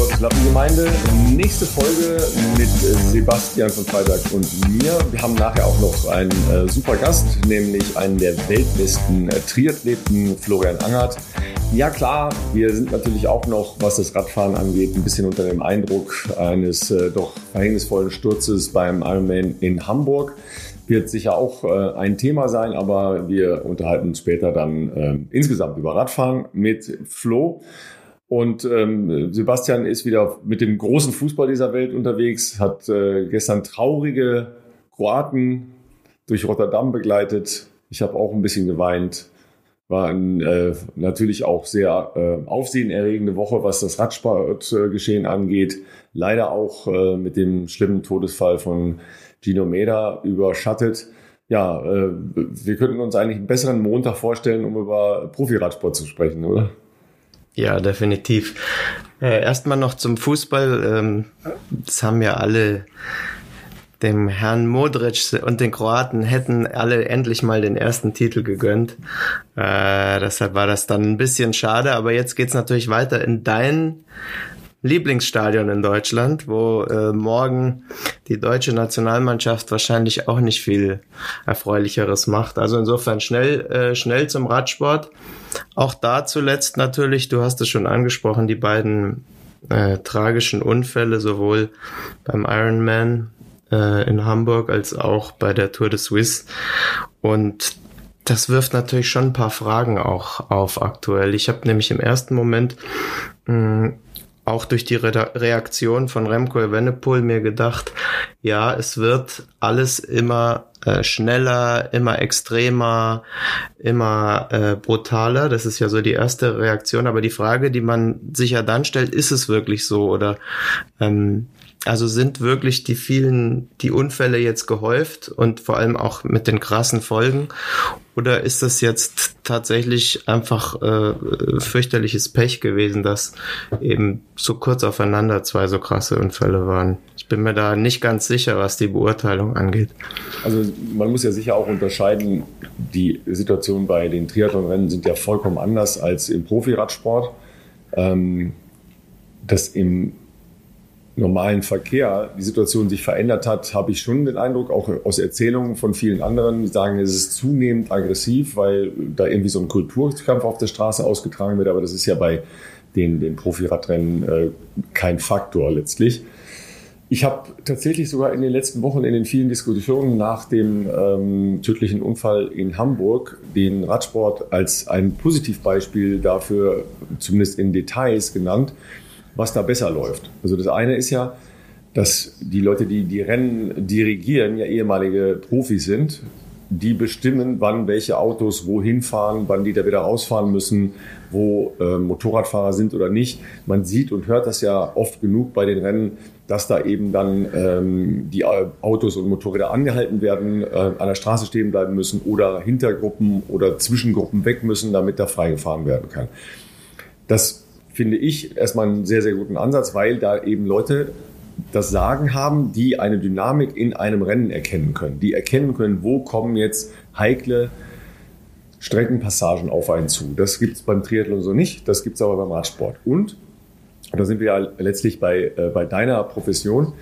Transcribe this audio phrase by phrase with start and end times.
[0.00, 0.88] Gottes Lappengemeinde.
[1.36, 2.24] Nächste Folge
[2.56, 4.96] mit Sebastian von Freitag und mir.
[5.10, 10.38] Wir haben nachher auch noch einen äh, super Gast, nämlich einen der weltbesten äh, Triathleten,
[10.38, 11.18] Florian Angert.
[11.74, 15.60] Ja klar, wir sind natürlich auch noch, was das Radfahren angeht, ein bisschen unter dem
[15.60, 20.34] Eindruck eines äh, doch verhängnisvollen Sturzes beim Ironman in Hamburg
[20.86, 25.76] wird sicher auch äh, ein Thema sein, aber wir unterhalten uns später dann äh, insgesamt
[25.76, 27.60] über Radfahren mit Flo.
[28.30, 33.64] Und ähm, Sebastian ist wieder mit dem großen Fußball dieser Welt unterwegs, hat äh, gestern
[33.64, 34.52] traurige
[34.94, 35.72] Kroaten
[36.28, 37.66] durch Rotterdam begleitet.
[37.90, 39.26] Ich habe auch ein bisschen geweint.
[39.88, 45.78] War ein, äh, natürlich auch sehr äh, aufsehenerregende Woche, was das Radsportgeschehen angeht.
[46.12, 49.00] Leider auch äh, mit dem schlimmen Todesfall von
[49.40, 51.08] Gino Meda überschattet.
[51.48, 56.44] Ja, äh, wir könnten uns eigentlich einen besseren Montag vorstellen, um über Profiradsport zu sprechen,
[56.44, 56.70] oder?
[57.60, 58.54] Ja, definitiv.
[59.20, 60.82] Äh, Erstmal noch zum Fußball.
[60.82, 61.24] Ähm,
[61.68, 62.86] das haben ja alle
[64.02, 68.96] dem Herrn Modric und den Kroaten hätten alle endlich mal den ersten Titel gegönnt.
[69.56, 74.04] Äh, deshalb war das dann ein bisschen schade, aber jetzt geht's natürlich weiter in dein
[74.82, 77.84] Lieblingsstadion in Deutschland, wo äh, morgen
[78.28, 81.00] die deutsche Nationalmannschaft wahrscheinlich auch nicht viel
[81.44, 82.58] erfreulicheres macht.
[82.58, 85.10] Also insofern schnell, äh, schnell zum Radsport.
[85.74, 89.24] Auch da zuletzt natürlich, du hast es schon angesprochen, die beiden
[89.68, 91.68] äh, tragischen Unfälle, sowohl
[92.24, 93.30] beim Ironman
[93.70, 96.44] äh, in Hamburg als auch bei der Tour de Suisse.
[97.20, 97.76] Und
[98.24, 101.34] das wirft natürlich schon ein paar Fragen auch auf aktuell.
[101.34, 102.76] Ich habe nämlich im ersten Moment
[103.46, 103.92] mh,
[104.50, 107.92] auch durch die Re Reaktion von Remco Evenepoel mir gedacht,
[108.42, 113.22] ja, es wird alles immer äh, schneller, immer extremer,
[113.78, 115.48] immer äh, brutaler.
[115.48, 117.06] Das ist ja so die erste Reaktion.
[117.06, 120.38] Aber die Frage, die man sich ja dann stellt, ist es wirklich so oder
[121.00, 121.48] ähm,
[121.86, 126.60] also sind wirklich die vielen, die Unfälle jetzt gehäuft und vor allem auch mit den
[126.60, 127.48] krassen Folgen?
[128.16, 131.14] Oder ist das jetzt tatsächlich einfach äh,
[131.58, 133.32] fürchterliches Pech gewesen, dass
[133.80, 136.98] eben so kurz aufeinander zwei so krasse Unfälle waren?
[137.16, 139.88] Ich bin mir da nicht ganz sicher, was die Beurteilung angeht.
[140.44, 142.42] Also man muss ja sicher auch unterscheiden,
[142.76, 147.32] die Situation bei den Triathlonrennen sind ja vollkommen anders als im Profiradsport.
[147.94, 148.52] Ähm,
[149.46, 150.12] das im
[151.20, 155.76] normalen Verkehr die Situation sich verändert hat, habe ich schon den Eindruck, auch aus Erzählungen
[155.76, 160.44] von vielen anderen, die sagen, es ist zunehmend aggressiv, weil da irgendwie so ein Kulturkampf
[160.44, 161.68] auf der Straße ausgetragen wird.
[161.68, 162.42] Aber das ist ja bei
[162.96, 164.50] den, den Profiradrennen äh,
[164.94, 166.24] kein Faktor letztlich.
[167.12, 171.60] Ich habe tatsächlich sogar in den letzten Wochen in den vielen Diskussionen nach dem ähm,
[171.60, 176.84] tödlichen Unfall in Hamburg den Radsport als ein Positivbeispiel dafür,
[177.18, 178.72] zumindest in Details genannt,
[179.34, 180.30] was da besser läuft.
[180.42, 181.34] Also das eine ist ja,
[181.94, 186.22] dass die Leute, die die Rennen dirigieren, ja ehemalige Profis sind.
[186.72, 190.92] Die bestimmen, wann welche Autos wohin fahren, wann die da wieder rausfahren müssen,
[191.32, 193.40] wo äh, Motorradfahrer sind oder nicht.
[193.66, 197.48] Man sieht und hört das ja oft genug bei den Rennen, dass da eben dann
[197.54, 202.60] ähm, die Autos und Motorräder angehalten werden, äh, an der Straße stehen bleiben müssen oder
[202.60, 206.28] Hintergruppen oder Zwischengruppen weg müssen, damit da freigefahren werden kann.
[207.26, 207.64] Das
[208.00, 211.12] finde ich erstmal einen sehr, sehr guten Ansatz, weil da eben Leute
[211.70, 215.20] das Sagen haben, die eine Dynamik in einem Rennen erkennen können.
[215.20, 217.68] Die erkennen können, wo kommen jetzt heikle
[218.78, 220.32] Streckenpassagen auf einen zu.
[220.34, 222.96] Das gibt es beim Triathlon so nicht, das gibt es aber beim Radsport.
[223.04, 223.36] Und,
[224.12, 226.94] da sind wir ja letztlich bei, äh, bei deiner Profession,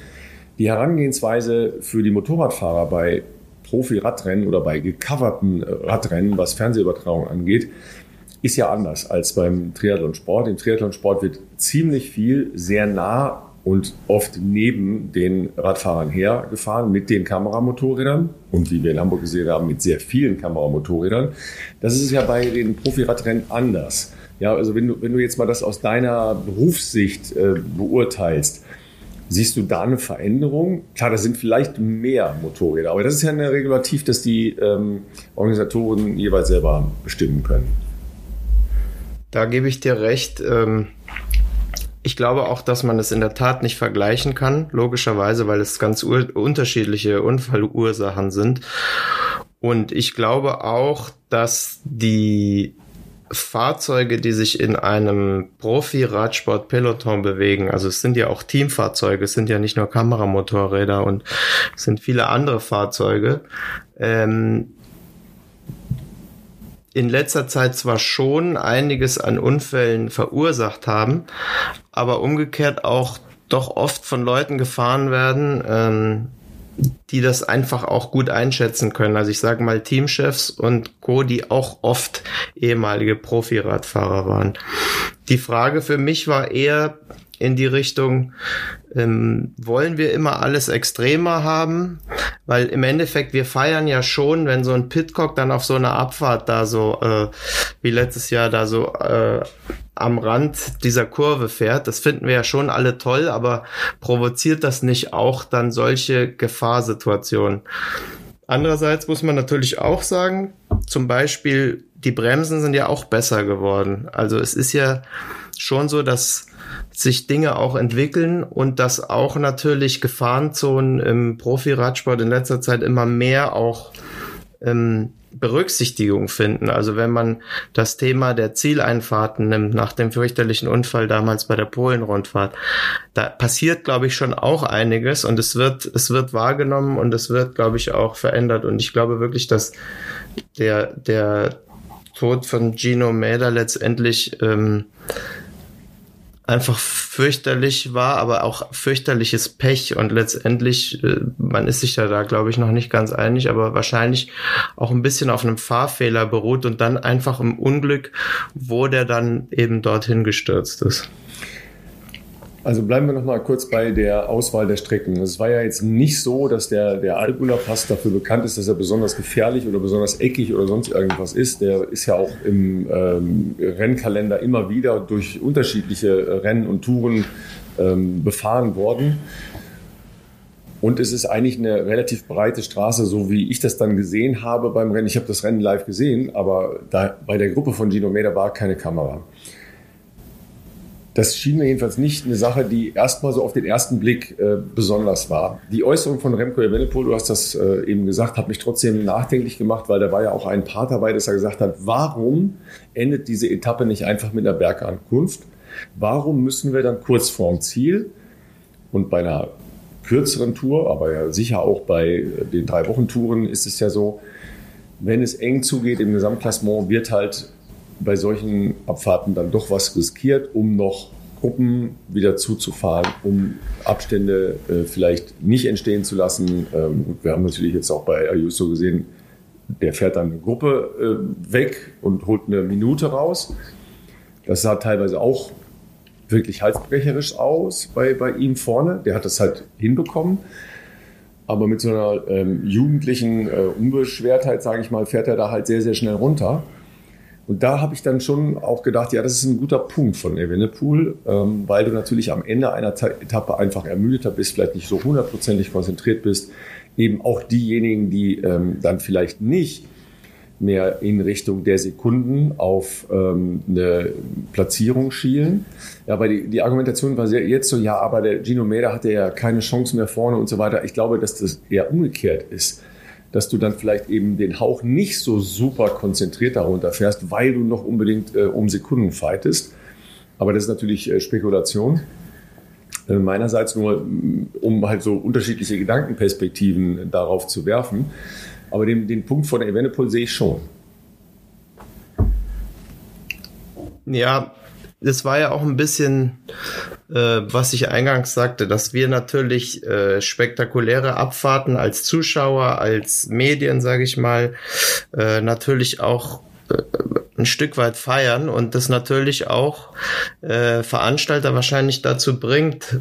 [0.59, 3.23] die Herangehensweise für die Motorradfahrer bei
[3.63, 7.71] Profi-Radrennen oder bei gecoverten äh, Radrennen, was Fernsehübertragung angeht,
[8.43, 10.49] ist ja anders als beim Triathlonsport.
[10.49, 17.25] Im Triathlonsport wird ziemlich viel sehr nah und oft neben den Radfahrern hergefahren mit den
[17.25, 21.33] Kameramotorrädern und wie wir in Hamburg gesehen haben, mit sehr vielen Kameramotorrädern.
[21.81, 24.15] Das ist ja bei den Profiradrennen anders.
[24.41, 28.65] Ja, also wenn du, wenn du jetzt mal das aus deiner Berufssicht äh, beurteilst,
[29.29, 30.85] siehst du da eine Veränderung?
[30.95, 35.03] Klar, da sind vielleicht mehr Motorräder, aber das ist ja ein Regulativ, das die ähm,
[35.35, 37.88] Organisatoren jeweils selber bestimmen können.
[39.31, 40.41] Da gebe ich dir recht.
[40.41, 40.89] Ähm,
[42.03, 45.79] ich glaube auch, dass man es in der Tat nicht vergleichen kann, logischerweise, weil es
[45.79, 48.61] ganz unterschiedliche Unfallursachen sind.
[49.61, 52.75] Und ich glaube auch, dass die
[53.31, 59.51] Fahrzeuge, die sich in einem Profi-Radsport-Peloton bewegen, also es sind ja auch Teamfahrzeuge, es sind
[59.51, 61.25] ja nicht nur Kameramotorräder und
[61.77, 63.43] es sind viele andere Fahrzeuge,
[63.99, 64.75] ähm,
[66.99, 71.27] in letzter Zeit zwar schon einiges an Unfällen verursacht haben,
[71.93, 73.19] aber umgekehrt auch
[73.49, 76.29] doch oft von Leuten gefahren werden, ähm,
[77.11, 79.17] die das einfach auch gut einschätzen können.
[79.17, 82.23] Also ich sage mal Teamchefs und Co, die auch oft
[82.55, 84.59] ehemalige Profiradfahrer waren.
[85.29, 86.99] Die Frage für mich war eher
[87.39, 88.33] in die Richtung,
[88.95, 92.01] ähm, wollen wir immer alles extremer haben?
[92.47, 95.93] Weil im Endeffekt, wir feiern ja schon, wenn so ein Pitcock dann auf so einer
[95.93, 97.29] Abfahrt da so, äh,
[97.83, 99.43] wie letztes Jahr da so äh,
[100.01, 101.87] am Rand dieser Kurve fährt.
[101.87, 103.65] Das finden wir ja schon alle toll, aber
[104.01, 107.63] provoziert das nicht auch dann solche Gefahrsituationen?
[108.47, 110.55] Andererseits muss man natürlich auch sagen,
[110.87, 114.09] zum Beispiel die Bremsen sind ja auch besser geworden.
[114.13, 115.03] Also es ist ja
[115.59, 116.47] schon so, dass
[116.93, 123.07] sich Dinge auch entwickeln und dass auch natürlich Gefahrenzonen im Profi-Radsport in letzter Zeit immer
[123.07, 123.93] mehr auch
[124.61, 126.71] ähm, Berücksichtigung finden.
[126.71, 127.43] Also wenn man
[127.73, 132.55] das Thema der Zieleinfahrten nimmt, nach dem fürchterlichen Unfall damals bei der Polen-Rundfahrt,
[133.15, 137.31] da passiert, glaube ich, schon auch einiges und es wird, es wird wahrgenommen und es
[137.31, 138.65] wird, glaube ich, auch verändert.
[138.65, 139.73] Und ich glaube wirklich, dass
[140.59, 141.61] der, der
[142.17, 144.87] Tod von Gino Mäder letztendlich ähm,
[146.49, 152.23] einfach fürchterlich war, aber auch fürchterliches Pech und letztendlich, äh, man ist sich ja da,
[152.23, 154.31] glaube ich, noch nicht ganz einig, aber wahrscheinlich
[154.75, 158.13] auch ein bisschen auf einem Fahrfehler beruht und dann einfach im Unglück,
[158.55, 161.11] wo der dann eben dorthin gestürzt ist.
[162.65, 165.17] Also bleiben wir noch mal kurz bei der Auswahl der Strecken.
[165.21, 168.67] Es war ja jetzt nicht so, dass der, der Albula Pass dafür bekannt ist, dass
[168.67, 171.61] er besonders gefährlich oder besonders eckig oder sonst irgendwas ist.
[171.61, 177.25] Der ist ja auch im ähm, Rennkalender immer wieder durch unterschiedliche Rennen und Touren
[177.79, 179.19] ähm, befahren worden.
[180.81, 184.71] Und es ist eigentlich eine relativ breite Straße, so wie ich das dann gesehen habe
[184.71, 185.07] beim Rennen.
[185.07, 188.53] Ich habe das Rennen live gesehen, aber da, bei der Gruppe von Gino Meda war
[188.53, 189.23] keine Kamera.
[191.19, 194.57] Das schien mir jedenfalls nicht eine Sache, die erstmal so auf den ersten Blick äh,
[194.73, 195.61] besonders war.
[195.73, 199.59] Die Äußerung von Remco Evenepoel, du hast das äh, eben gesagt, hat mich trotzdem nachdenklich
[199.59, 202.59] gemacht, weil da war ja auch ein Part dabei, dass er gesagt hat, warum
[202.95, 205.41] endet diese Etappe nicht einfach mit einer Bergankunft?
[205.97, 208.11] Warum müssen wir dann kurz vorm Ziel
[208.93, 209.49] und bei einer
[210.05, 214.21] kürzeren Tour, aber ja sicher auch bei den drei Wochen Touren ist es ja so,
[215.01, 217.51] wenn es eng zugeht im Gesamtklassement, wird halt
[218.01, 221.11] bei solchen Abfahrten dann doch was riskiert, um noch
[221.41, 223.55] Gruppen wieder zuzufahren, um
[223.85, 226.67] Abstände äh, vielleicht nicht entstehen zu lassen.
[226.75, 229.07] Ähm, wir haben natürlich jetzt auch bei Ayuso gesehen,
[229.69, 233.55] der fährt dann eine Gruppe äh, weg und holt eine Minute raus.
[234.47, 235.53] Das sah teilweise auch
[236.29, 239.01] wirklich halsbrecherisch aus bei, bei ihm vorne.
[239.05, 240.39] Der hat das halt hinbekommen.
[241.47, 245.67] Aber mit so einer ähm, jugendlichen äh, Unbeschwertheit, sage ich mal, fährt er da halt
[245.67, 246.63] sehr, sehr schnell runter.
[247.49, 250.37] Und da habe ich dann schon auch gedacht, ja, das ist ein guter Punkt von
[250.37, 255.03] Evenepoel, ähm, weil du natürlich am Ende einer Etappe einfach ermüdeter bist, vielleicht nicht so
[255.03, 256.53] hundertprozentig konzentriert bist.
[256.99, 259.87] Eben auch diejenigen, die ähm, dann vielleicht nicht
[260.61, 264.11] mehr in Richtung der Sekunden auf ähm, eine
[264.53, 265.65] Platzierung schielen.
[266.07, 269.11] Ja, aber die, die Argumentation war sehr, jetzt so, ja, aber der Gino Meda hatte
[269.11, 270.85] ja keine Chance mehr vorne und so weiter.
[270.85, 272.83] Ich glaube, dass das eher umgekehrt ist
[273.33, 277.61] dass du dann vielleicht eben den Hauch nicht so super konzentriert darunter fährst, weil du
[277.61, 279.75] noch unbedingt äh, um Sekunden fightest.
[280.39, 282.01] Aber das ist natürlich äh, Spekulation.
[283.09, 288.07] Äh, meinerseits nur, mm, um halt so unterschiedliche Gedankenperspektiven darauf zu werfen.
[288.71, 290.61] Aber den, den Punkt von Evenepoel sehe ich schon.
[294.07, 294.55] Ja,
[295.01, 296.39] es war ja auch ein bisschen,
[297.11, 303.81] äh, was ich eingangs sagte, dass wir natürlich äh, spektakuläre Abfahrten als Zuschauer, als Medien,
[303.81, 304.55] sage ich mal,
[305.17, 306.83] äh, natürlich auch äh,
[307.37, 309.95] ein Stück weit feiern und das natürlich auch
[310.41, 312.99] äh, Veranstalter wahrscheinlich dazu bringt,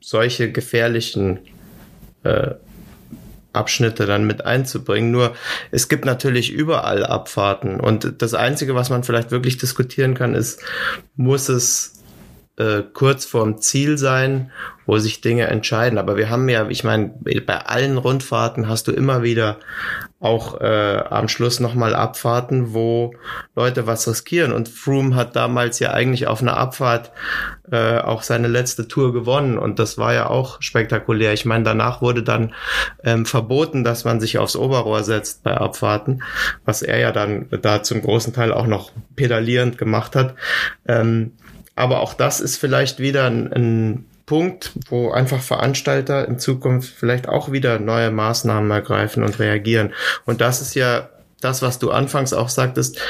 [0.00, 1.38] solche gefährlichen
[2.22, 2.50] äh,
[3.58, 5.10] Abschnitte dann mit einzubringen.
[5.10, 5.34] Nur
[5.70, 10.62] es gibt natürlich überall Abfahrten und das Einzige, was man vielleicht wirklich diskutieren kann, ist,
[11.16, 11.98] muss es
[12.56, 14.50] äh, kurz vorm Ziel sein,
[14.86, 15.98] wo sich Dinge entscheiden.
[15.98, 17.12] Aber wir haben ja, ich meine,
[17.46, 19.58] bei allen Rundfahrten hast du immer wieder
[20.20, 23.14] auch äh, am Schluss nochmal Abfahrten, wo
[23.54, 24.52] Leute was riskieren.
[24.52, 27.12] Und Froome hat damals ja eigentlich auf einer Abfahrt
[27.70, 29.58] äh, auch seine letzte Tour gewonnen.
[29.58, 31.32] Und das war ja auch spektakulär.
[31.34, 32.52] Ich meine, danach wurde dann
[33.04, 36.24] ähm, verboten, dass man sich aufs Oberrohr setzt bei Abfahrten,
[36.64, 40.34] was er ja dann da zum großen Teil auch noch pedalierend gemacht hat.
[40.88, 41.32] Ähm,
[41.76, 47.30] aber auch das ist vielleicht wieder ein, ein Punkt, wo einfach Veranstalter in Zukunft vielleicht
[47.30, 49.94] auch wieder neue Maßnahmen ergreifen und reagieren.
[50.26, 51.08] Und das ist ja
[51.40, 53.00] das, was du anfangs auch sagtest,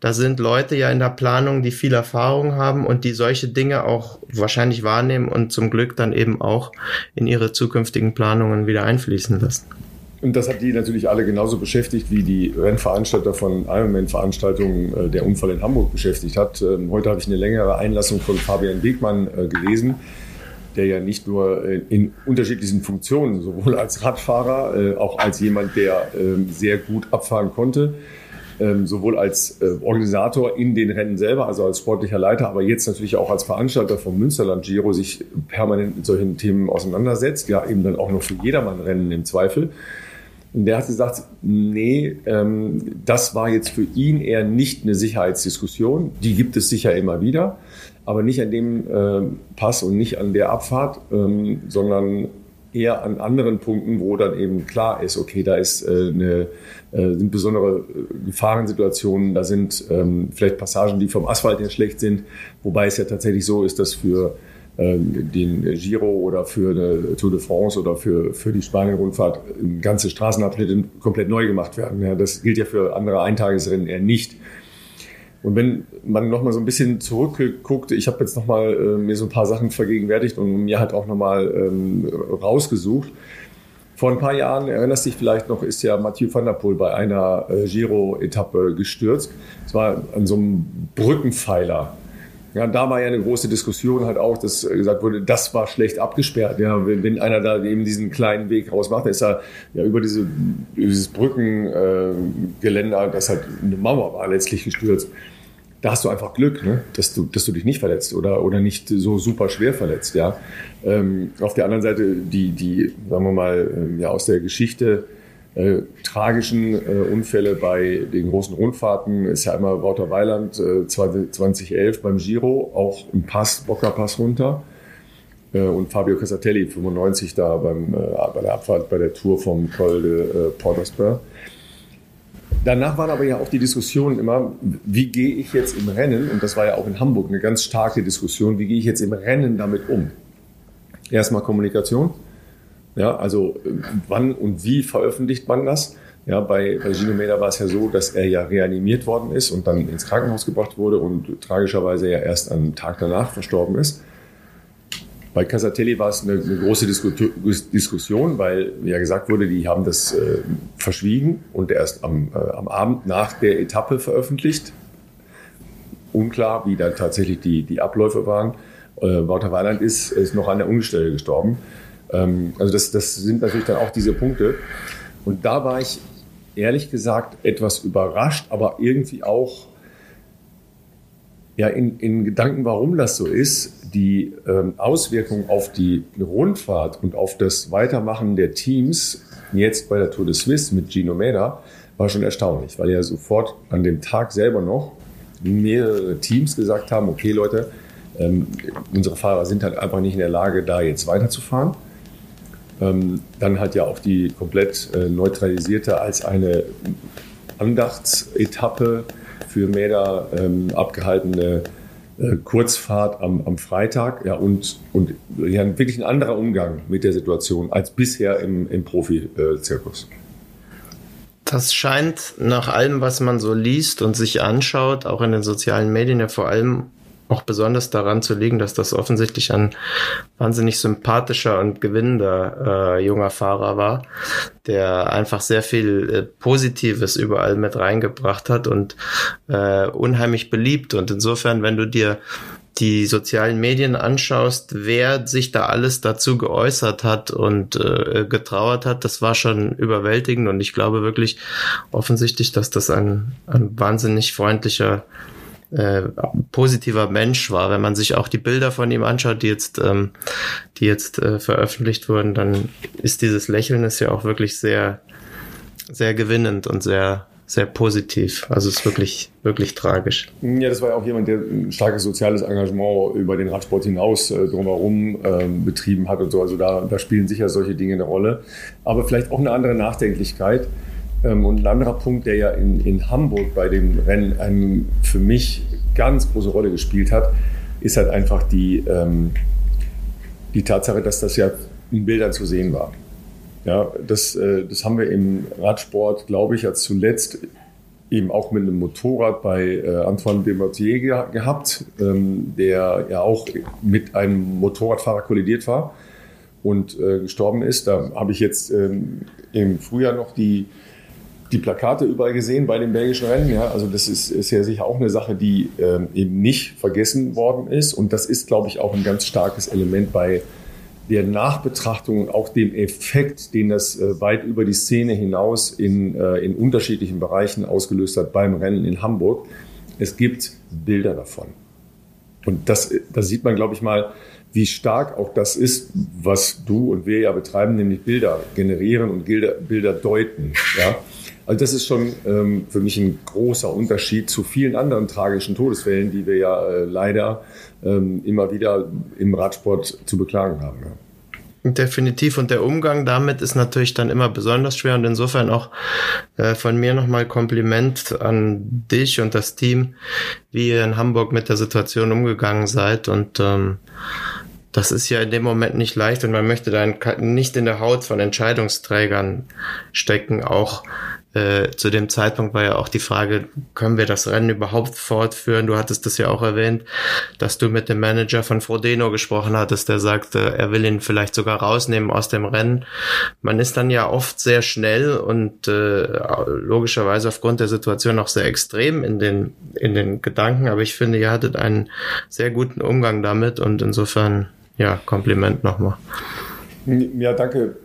[0.00, 3.84] da sind Leute ja in der Planung, die viel Erfahrung haben und die solche Dinge
[3.84, 6.72] auch wahrscheinlich wahrnehmen und zum Glück dann eben auch
[7.14, 9.66] in ihre zukünftigen Planungen wieder einfließen lassen.
[10.22, 15.24] Und das hat die natürlich alle genauso beschäftigt, wie die Rennveranstalter von Ironman-Veranstaltungen äh, der
[15.24, 16.62] Unfall in Hamburg beschäftigt hat.
[16.62, 19.96] Ähm, heute habe ich eine längere Einlassung von Fabian Wegmann äh, gelesen,
[20.76, 26.08] der ja nicht nur äh, in unterschiedlichen Funktionen, sowohl als Radfahrer, auch als jemand, der
[26.18, 27.94] ähm, sehr gut abfahren konnte,
[28.60, 33.16] ähm, sowohl als Organisator in den Rennen selber, also als sportlicher Leiter, aber jetzt natürlich
[33.16, 37.96] auch als Veranstalter vom Münsterland Giro sich permanent mit solchen Themen auseinandersetzt, ja eben dann
[37.96, 39.70] auch noch für jedermann Rennen im Zweifel.
[40.54, 46.12] Und der hat gesagt, nee, ähm, das war jetzt für ihn eher nicht eine Sicherheitsdiskussion.
[46.22, 47.58] Die gibt es sicher immer wieder,
[48.06, 49.22] aber nicht an dem äh,
[49.56, 52.28] Pass und nicht an der Abfahrt, ähm, sondern
[52.74, 56.48] eher an anderen Punkten, wo dann eben klar ist, okay, da ist äh, eine,
[56.92, 62.00] äh, sind besondere äh, Gefahrensituationen, da sind ähm, vielleicht Passagen, die vom Asphalt her schlecht
[62.00, 62.24] sind,
[62.62, 64.36] wobei es ja tatsächlich so ist, dass für
[64.76, 69.40] ähm, den Giro oder für eine Tour de France oder für, für die Spanien-Rundfahrt
[69.80, 72.02] ganze Straßenabschnitte komplett neu gemacht werden.
[72.02, 74.34] Ja, das gilt ja für andere Eintagesrennen eher nicht.
[75.44, 79.26] Und wenn man nochmal so ein bisschen zurückguckt, ich habe jetzt nochmal äh, mir so
[79.26, 82.10] ein paar Sachen vergegenwärtigt und mir halt auch nochmal ähm,
[82.42, 83.12] rausgesucht.
[83.94, 86.94] Vor ein paar Jahren, erinnerst dich vielleicht noch, ist ja Mathieu van der Poel bei
[86.94, 89.30] einer äh, Giro-Etappe gestürzt.
[89.66, 91.94] Es war an so einem Brückenpfeiler
[92.54, 95.98] ja, da war ja eine große Diskussion halt auch, dass gesagt wurde, das war schlecht
[95.98, 96.60] abgesperrt.
[96.60, 99.40] Ja, wenn, wenn einer da eben diesen kleinen Weg rausmacht, dann ist er
[99.74, 100.24] ja über diese,
[100.76, 105.08] dieses Brückengeländer, äh, das halt eine Mauer war, letztlich gestürzt.
[105.84, 106.82] Da hast du einfach Glück, ne?
[106.94, 110.14] dass, du, dass du dich nicht verletzt oder, oder nicht so super schwer verletzt.
[110.14, 110.38] Ja?
[110.82, 115.04] Ähm, auf der anderen Seite, die, die, sagen wir mal, ähm, ja, aus der Geschichte,
[115.54, 122.00] äh, tragischen äh, Unfälle bei den großen Rundfahrten ist ja einmal Wouter Weiland äh, 2011
[122.00, 124.62] beim Giro, auch im Pass, Bockerpass runter.
[125.52, 127.98] Äh, und Fabio Casatelli 95 da beim, äh,
[128.32, 131.20] bei der Abfahrt bei der Tour vom Col de äh, Porterspur.
[132.64, 134.52] Danach waren aber ja auch die Diskussionen immer,
[134.84, 137.62] wie gehe ich jetzt im Rennen, und das war ja auch in Hamburg eine ganz
[137.62, 140.10] starke Diskussion, wie gehe ich jetzt im Rennen damit um?
[141.10, 142.10] Erstmal Kommunikation,
[142.96, 143.60] ja, also
[144.08, 145.96] wann und wie veröffentlicht man das?
[146.26, 149.50] Ja, bei, bei Gino Meda war es ja so, dass er ja reanimiert worden ist
[149.50, 154.02] und dann ins Krankenhaus gebracht wurde und tragischerweise ja erst am Tag danach verstorben ist.
[155.34, 159.84] Bei Casatelli war es eine, eine große Disku Diskussion, weil ja gesagt wurde, die haben
[159.84, 160.38] das äh,
[160.76, 164.72] verschwiegen und erst am, äh, am Abend nach der Etappe veröffentlicht.
[166.12, 168.54] Unklar, wie dann tatsächlich die, die Abläufe waren.
[168.96, 171.58] Äh, Wouter Weiland ist, ist noch an der Ungestelle gestorben.
[172.12, 174.54] Ähm, also das, das sind natürlich dann auch diese Punkte.
[175.24, 175.98] Und da war ich
[176.54, 179.66] ehrlich gesagt etwas überrascht, aber irgendwie auch
[181.56, 183.83] ja, in, in Gedanken, warum das so ist.
[183.94, 189.22] Die ähm, Auswirkungen auf die Rundfahrt und auf das Weitermachen der Teams
[189.52, 191.62] jetzt bei der Tour de Suisse mit Gino Meda
[191.96, 194.92] war schon erstaunlich, weil ja sofort an dem Tag selber noch
[195.42, 197.70] mehrere Teams gesagt haben, okay Leute,
[198.18, 198.46] ähm,
[198.92, 201.76] unsere Fahrer sind halt einfach nicht in der Lage, da jetzt weiterzufahren.
[202.80, 206.64] Ähm, dann hat ja auch die komplett äh, neutralisierte als eine
[207.58, 209.04] Andachtsetappe
[209.48, 211.62] für Mäder ähm, abgehaltene
[212.18, 214.24] äh, Kurzfahrt am, am Freitag.
[214.24, 218.84] Ja, und, und ja, wirklich ein anderer Umgang mit der Situation als bisher im, im
[218.84, 220.08] Profi-Zirkus.
[221.44, 225.92] Das scheint nach allem, was man so liest und sich anschaut, auch in den sozialen
[225.92, 226.84] Medien ja vor allem
[227.28, 229.74] auch besonders daran zu liegen, dass das offensichtlich ein
[230.38, 234.02] wahnsinnig sympathischer und gewinnender äh, junger Fahrer war,
[234.66, 238.96] der einfach sehr viel äh, Positives überall mit reingebracht hat und
[239.48, 240.94] äh, unheimlich beliebt.
[240.94, 242.18] Und insofern, wenn du dir
[242.78, 249.04] die sozialen Medien anschaust, wer sich da alles dazu geäußert hat und äh, getrauert hat,
[249.04, 251.38] das war schon überwältigend und ich glaube wirklich
[251.92, 255.04] offensichtlich, dass das ein, ein wahnsinnig freundlicher
[255.74, 256.02] äh,
[256.52, 257.70] positiver Mensch war.
[257.70, 260.10] Wenn man sich auch die Bilder von ihm anschaut, die jetzt, ähm,
[260.76, 262.68] die jetzt äh, veröffentlicht wurden, dann
[263.02, 265.00] ist dieses Lächeln ist ja auch wirklich sehr,
[265.90, 268.46] sehr gewinnend und sehr, sehr positiv.
[268.50, 270.30] Also es ist wirklich, wirklich tragisch.
[270.42, 274.30] Ja, das war ja auch jemand, der ein starkes soziales Engagement über den Radsport hinaus
[274.30, 276.40] äh, drumherum äh, betrieben hat und so.
[276.40, 278.44] Also da, da spielen sicher solche Dinge eine Rolle.
[278.84, 280.68] Aber vielleicht auch eine andere Nachdenklichkeit.
[281.24, 285.18] Ähm, und ein anderer Punkt, der ja in, in Hamburg bei dem Rennen eine für
[285.18, 285.64] mich
[285.94, 287.32] ganz große Rolle gespielt hat,
[287.80, 289.32] ist halt einfach die, ähm,
[290.54, 291.50] die Tatsache, dass das ja
[291.90, 292.92] in Bildern zu sehen war.
[293.64, 297.38] Ja, das, äh, das haben wir im Radsport, glaube ich, als zuletzt
[298.10, 303.46] eben auch mit einem Motorrad bei äh, Antoine Desmortier ge gehabt, ähm, der ja auch
[303.82, 305.94] mit einem Motorradfahrer kollidiert war
[306.62, 307.86] und äh, gestorben ist.
[307.86, 310.66] Da habe ich jetzt ähm, im Frühjahr noch die,
[311.54, 313.48] die Plakate überall gesehen bei den belgischen Rennen.
[313.48, 317.36] Ja, also das ist, ist ja sicher auch eine Sache, die ähm, eben nicht vergessen
[317.36, 317.94] worden ist.
[317.94, 320.42] Und das ist, glaube ich, auch ein ganz starkes Element bei
[321.08, 326.16] der Nachbetrachtung und auch dem Effekt, den das äh, weit über die Szene hinaus in,
[326.16, 329.46] äh, in unterschiedlichen Bereichen ausgelöst hat beim Rennen in Hamburg.
[329.98, 331.48] Es gibt Bilder davon.
[332.46, 334.12] Und das, das sieht man, glaube ich, mal,
[334.52, 339.24] wie stark auch das ist, was du und wir ja betreiben, nämlich Bilder generieren und
[339.24, 340.52] Bilder, Bilder deuten.
[340.78, 340.96] Ja?
[341.46, 346.10] Also das ist schon ähm, für mich ein großer Unterschied zu vielen anderen tragischen Todesfällen,
[346.10, 347.44] die wir ja äh, leider
[347.82, 350.78] ähm, immer wieder im Radsport zu beklagen haben.
[350.84, 350.92] Ja.
[351.66, 352.36] Definitiv.
[352.36, 354.96] Und der Umgang damit ist natürlich dann immer besonders schwer.
[354.96, 355.70] Und insofern auch
[356.36, 359.94] äh, von mir nochmal Kompliment an dich und das Team,
[360.50, 363.08] wie ihr in Hamburg mit der Situation umgegangen seid.
[363.08, 363.78] Und ähm,
[364.72, 367.80] das ist ja in dem Moment nicht leicht und man möchte dann nicht in der
[367.80, 369.44] Haut von Entscheidungsträgern
[369.92, 370.44] stecken.
[370.44, 370.82] Auch
[371.34, 375.66] äh, zu dem Zeitpunkt war ja auch die Frage, können wir das Rennen überhaupt fortführen?
[375.66, 376.84] Du hattest das ja auch erwähnt,
[377.38, 381.34] dass du mit dem Manager von Frodeno gesprochen hattest, der sagte, er will ihn vielleicht
[381.34, 382.84] sogar rausnehmen aus dem Rennen.
[383.42, 386.06] Man ist dann ja oft sehr schnell und äh,
[386.46, 391.18] logischerweise aufgrund der Situation auch sehr extrem in den, in den Gedanken, aber ich finde,
[391.18, 391.90] ihr hattet einen
[392.28, 395.96] sehr guten Umgang damit und insofern ja, Kompliment nochmal.
[396.86, 397.76] Ja, danke.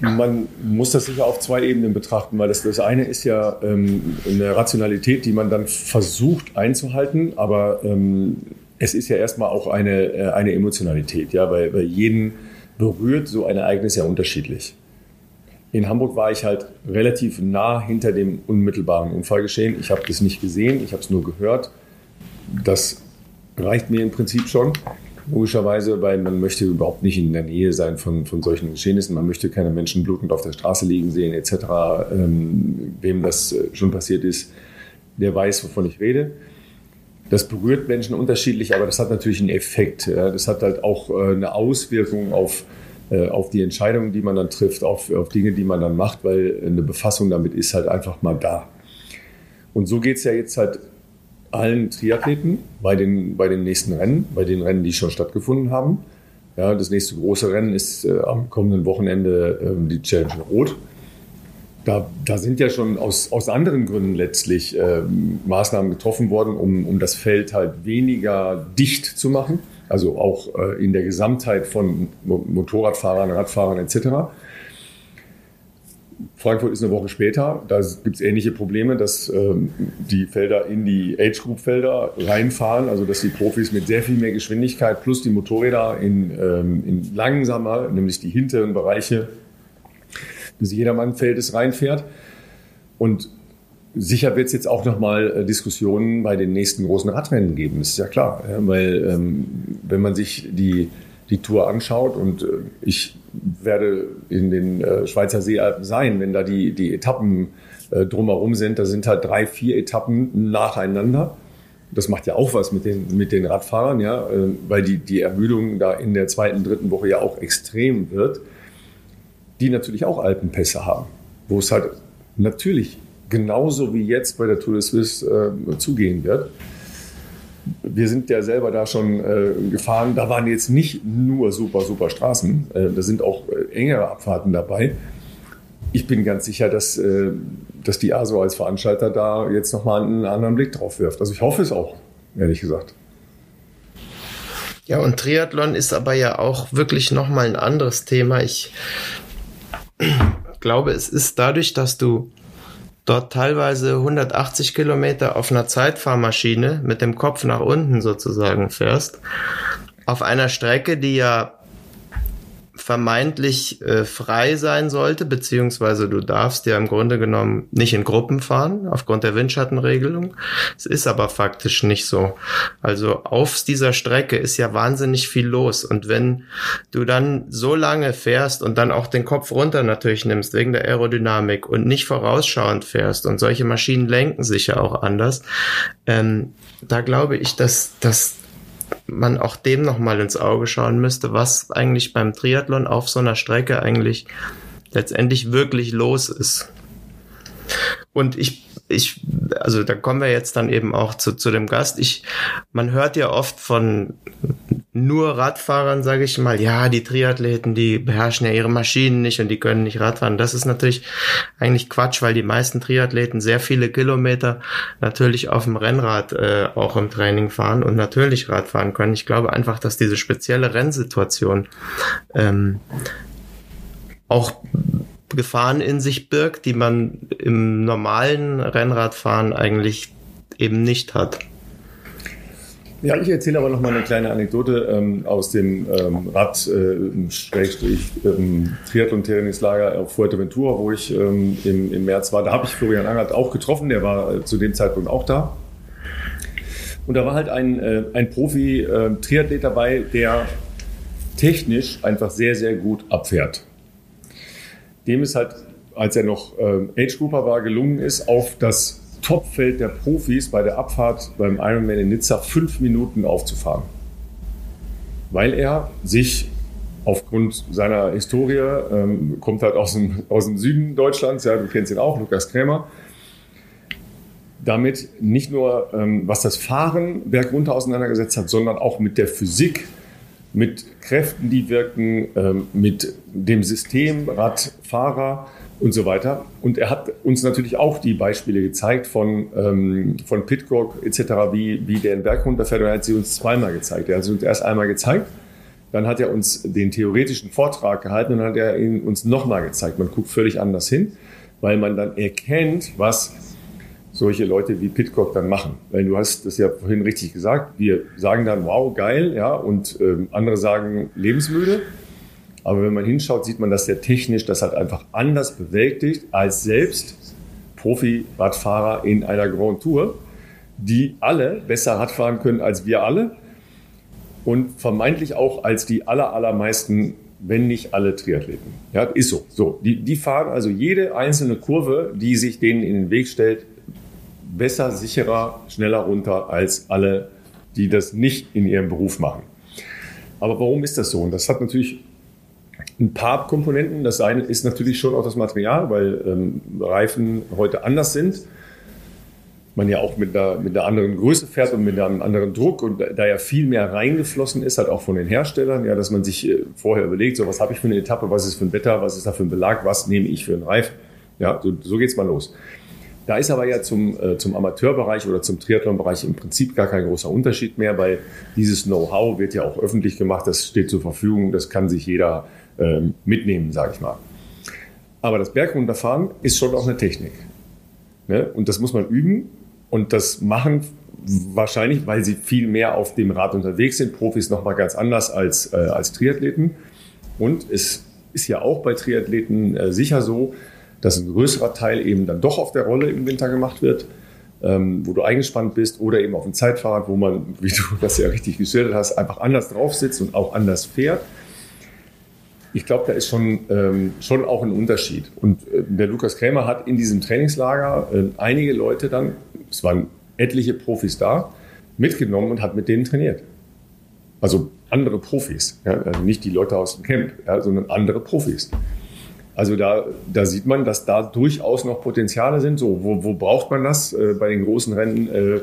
[0.00, 4.16] Man muss das sicher auf zwei Ebenen betrachten, weil das, das eine ist ja ähm,
[4.26, 8.36] eine Rationalität, die man dann versucht einzuhalten, aber ähm,
[8.78, 12.32] es ist ja erstmal auch eine, äh, eine Emotionalität, ja, weil, weil jeden
[12.78, 14.74] berührt so ein Ereignis ja unterschiedlich.
[15.72, 19.78] In Hamburg war ich halt relativ nah hinter dem unmittelbaren Unfallgeschehen.
[19.78, 21.70] Ich habe das nicht gesehen, ich habe es nur gehört.
[22.64, 23.02] Das
[23.56, 24.72] reicht mir im Prinzip schon
[25.32, 29.14] logischerweise, weil man möchte überhaupt nicht in der Nähe sein von, von solchen Geschehnissen.
[29.14, 31.52] Man möchte keine Menschen blutend auf der Straße liegen sehen etc.
[32.12, 34.52] Ähm, wem das äh, schon passiert ist,
[35.16, 36.32] der weiß, wovon ich rede.
[37.30, 40.08] Das berührt Menschen unterschiedlich, aber das hat natürlich einen Effekt.
[40.08, 42.64] Das hat halt auch äh, eine Auswirkung auf,
[43.10, 46.24] äh, auf die Entscheidungen, die man dann trifft, auf, auf Dinge, die man dann macht,
[46.24, 48.68] weil eine Befassung damit ist halt einfach mal da.
[49.74, 50.80] Und so geht es ja jetzt halt
[51.50, 55.98] allen Triathleten bei den, bei den nächsten Rennen, bei den Rennen, die schon stattgefunden haben.
[56.56, 60.76] Ja, das nächste große Rennen ist äh, am kommenden Wochenende äh, die Challenge Rot.
[61.84, 65.00] Da, da sind ja schon aus, aus anderen Gründen letztlich äh,
[65.46, 69.60] Maßnahmen getroffen worden, um, um das Feld halt weniger dicht zu machen.
[69.88, 74.30] Also auch äh, in der Gesamtheit von Motorradfahrern, Radfahrern etc.
[76.36, 77.62] Frankfurt ist eine Woche später.
[77.68, 83.20] Da gibt es ähnliche Probleme, dass ähm, die Felder in die Age-Group-Felder reinfahren, also dass
[83.20, 88.20] die Profis mit sehr viel mehr Geschwindigkeit plus die Motorräder in, ähm, in langsamer, nämlich
[88.20, 89.28] die hinteren Bereiche
[90.60, 92.04] des Jedermann-Feldes reinfährt.
[92.98, 93.30] Und
[93.94, 97.90] sicher wird es jetzt auch nochmal äh, Diskussionen bei den nächsten großen Radrennen geben, das
[97.90, 98.44] ist ja klar.
[98.58, 99.44] Weil ähm,
[99.82, 100.90] wenn man sich die
[101.30, 102.16] die Tour anschaut.
[102.16, 102.46] Und äh,
[102.82, 107.48] ich werde in den äh, Schweizer Seealpen sein, wenn da die, die Etappen
[107.90, 108.78] äh, drumherum sind.
[108.78, 111.36] Da sind halt drei, vier Etappen nacheinander.
[111.92, 114.24] Das macht ja auch was mit den, mit den Radfahrern, ja,
[114.68, 118.40] weil die, die Ermüdung da in der zweiten, dritten Woche ja auch extrem wird,
[119.58, 121.06] die natürlich auch Alpenpässe haben,
[121.48, 121.90] wo es halt
[122.36, 122.96] natürlich
[123.28, 126.50] genauso wie jetzt bei der Tour de Suisse äh, zugehen wird
[127.82, 130.14] wir sind ja selber da schon äh, gefahren.
[130.14, 132.70] Da waren jetzt nicht nur super, super Straßen.
[132.74, 134.96] Äh, da sind auch äh, engere Abfahrten dabei.
[135.92, 137.30] Ich bin ganz sicher, dass, äh,
[137.84, 141.20] dass die ASO als Veranstalter da jetzt nochmal einen anderen Blick drauf wirft.
[141.20, 141.96] Also ich hoffe es auch,
[142.36, 142.94] ehrlich gesagt.
[144.86, 148.42] Ja, und Triathlon ist aber ja auch wirklich nochmal ein anderes Thema.
[148.42, 148.72] Ich
[150.60, 152.30] glaube, es ist dadurch, dass du
[153.10, 159.20] dort teilweise 180 Kilometer auf einer Zeitfahrmaschine mit dem Kopf nach unten sozusagen fährst,
[160.06, 161.54] auf einer Strecke, die ja
[162.80, 168.40] vermeintlich äh, frei sein sollte, beziehungsweise du darfst ja im Grunde genommen nicht in Gruppen
[168.40, 170.34] fahren, aufgrund der Windschattenregelung.
[170.76, 172.36] Es ist aber faktisch nicht so.
[172.80, 175.84] Also auf dieser Strecke ist ja wahnsinnig viel los.
[175.84, 176.44] Und wenn
[176.90, 180.84] du dann so lange fährst und dann auch den Kopf runter natürlich nimmst, wegen der
[180.86, 185.42] Aerodynamik und nicht vorausschauend fährst und solche Maschinen lenken sich ja auch anders,
[186.06, 188.36] ähm, da glaube ich, dass, dass
[189.06, 193.34] man auch dem nochmal ins Auge schauen müsste, was eigentlich beim Triathlon auf so einer
[193.34, 194.26] Strecke eigentlich
[194.92, 196.72] letztendlich wirklich los ist.
[198.12, 199.20] Und ich ich,
[199.58, 201.98] also da kommen wir jetzt dann eben auch zu, zu dem Gast.
[201.98, 202.24] Ich,
[202.72, 204.14] man hört ja oft von
[204.92, 209.48] nur Radfahrern, sage ich mal, ja, die Triathleten, die beherrschen ja ihre Maschinen nicht und
[209.48, 210.36] die können nicht Radfahren.
[210.36, 211.04] Das ist natürlich
[211.58, 214.60] eigentlich Quatsch, weil die meisten Triathleten sehr viele Kilometer
[215.00, 219.12] natürlich auf dem Rennrad äh, auch im Training fahren und natürlich Radfahren können.
[219.12, 221.68] Ich glaube einfach, dass diese spezielle Rennsituation
[222.34, 222.80] ähm,
[224.26, 224.62] auch
[225.36, 230.12] Gefahren in sich birgt, die man im normalen Rennradfahren eigentlich
[230.58, 231.38] eben nicht hat.
[233.02, 236.96] Ja, ich erzähle aber noch mal eine kleine Anekdote ähm, aus dem ähm, Rad äh,
[236.96, 242.44] ähm, Triathlon-Trainingslager auf Fuerteventura, wo ich ähm, im, im März war.
[242.44, 245.56] Da habe ich Florian Angert auch getroffen, der war äh, zu dem Zeitpunkt auch da.
[247.06, 250.46] Und da war halt ein, äh, ein Profi-Triathlet äh, dabei, der
[251.38, 253.64] technisch einfach sehr, sehr gut abfährt
[255.06, 255.54] dem es halt,
[255.94, 260.62] als er noch ähm, Age Grouper war, gelungen ist, auf das Topfeld der Profis bei
[260.62, 263.82] der Abfahrt beim Ironman in Nizza fünf Minuten aufzufahren.
[265.30, 266.50] Weil er sich
[267.04, 268.58] aufgrund seiner Historie,
[268.92, 272.48] ähm, kommt halt aus dem, aus dem Süden Deutschlands, ja, du kennst ihn auch, Lukas
[272.48, 272.88] Krämer,
[274.64, 279.86] damit nicht nur ähm, was das Fahren bergunter auseinandergesetzt hat, sondern auch mit der Physik
[280.52, 285.46] mit Kräften, die wirken, ähm, mit dem System, Radfahrer
[285.78, 286.44] und so weiter.
[286.60, 291.20] Und er hat uns natürlich auch die Beispiele gezeigt von, ähm, von Pitcock etc.,
[291.52, 292.82] wie, wie der in Berg runterfährt.
[292.82, 294.08] Und er hat sie uns zweimal gezeigt.
[294.08, 295.26] Er hat sie uns erst einmal gezeigt,
[295.92, 299.64] dann hat er uns den theoretischen Vortrag gehalten und dann hat er ihn uns nochmal
[299.64, 299.98] gezeigt.
[299.98, 301.12] Man guckt völlig anders hin,
[301.60, 303.49] weil man dann erkennt, was
[304.20, 305.78] solche Leute wie Pitcock dann machen.
[305.90, 307.78] Weil du hast das ja vorhin richtig gesagt.
[307.78, 311.80] Wir sagen dann, wow, geil, ja, und ähm, andere sagen lebensmüde.
[312.62, 316.62] Aber wenn man hinschaut, sieht man, dass der technisch das halt einfach anders bewältigt als
[316.62, 317.34] selbst
[317.76, 320.18] Profi-Radfahrer in einer Grand Tour,
[320.76, 323.36] die alle besser Radfahren können als wir alle
[324.44, 328.70] und vermeintlich auch als die aller, allermeisten, wenn nicht alle Triathleten.
[328.92, 329.46] Ja, ist so.
[329.48, 333.64] So, die, die fahren also jede einzelne Kurve, die sich denen in den Weg stellt,
[334.56, 337.30] besser, sicherer, schneller runter als alle,
[337.76, 339.42] die das nicht in ihrem Beruf machen.
[340.40, 341.22] Aber warum ist das so?
[341.22, 342.00] Und das hat natürlich
[342.98, 344.04] ein paar Komponenten.
[344.04, 348.40] Das eine ist natürlich schon auch das Material, weil ähm, Reifen heute anders sind.
[349.76, 352.82] Man ja auch mit einer, mit einer anderen Größe fährt und mit einem anderen Druck
[352.82, 356.24] und da ja viel mehr reingeflossen ist, halt auch von den Herstellern, ja, dass man
[356.24, 358.72] sich äh, vorher überlegt, so was habe ich für eine Etappe, was ist für ein
[358.72, 360.94] Wetter, was ist da für ein Belag, was nehme ich für einen Reifen.
[361.38, 362.54] Ja, so, so es mal los.
[363.26, 367.04] Da ist aber ja zum, äh, zum Amateurbereich oder zum Triathlonbereich im Prinzip gar kein
[367.04, 368.18] großer Unterschied mehr, weil
[368.56, 372.46] dieses Know-how wird ja auch öffentlich gemacht, das steht zur Verfügung, das kann sich jeder
[372.78, 374.16] äh, mitnehmen, sage ich mal.
[375.22, 377.32] Aber das Bergunterfahren ist schon auch eine Technik.
[378.26, 378.48] Ne?
[378.54, 379.50] Und das muss man üben
[379.90, 380.82] und das machen
[381.26, 384.16] wahrscheinlich, weil sie viel mehr auf dem Rad unterwegs sind.
[384.16, 386.72] Profis noch mal ganz anders als, äh, als Triathleten.
[387.38, 390.54] Und es ist ja auch bei Triathleten äh, sicher so,
[391.00, 394.04] dass ein größerer Teil eben dann doch auf der Rolle im Winter gemacht wird,
[394.62, 398.18] ähm, wo du eingespannt bist oder eben auf dem Zeitfahrrad, wo man, wie du das
[398.18, 401.22] ja richtig geschildert hast, einfach anders drauf sitzt und auch anders fährt.
[402.72, 405.32] Ich glaube, da ist schon, ähm, schon auch ein Unterschied.
[405.36, 409.32] Und äh, der Lukas Krämer hat in diesem Trainingslager äh, einige Leute dann,
[409.70, 411.52] es waren etliche Profis da,
[411.98, 413.42] mitgenommen und hat mit denen trainiert.
[414.40, 418.70] Also andere Profis, ja, also nicht die Leute aus dem Camp, ja, sondern andere Profis.
[419.60, 422.78] Also da, da sieht man, dass da durchaus noch Potenziale sind.
[422.78, 424.14] So, wo, wo braucht man das?
[424.14, 425.60] Äh, bei den großen Rennen äh,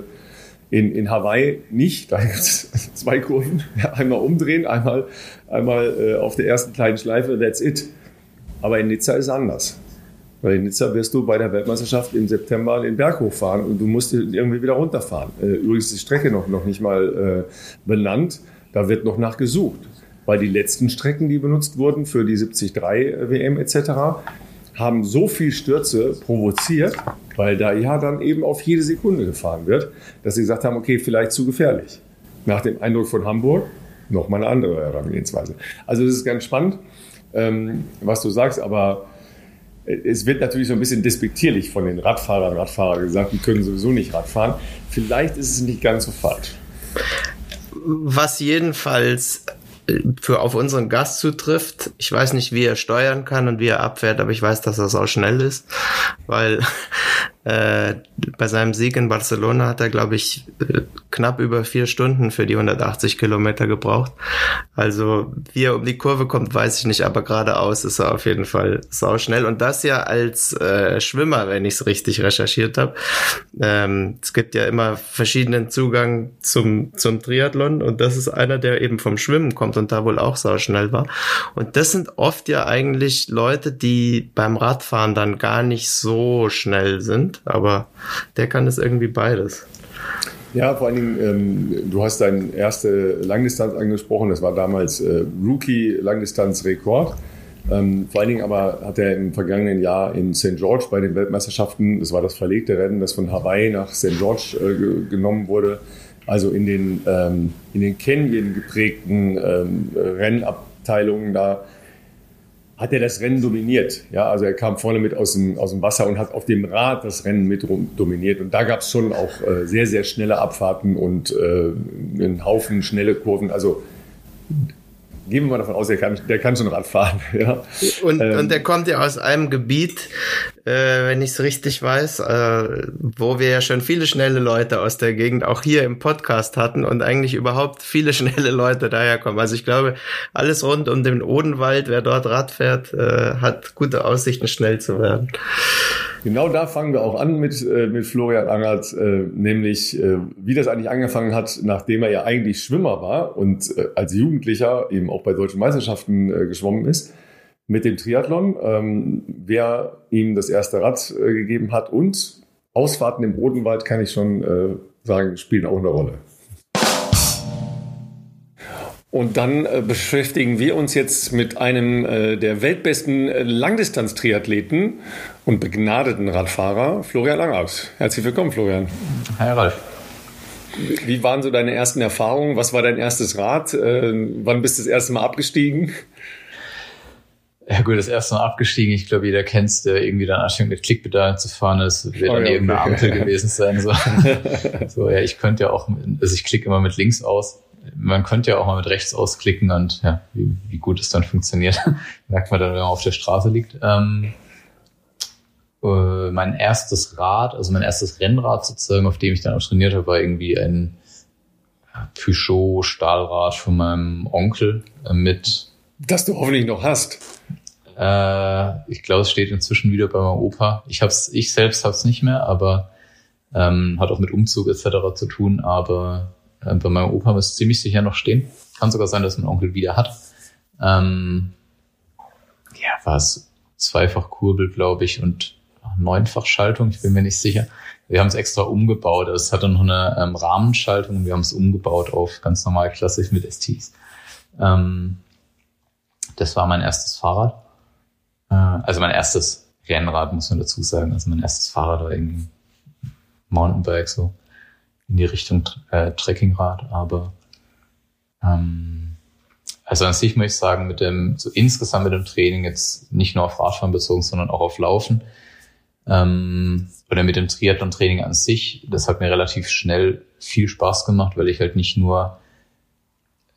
[0.69, 2.11] in, in Hawaii nicht.
[2.11, 3.63] Da gibt es zwei Kurven.
[3.93, 5.05] Einmal umdrehen, einmal,
[5.47, 7.89] einmal äh, auf der ersten kleinen Schleife, that's it.
[8.61, 9.79] Aber in Nizza ist anders.
[10.43, 13.87] Weil in Nizza wirst du bei der Weltmeisterschaft im September den Berg hochfahren und du
[13.87, 15.31] musst irgendwie wieder runterfahren.
[15.41, 17.51] Äh, übrigens ist die Strecke noch, noch nicht mal äh,
[17.87, 18.41] benannt.
[18.73, 19.86] Da wird noch nachgesucht
[20.27, 24.19] weil die letzten Strecken, die benutzt wurden für die 73 WM etc.,
[24.75, 26.95] haben so viel Stürze provoziert,
[27.35, 30.99] weil da ja dann eben auf jede Sekunde gefahren wird, dass sie gesagt haben, okay,
[30.99, 31.99] vielleicht zu gefährlich.
[32.45, 33.65] Nach dem Eindruck von Hamburg
[34.09, 35.55] noch mal eine andere Herangehensweise.
[35.87, 36.77] Also es ist ganz spannend,
[37.33, 39.07] ähm, was du sagst, aber
[39.85, 43.91] es wird natürlich so ein bisschen despektierlich von den Radfahrern Radfahrern gesagt, die können sowieso
[43.91, 44.55] nicht Radfahren.
[44.89, 46.55] Vielleicht ist es nicht ganz so falsch.
[47.73, 49.45] Was jedenfalls
[50.21, 51.91] für auf unseren Gast zutrifft.
[51.97, 54.77] Ich weiß nicht, wie er steuern kann und wie er abfährt, aber ich weiß, dass
[54.77, 55.65] er auch schnell ist,
[56.25, 56.59] weil
[57.47, 57.95] äh,
[58.37, 60.81] bei seinem Sieg in Barcelona hat er, glaube ich, äh,
[61.11, 64.11] knapp über vier Stunden für die 180 Kilometer gebraucht.
[64.75, 68.25] Also wie er um die Kurve kommt, weiß ich nicht, aber geradeaus ist er auf
[68.25, 69.45] jeden Fall sau schnell.
[69.45, 72.95] Und das ja als äh, Schwimmer, wenn ich es richtig recherchiert habe.
[73.61, 78.81] Ähm, es gibt ja immer verschiedenen Zugang zum, zum Triathlon und das ist einer, der
[78.81, 81.07] eben vom Schwimmen kommt und da wohl auch sau schnell war.
[81.55, 86.99] Und das sind oft ja eigentlich Leute, die beim Radfahren dann gar nicht so schnell
[86.99, 87.87] sind, aber
[88.35, 89.65] der kann es irgendwie beides.
[90.53, 94.29] Ja, vor allen Dingen, ähm, du hast deine erste Langdistanz angesprochen.
[94.29, 97.15] Das war damals äh, Rookie-Langdistanz-Rekord.
[97.69, 100.55] Ähm, vor allen Dingen aber hat er im vergangenen Jahr in St.
[100.55, 104.17] George bei den Weltmeisterschaften, das war das verlegte Rennen, das von Hawaii nach St.
[104.17, 105.79] George äh, genommen wurde,
[106.25, 111.65] also in den, ähm, in den Canyon geprägten ähm, Rennabteilungen da
[112.77, 114.03] hat er das Rennen dominiert.
[114.11, 116.63] Ja, also er kam vorne mit aus dem, aus dem Wasser und hat auf dem
[116.65, 117.65] Rad das Rennen mit
[117.97, 118.39] dominiert.
[118.39, 121.35] Und da gab es schon auch äh, sehr, sehr schnelle Abfahrten und äh,
[122.23, 123.49] einen Haufen schnelle Kurven.
[123.49, 123.81] Also
[125.27, 127.19] gehen wir mal davon aus, der kann, der kann schon Rad fahren.
[127.33, 127.63] Ja.
[128.03, 130.09] Und, ähm, und der kommt ja aus einem Gebiet,
[130.67, 134.97] äh, wenn ich es richtig weiß, äh, wo wir ja schon viele schnelle Leute aus
[134.97, 139.39] der Gegend auch hier im Podcast hatten und eigentlich überhaupt viele schnelle Leute daherkommen.
[139.39, 139.95] Also ich glaube,
[140.33, 144.99] alles rund um den Odenwald, wer dort Rad fährt, äh, hat gute Aussichten, schnell zu
[144.99, 145.29] werden.
[146.23, 150.55] Genau da fangen wir auch an mit, äh, mit Florian Angert, äh, nämlich äh, wie
[150.55, 155.23] das eigentlich angefangen hat, nachdem er ja eigentlich Schwimmer war und als Jugendlicher eben auch
[155.23, 157.13] bei deutschen Meisterschaften geschwommen ist,
[157.67, 162.41] mit dem Triathlon, ähm, wer ihm das erste Rad äh, gegeben hat und
[162.73, 166.13] Ausfahrten im Bodenwald, kann ich schon äh, sagen, spielen auch eine Rolle.
[169.09, 174.99] Und dann äh, beschäftigen wir uns jetzt mit einem äh, der weltbesten äh, Langdistanz-Triathleten
[175.45, 177.89] und begnadeten Radfahrer, Florian Langhaus.
[177.97, 178.87] Herzlich willkommen, Florian.
[179.39, 179.81] Hi, Ralf.
[181.05, 182.55] Wie waren so deine ersten Erfahrungen?
[182.55, 183.73] Was war dein erstes Rad?
[183.73, 185.93] Äh, wann bist du das erste Mal abgestiegen?
[187.69, 188.93] Ja gut, das erste Mal abgestiegen.
[188.93, 191.79] Ich glaube, jeder kennt es, der irgendwie dann anfängt mit Klickpedalen zu fahren.
[191.79, 192.91] Das wird oh, dann ja, irgendeine okay.
[192.93, 193.81] Ampel gewesen sein.
[193.81, 193.91] So.
[194.87, 195.89] so, ja, ich könnte ja auch,
[196.21, 197.63] also ich klicke immer mit links aus
[197.95, 201.23] man könnte ja auch mal mit rechts ausklicken und ja, wie, wie gut es dann
[201.23, 201.79] funktioniert,
[202.27, 203.77] merkt man dann, wenn man auf der Straße liegt.
[203.81, 204.33] Ähm,
[205.83, 209.93] äh, mein erstes Rad, also mein erstes Rennrad sozusagen, auf dem ich dann auch trainiert
[209.93, 210.97] habe, war irgendwie ein
[212.13, 215.67] Peugeot Stahlrad von meinem Onkel äh, mit.
[215.99, 217.19] Das du hoffentlich noch hast.
[217.97, 220.83] Äh, ich glaube, es steht inzwischen wieder bei meinem Opa.
[220.87, 222.91] Ich hab's, ich selbst hab's nicht mehr, aber
[223.53, 225.15] ähm, hat auch mit Umzug etc.
[225.15, 228.47] zu tun, aber äh, bei meinem Opa muss ziemlich sicher noch stehen.
[228.79, 230.15] Kann sogar sein, dass mein Onkel wieder hat.
[230.79, 231.53] Ähm,
[232.75, 235.55] ja, war es zweifach Kurbel, glaube ich, und
[235.97, 236.89] neunfach Schaltung.
[236.89, 237.67] Ich bin mir nicht sicher.
[238.07, 239.27] Wir haben es extra umgebaut.
[239.29, 243.31] Es hatte noch eine ähm, Rahmenschaltung und wir haben es umgebaut auf ganz normal klassisch
[243.31, 243.93] mit STs.
[244.59, 245.17] Ähm,
[246.35, 247.66] das war mein erstes Fahrrad.
[248.49, 251.13] Äh, also mein erstes Rennrad, muss man dazu sagen.
[251.13, 252.47] Also mein erstes Fahrrad war irgendwie
[253.49, 254.33] Mountainbike so
[255.07, 257.33] in die Richtung äh, Trekkingrad, aber
[258.43, 259.15] ähm,
[259.85, 263.35] also an sich muss ich sagen, mit dem, so insgesamt mit dem Training jetzt nicht
[263.35, 265.23] nur auf Radfahren bezogen, sondern auch auf Laufen,
[266.05, 271.37] ähm, oder mit dem Triathlon-Training an sich, das hat mir relativ schnell viel Spaß gemacht,
[271.37, 272.39] weil ich halt nicht nur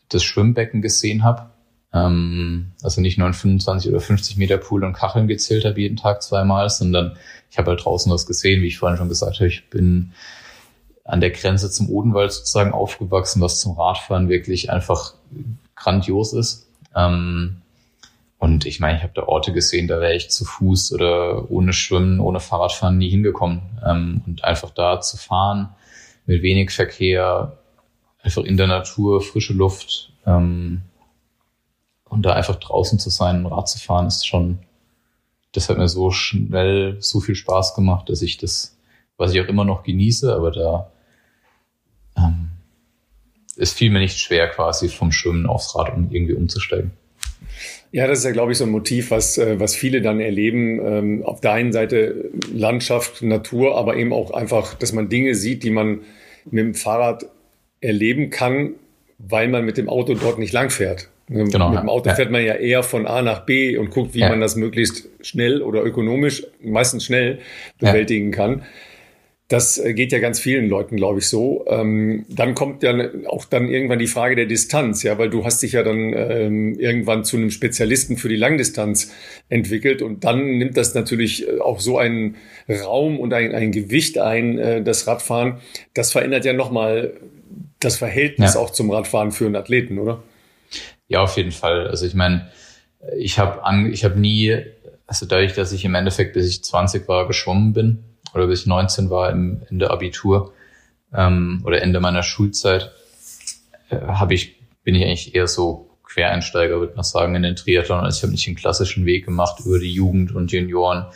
[0.09, 1.49] das Schwimmbecken gesehen habe,
[1.92, 5.96] ähm, also nicht nur ein 25 oder 50 Meter Pool und Kacheln gezählt habe jeden
[5.96, 7.16] Tag zweimal, sondern
[7.50, 10.12] ich habe halt draußen was gesehen, wie ich vorhin schon gesagt habe, ich bin
[11.05, 15.14] an der Grenze zum Odenwald sozusagen aufgewachsen, was zum Radfahren wirklich einfach
[15.74, 16.68] grandios ist.
[16.94, 17.62] Ähm,
[18.38, 21.72] und ich meine, ich habe da Orte gesehen, da wäre ich zu Fuß oder ohne
[21.72, 23.62] Schwimmen, ohne Fahrradfahren nie hingekommen.
[23.85, 25.70] Ähm, und einfach da zu fahren,
[26.26, 27.59] mit wenig Verkehr,
[28.22, 30.83] einfach in der Natur, frische Luft ähm,
[32.10, 34.58] und da einfach draußen zu sein, Rad zu fahren, ist schon,
[35.52, 38.76] das hat mir so schnell so viel Spaß gemacht, dass ich das,
[39.16, 40.92] was ich auch immer noch genieße, aber da
[42.16, 42.50] ähm,
[43.56, 46.90] es fiel mir nicht schwer, quasi vom Schwimmen aufs Rad um irgendwie umzusteigen.
[47.92, 50.80] Ja, das ist ja, glaube ich, so ein Motiv, was, äh, was viele dann erleben.
[50.84, 55.62] Ähm, auf der einen Seite Landschaft, Natur, aber eben auch einfach, dass man Dinge sieht,
[55.62, 56.00] die man
[56.44, 57.26] mit dem Fahrrad
[57.80, 58.74] erleben kann,
[59.18, 61.08] weil man mit dem Auto dort nicht langfährt.
[61.32, 62.16] Ne, genau, mit dem Auto ja.
[62.16, 64.28] fährt man ja eher von A nach B und guckt, wie ja.
[64.28, 67.38] man das möglichst schnell oder ökonomisch, meistens schnell
[67.78, 68.36] bewältigen ja.
[68.36, 68.62] kann.
[69.46, 71.64] Das äh, geht ja ganz vielen Leuten, glaube ich, so.
[71.68, 72.94] Ähm, dann kommt ja
[73.28, 76.74] auch dann irgendwann die Frage der Distanz, ja, weil du hast dich ja dann ähm,
[76.80, 79.12] irgendwann zu einem Spezialisten für die Langdistanz
[79.48, 82.38] entwickelt und dann nimmt das natürlich äh, auch so einen
[82.68, 85.58] Raum und ein, ein Gewicht ein, äh, das Radfahren.
[85.94, 87.12] Das verändert ja nochmal
[87.78, 88.60] das Verhältnis ja.
[88.60, 90.24] auch zum Radfahren für einen Athleten, oder?
[91.10, 91.88] Ja, auf jeden Fall.
[91.88, 92.48] Also ich meine,
[93.18, 94.56] ich habe ich habe nie,
[95.08, 98.66] also dadurch, dass ich im Endeffekt bis ich 20 war geschwommen bin, oder bis ich
[98.66, 100.52] 19 war im Ende Abitur
[101.12, 102.92] ähm, oder Ende meiner Schulzeit,
[103.90, 108.04] äh, habe ich, bin ich eigentlich eher so Quereinsteiger, würde man sagen, in den Triathlon.
[108.04, 111.06] Also ich habe nicht den klassischen Weg gemacht über die Jugend und Junioren,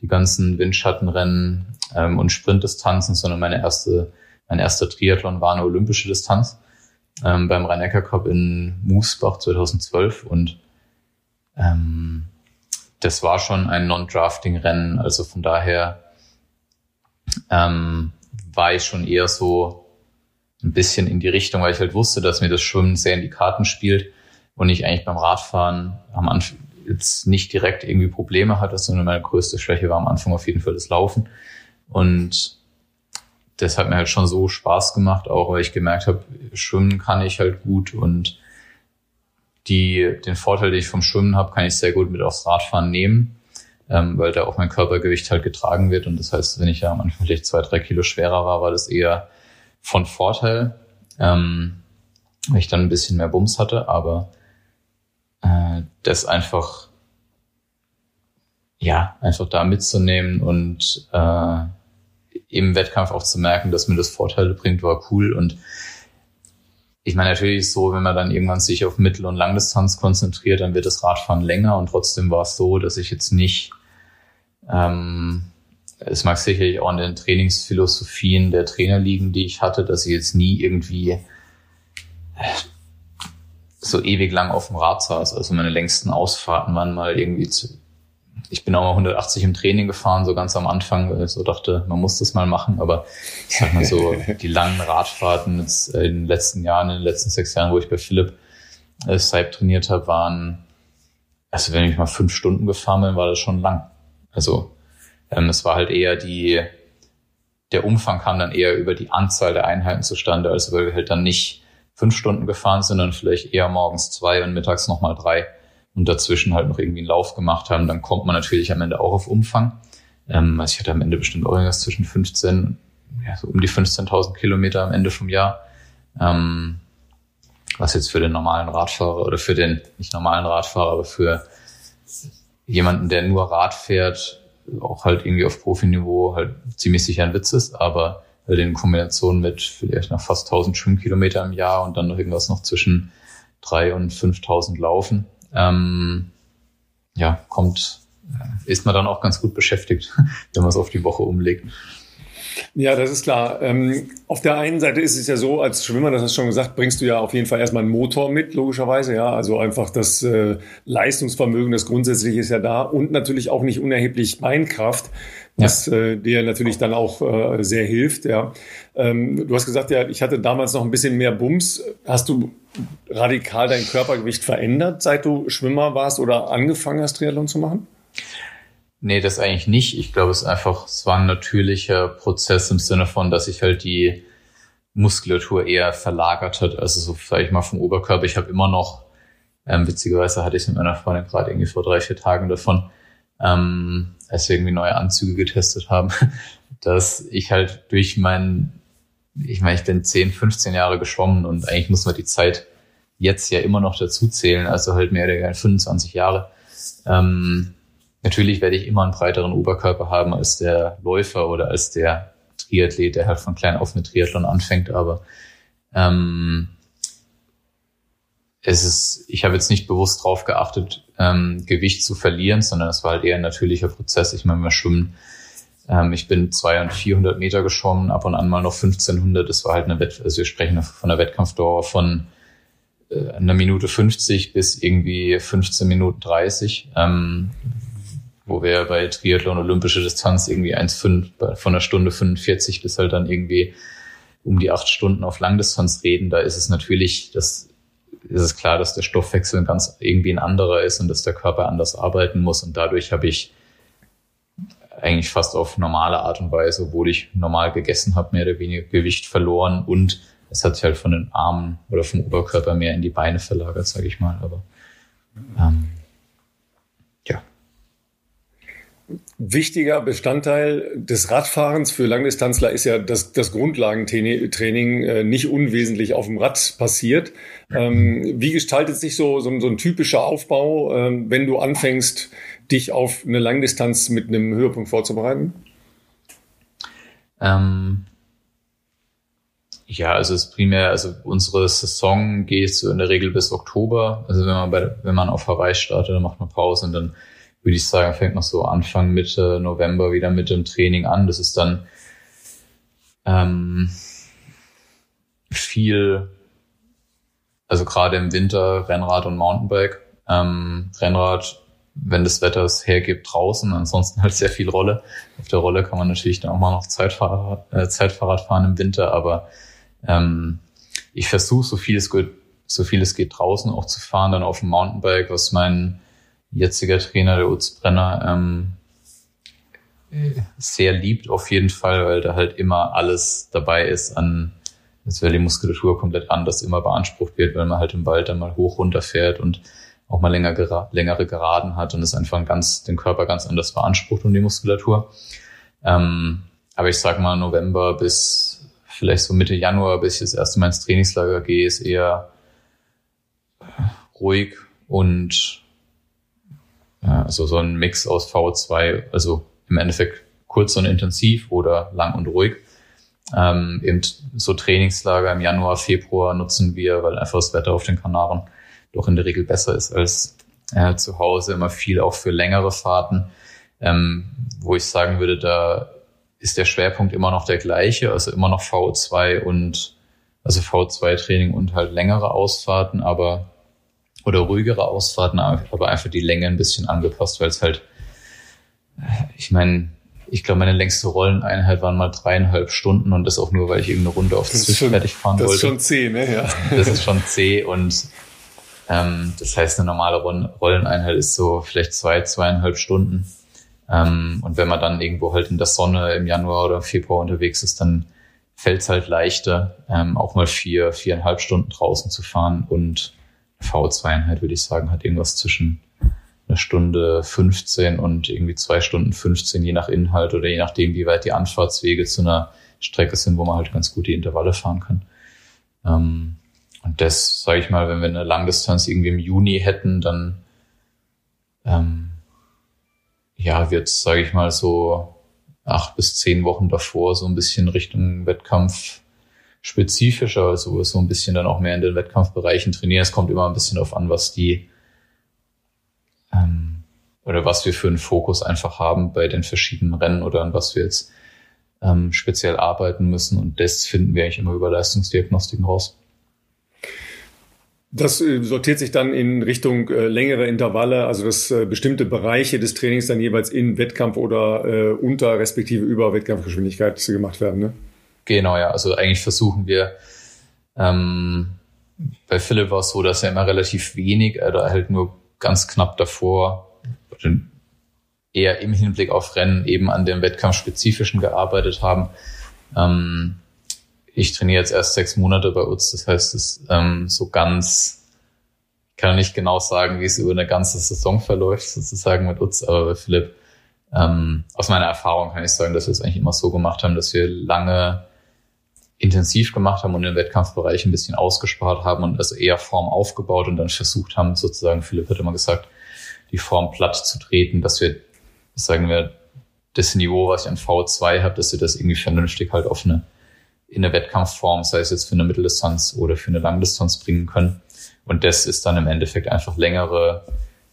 [0.00, 4.12] die ganzen Windschattenrennen ähm, und Sprintdistanzen, sondern meine erste,
[4.48, 6.59] mein erster Triathlon war eine olympische Distanz
[7.24, 10.58] ähm, beim Rhein-Neckar Cup in Moosbach 2012 und
[11.56, 12.24] ähm,
[13.00, 16.02] das war schon ein Non-Drafting-Rennen, also von daher
[17.50, 18.12] ähm,
[18.52, 19.86] war ich schon eher so
[20.62, 23.22] ein bisschen in die Richtung, weil ich halt wusste, dass mir das Schwimmen sehr in
[23.22, 24.12] die Karten spielt
[24.56, 29.22] und ich eigentlich beim Radfahren am Anfang jetzt nicht direkt irgendwie Probleme hatte, sondern meine
[29.22, 31.28] größte Schwäche war am Anfang auf jeden Fall das Laufen.
[31.88, 32.58] Und
[33.60, 37.22] das hat mir halt schon so Spaß gemacht, auch weil ich gemerkt habe, schwimmen kann
[37.22, 38.38] ich halt gut und
[39.66, 42.90] die, den Vorteil, den ich vom Schwimmen habe, kann ich sehr gut mit aufs Radfahren
[42.90, 43.40] nehmen
[43.90, 46.06] ähm, weil da auch mein Körpergewicht halt getragen wird.
[46.06, 48.70] Und das heißt, wenn ich ja am Anfang vielleicht zwei, drei Kilo schwerer war, war
[48.70, 49.28] das eher
[49.82, 50.76] von Vorteil,
[51.18, 51.82] ähm,
[52.48, 53.88] weil ich dann ein bisschen mehr Bums hatte.
[53.88, 54.30] Aber
[55.42, 56.88] äh, das einfach,
[58.78, 61.64] ja, einfach da mitzunehmen und äh,
[62.50, 65.32] im Wettkampf auch zu merken, dass mir das Vorteile bringt, war cool.
[65.32, 65.56] Und
[67.04, 70.60] ich meine, natürlich ist so, wenn man dann irgendwann sich auf Mittel- und Langdistanz konzentriert,
[70.60, 73.70] dann wird das Radfahren länger und trotzdem war es so, dass ich jetzt nicht
[74.68, 75.50] ähm,
[76.00, 80.12] es mag sicherlich auch an den Trainingsphilosophien der Trainer liegen, die ich hatte, dass ich
[80.12, 81.18] jetzt nie irgendwie äh,
[83.78, 85.34] so ewig lang auf dem Rad saß.
[85.34, 87.68] Also meine längsten Ausfahrten waren mal irgendwie zu,
[88.52, 91.44] ich bin auch mal 180 im Training gefahren, so ganz am Anfang, weil ich so
[91.44, 92.80] dachte, man muss das mal machen.
[92.80, 93.06] Aber
[93.48, 97.30] ich sag mal so, die langen Radfahrten jetzt in den letzten Jahren, in den letzten
[97.30, 98.36] sechs Jahren, wo ich bei Philipp
[99.06, 100.64] äh, Saib trainiert habe, waren,
[101.52, 103.88] also wenn ich mal fünf Stunden gefahren bin, war das schon lang.
[104.32, 104.72] Also
[105.30, 106.60] ähm, es war halt eher die,
[107.70, 111.08] der Umfang kam dann eher über die Anzahl der Einheiten zustande, also weil wir halt
[111.08, 111.62] dann nicht
[111.94, 115.46] fünf Stunden gefahren sind, sondern vielleicht eher morgens zwei und mittags nochmal drei
[115.94, 119.00] und dazwischen halt noch irgendwie einen Lauf gemacht haben, dann kommt man natürlich am Ende
[119.00, 119.80] auch auf Umfang.
[120.28, 122.78] Ähm, also ich hatte am Ende bestimmt auch irgendwas zwischen 15,
[123.26, 125.60] ja, so um die 15.000 Kilometer am Ende vom Jahr.
[126.20, 126.80] Ähm,
[127.78, 131.44] was jetzt für den normalen Radfahrer oder für den nicht normalen Radfahrer, aber für
[132.66, 134.40] jemanden, der nur Rad fährt,
[134.80, 139.40] auch halt irgendwie auf Profiniveau halt ziemlich sicher ein Witz ist, aber halt in Kombination
[139.40, 143.12] mit vielleicht noch fast 1000 Schwimmkilometer im Jahr und dann noch irgendwas noch zwischen
[143.60, 146.30] drei und 5000 Laufen, ähm,
[147.16, 148.00] ja, kommt,
[148.32, 150.12] äh, ist man dann auch ganz gut beschäftigt,
[150.54, 151.66] wenn man es auf die Woche umlegt.
[152.74, 153.60] Ja, das ist klar.
[153.62, 156.46] Ähm, auf der einen Seite ist es ja so, als Schwimmer, das hast du schon
[156.46, 159.32] gesagt, bringst du ja auf jeden Fall erstmal einen Motor mit, logischerweise, ja.
[159.32, 164.40] Also einfach das äh, Leistungsvermögen, das grundsätzlich ist ja da und natürlich auch nicht unerheblich
[164.40, 165.10] Beinkraft,
[165.56, 165.96] was ja.
[165.96, 168.52] äh, dir natürlich dann auch äh, sehr hilft, ja.
[168.94, 171.82] Ähm, du hast gesagt, ja, ich hatte damals noch ein bisschen mehr Bums.
[172.06, 172.50] Hast du
[173.08, 177.86] radikal dein Körpergewicht verändert, seit du Schwimmer warst oder angefangen hast, Triathlon zu machen?
[179.02, 179.98] Nee, das eigentlich nicht.
[179.98, 183.62] Ich glaube, es ist einfach, es war ein natürlicher Prozess im Sinne von, dass sich
[183.62, 184.24] halt die
[184.92, 186.78] Muskulatur eher verlagert hat.
[186.78, 188.24] Also so, sage ich mal, vom Oberkörper.
[188.24, 189.04] Ich habe immer noch,
[189.66, 192.90] ähm, witzigerweise hatte ich es mit meiner Freundin gerade irgendwie vor drei, vier Tagen davon,
[193.40, 196.10] ähm, als wir irgendwie neue Anzüge getestet haben,
[196.82, 198.72] dass ich halt durch mein,
[199.34, 202.66] ich meine, ich bin 10, 15 Jahre geschwommen und eigentlich muss man die Zeit
[203.16, 206.50] jetzt ja immer noch dazu zählen, also halt mehr oder weniger 25 Jahre.
[207.06, 207.74] Ähm,
[208.22, 213.16] Natürlich werde ich immer einen breiteren Oberkörper haben als der Läufer oder als der Triathlet,
[213.16, 215.22] der halt von klein auf mit Triathlon anfängt, aber
[215.94, 216.68] ähm,
[218.62, 223.02] es ist, ich habe jetzt nicht bewusst darauf geachtet, ähm, Gewicht zu verlieren, sondern es
[223.02, 224.34] war halt eher ein natürlicher Prozess.
[224.34, 225.14] Ich meine, wir schwimmen,
[225.88, 229.48] ähm, ich bin 200 und 400 Meter geschwommen, ab und an mal noch 1500.
[229.48, 232.26] Das war halt eine Wett, also wir sprechen von einer Wettkampfdauer von
[233.10, 236.90] äh, einer Minute 50 bis irgendwie 15 Minuten 30.
[236.96, 237.50] Ähm,
[238.50, 243.26] wo wir bei Triathlon olympische Distanz irgendwie 1,5 von einer Stunde 45 bis halt dann
[243.26, 243.74] irgendwie
[244.44, 247.68] um die acht Stunden auf Langdistanz reden, da ist es natürlich, das
[248.28, 251.68] ist es klar, dass der Stoffwechsel ganz irgendwie ein anderer ist und dass der Körper
[251.68, 253.52] anders arbeiten muss und dadurch habe ich
[255.00, 258.82] eigentlich fast auf normale Art und Weise, obwohl ich normal gegessen habe, mehr oder weniger
[258.82, 260.20] Gewicht verloren und
[260.50, 263.86] es hat sich halt von den Armen oder vom Oberkörper mehr in die Beine verlagert,
[263.86, 264.38] sage ich mal.
[264.42, 264.62] Aber
[265.58, 265.88] ähm,
[267.26, 267.42] ja.
[269.42, 276.26] Wichtiger Bestandteil des Radfahrens für Langdistanzler ist ja, dass das Grundlagentraining äh, nicht unwesentlich auf
[276.26, 277.32] dem Rad passiert.
[277.74, 282.28] Ähm, wie gestaltet sich so, so, ein typischer Aufbau, ähm, wenn du anfängst,
[282.70, 285.54] dich auf eine Langdistanz mit einem Höhepunkt vorzubereiten?
[287.40, 288.04] Ähm,
[289.86, 294.26] ja, also es primär, also unsere Saison geht so in der Regel bis Oktober.
[294.28, 297.14] Also wenn man bei, wenn man auf Hawaii startet, dann macht man Pause und dann
[297.62, 301.26] würde ich sagen, fängt noch so Anfang Mitte November wieder mit dem Training an.
[301.26, 301.86] Das ist dann
[303.26, 303.90] ähm,
[305.50, 306.28] viel,
[307.68, 310.00] also gerade im Winter Rennrad und Mountainbike.
[310.28, 311.62] Ähm, Rennrad,
[311.94, 315.02] wenn das Wetter es hergibt, draußen, ansonsten halt sehr viel Rolle.
[315.38, 318.78] Auf der Rolle kann man natürlich dann auch mal noch Zeitfahrrad, äh, Zeitfahrrad fahren im
[318.78, 319.48] Winter, aber
[320.06, 320.60] ähm,
[321.12, 322.30] ich versuche so viel es geht,
[322.66, 326.00] so viel es geht draußen auch zu fahren, dann auf dem Mountainbike, was mein
[326.52, 328.72] jetziger Trainer, der Utz Brenner, ähm,
[330.58, 334.52] sehr liebt auf jeden Fall, weil da halt immer alles dabei ist an,
[335.06, 338.38] als wäre die Muskulatur komplett anders immer beansprucht wird, weil man halt im Wald dann
[338.38, 339.62] mal hoch runter fährt und
[340.08, 343.72] auch mal länger gera längere Geraden hat und es einfach ganz, den Körper ganz anders
[343.72, 345.12] beansprucht und die Muskulatur.
[345.84, 346.42] Ähm,
[346.74, 350.66] aber ich sag mal November bis vielleicht so Mitte Januar, bis ich das erste Mal
[350.66, 352.30] ins Trainingslager gehe, ist eher
[354.20, 354.56] ruhig
[354.88, 355.62] und
[357.24, 362.26] also so ein Mix aus V2, also im Endeffekt kurz und intensiv oder lang und
[362.26, 362.56] ruhig.
[363.36, 364.00] Ähm, eben
[364.36, 368.42] so Trainingslager im Januar, Februar nutzen wir, weil einfach das Wetter auf den Kanaren
[368.92, 370.36] doch in der Regel besser ist als
[370.74, 371.52] äh, zu Hause.
[371.52, 373.30] Immer viel auch für längere Fahrten,
[373.80, 375.90] ähm, wo ich sagen würde, da
[376.40, 379.94] ist der Schwerpunkt immer noch der gleiche, also immer noch V2 und
[380.42, 383.49] also V2-Training und halt längere Ausfahrten, aber
[384.24, 387.82] oder ruhigere Ausfahrten, aber einfach die Länge ein bisschen angepasst, weil es halt,
[389.36, 389.88] ich meine,
[390.28, 393.88] ich glaube, meine längste Rolleneinheit waren mal dreieinhalb Stunden und das auch nur, weil ich
[393.88, 395.54] irgendeine Runde auf Zwisch fertig fahren das wollte.
[395.54, 396.32] Das ist schon zäh, ne?
[396.32, 396.48] Ja.
[396.70, 398.04] Das ist schon zäh und
[398.88, 403.24] ähm, das heißt, eine normale Rolleneinheit ist so vielleicht zwei, zweieinhalb Stunden.
[403.88, 407.62] Ähm, und wenn man dann irgendwo halt in der Sonne im Januar oder Februar unterwegs
[407.62, 408.06] ist, dann
[408.56, 412.66] fällt es halt leichter, ähm, auch mal vier, viereinhalb Stunden draußen zu fahren.
[412.68, 413.14] Und
[413.62, 415.80] V2-Einheit, würde ich sagen, hat irgendwas zwischen
[416.48, 421.06] eine Stunde 15 und irgendwie zwei Stunden 15, je nach Inhalt oder je nachdem, wie
[421.06, 424.80] weit die Anfahrtswege zu einer Strecke sind, wo man halt ganz gut die Intervalle fahren
[424.80, 425.02] kann.
[425.84, 426.36] Ähm,
[426.82, 430.38] und das, sage ich mal, wenn wir eine Langdistanz irgendwie im Juni hätten, dann
[431.64, 432.10] ähm,
[433.36, 435.14] ja, wird, sage ich mal, so
[435.64, 439.00] acht bis zehn Wochen davor so ein bisschen Richtung Wettkampf
[439.62, 443.02] spezifischer, also so ein bisschen dann auch mehr in den Wettkampfbereichen trainieren.
[443.02, 444.68] Es kommt immer ein bisschen darauf an, was die
[446.32, 446.84] ähm,
[447.24, 450.74] oder was wir für einen Fokus einfach haben bei den verschiedenen Rennen oder an was
[450.74, 451.10] wir jetzt
[451.82, 453.38] ähm, speziell arbeiten müssen.
[453.38, 455.96] Und das finden wir eigentlich immer über Leistungsdiagnostiken raus.
[457.92, 462.58] Das äh, sortiert sich dann in Richtung äh, längere Intervalle, also dass äh, bestimmte Bereiche
[462.58, 467.60] des Trainings dann jeweils in Wettkampf oder äh, unter respektive über Wettkampfgeschwindigkeit gemacht werden.
[467.60, 467.72] Ne?
[468.24, 468.70] Genau, ja.
[468.70, 469.96] Also eigentlich versuchen wir,
[470.76, 471.50] ähm,
[472.28, 475.96] bei Philipp war es so, dass er immer relativ wenig oder halt nur ganz knapp
[475.96, 476.70] davor
[478.32, 482.10] eher im Hinblick auf Rennen eben an dem Wettkampfspezifischen gearbeitet haben.
[482.76, 483.36] Ähm,
[484.14, 488.06] ich trainiere jetzt erst sechs Monate bei uns, das heißt, es ähm, so ganz,
[488.90, 492.62] ich kann nicht genau sagen, wie es über eine ganze Saison verläuft, sozusagen mit uns,
[492.62, 493.34] aber bei Philipp,
[493.92, 496.94] ähm, aus meiner Erfahrung kann ich sagen, dass wir es eigentlich immer so gemacht haben,
[496.94, 498.04] dass wir lange
[499.00, 503.48] intensiv gemacht haben und den Wettkampfbereich ein bisschen ausgespart haben und also eher Form aufgebaut
[503.48, 505.66] und dann versucht haben, sozusagen, Philipp hat immer gesagt,
[506.30, 507.96] die Form platt zu treten, dass wir,
[508.54, 509.14] sagen wir,
[509.72, 513.02] das Niveau, was ich an V2 habe, dass wir das irgendwie vernünftig halt auf eine
[513.68, 517.62] in der Wettkampfform, sei es jetzt für eine Mitteldistanz oder für eine Langdistanz bringen können.
[518.04, 520.26] Und das ist dann im Endeffekt einfach längere,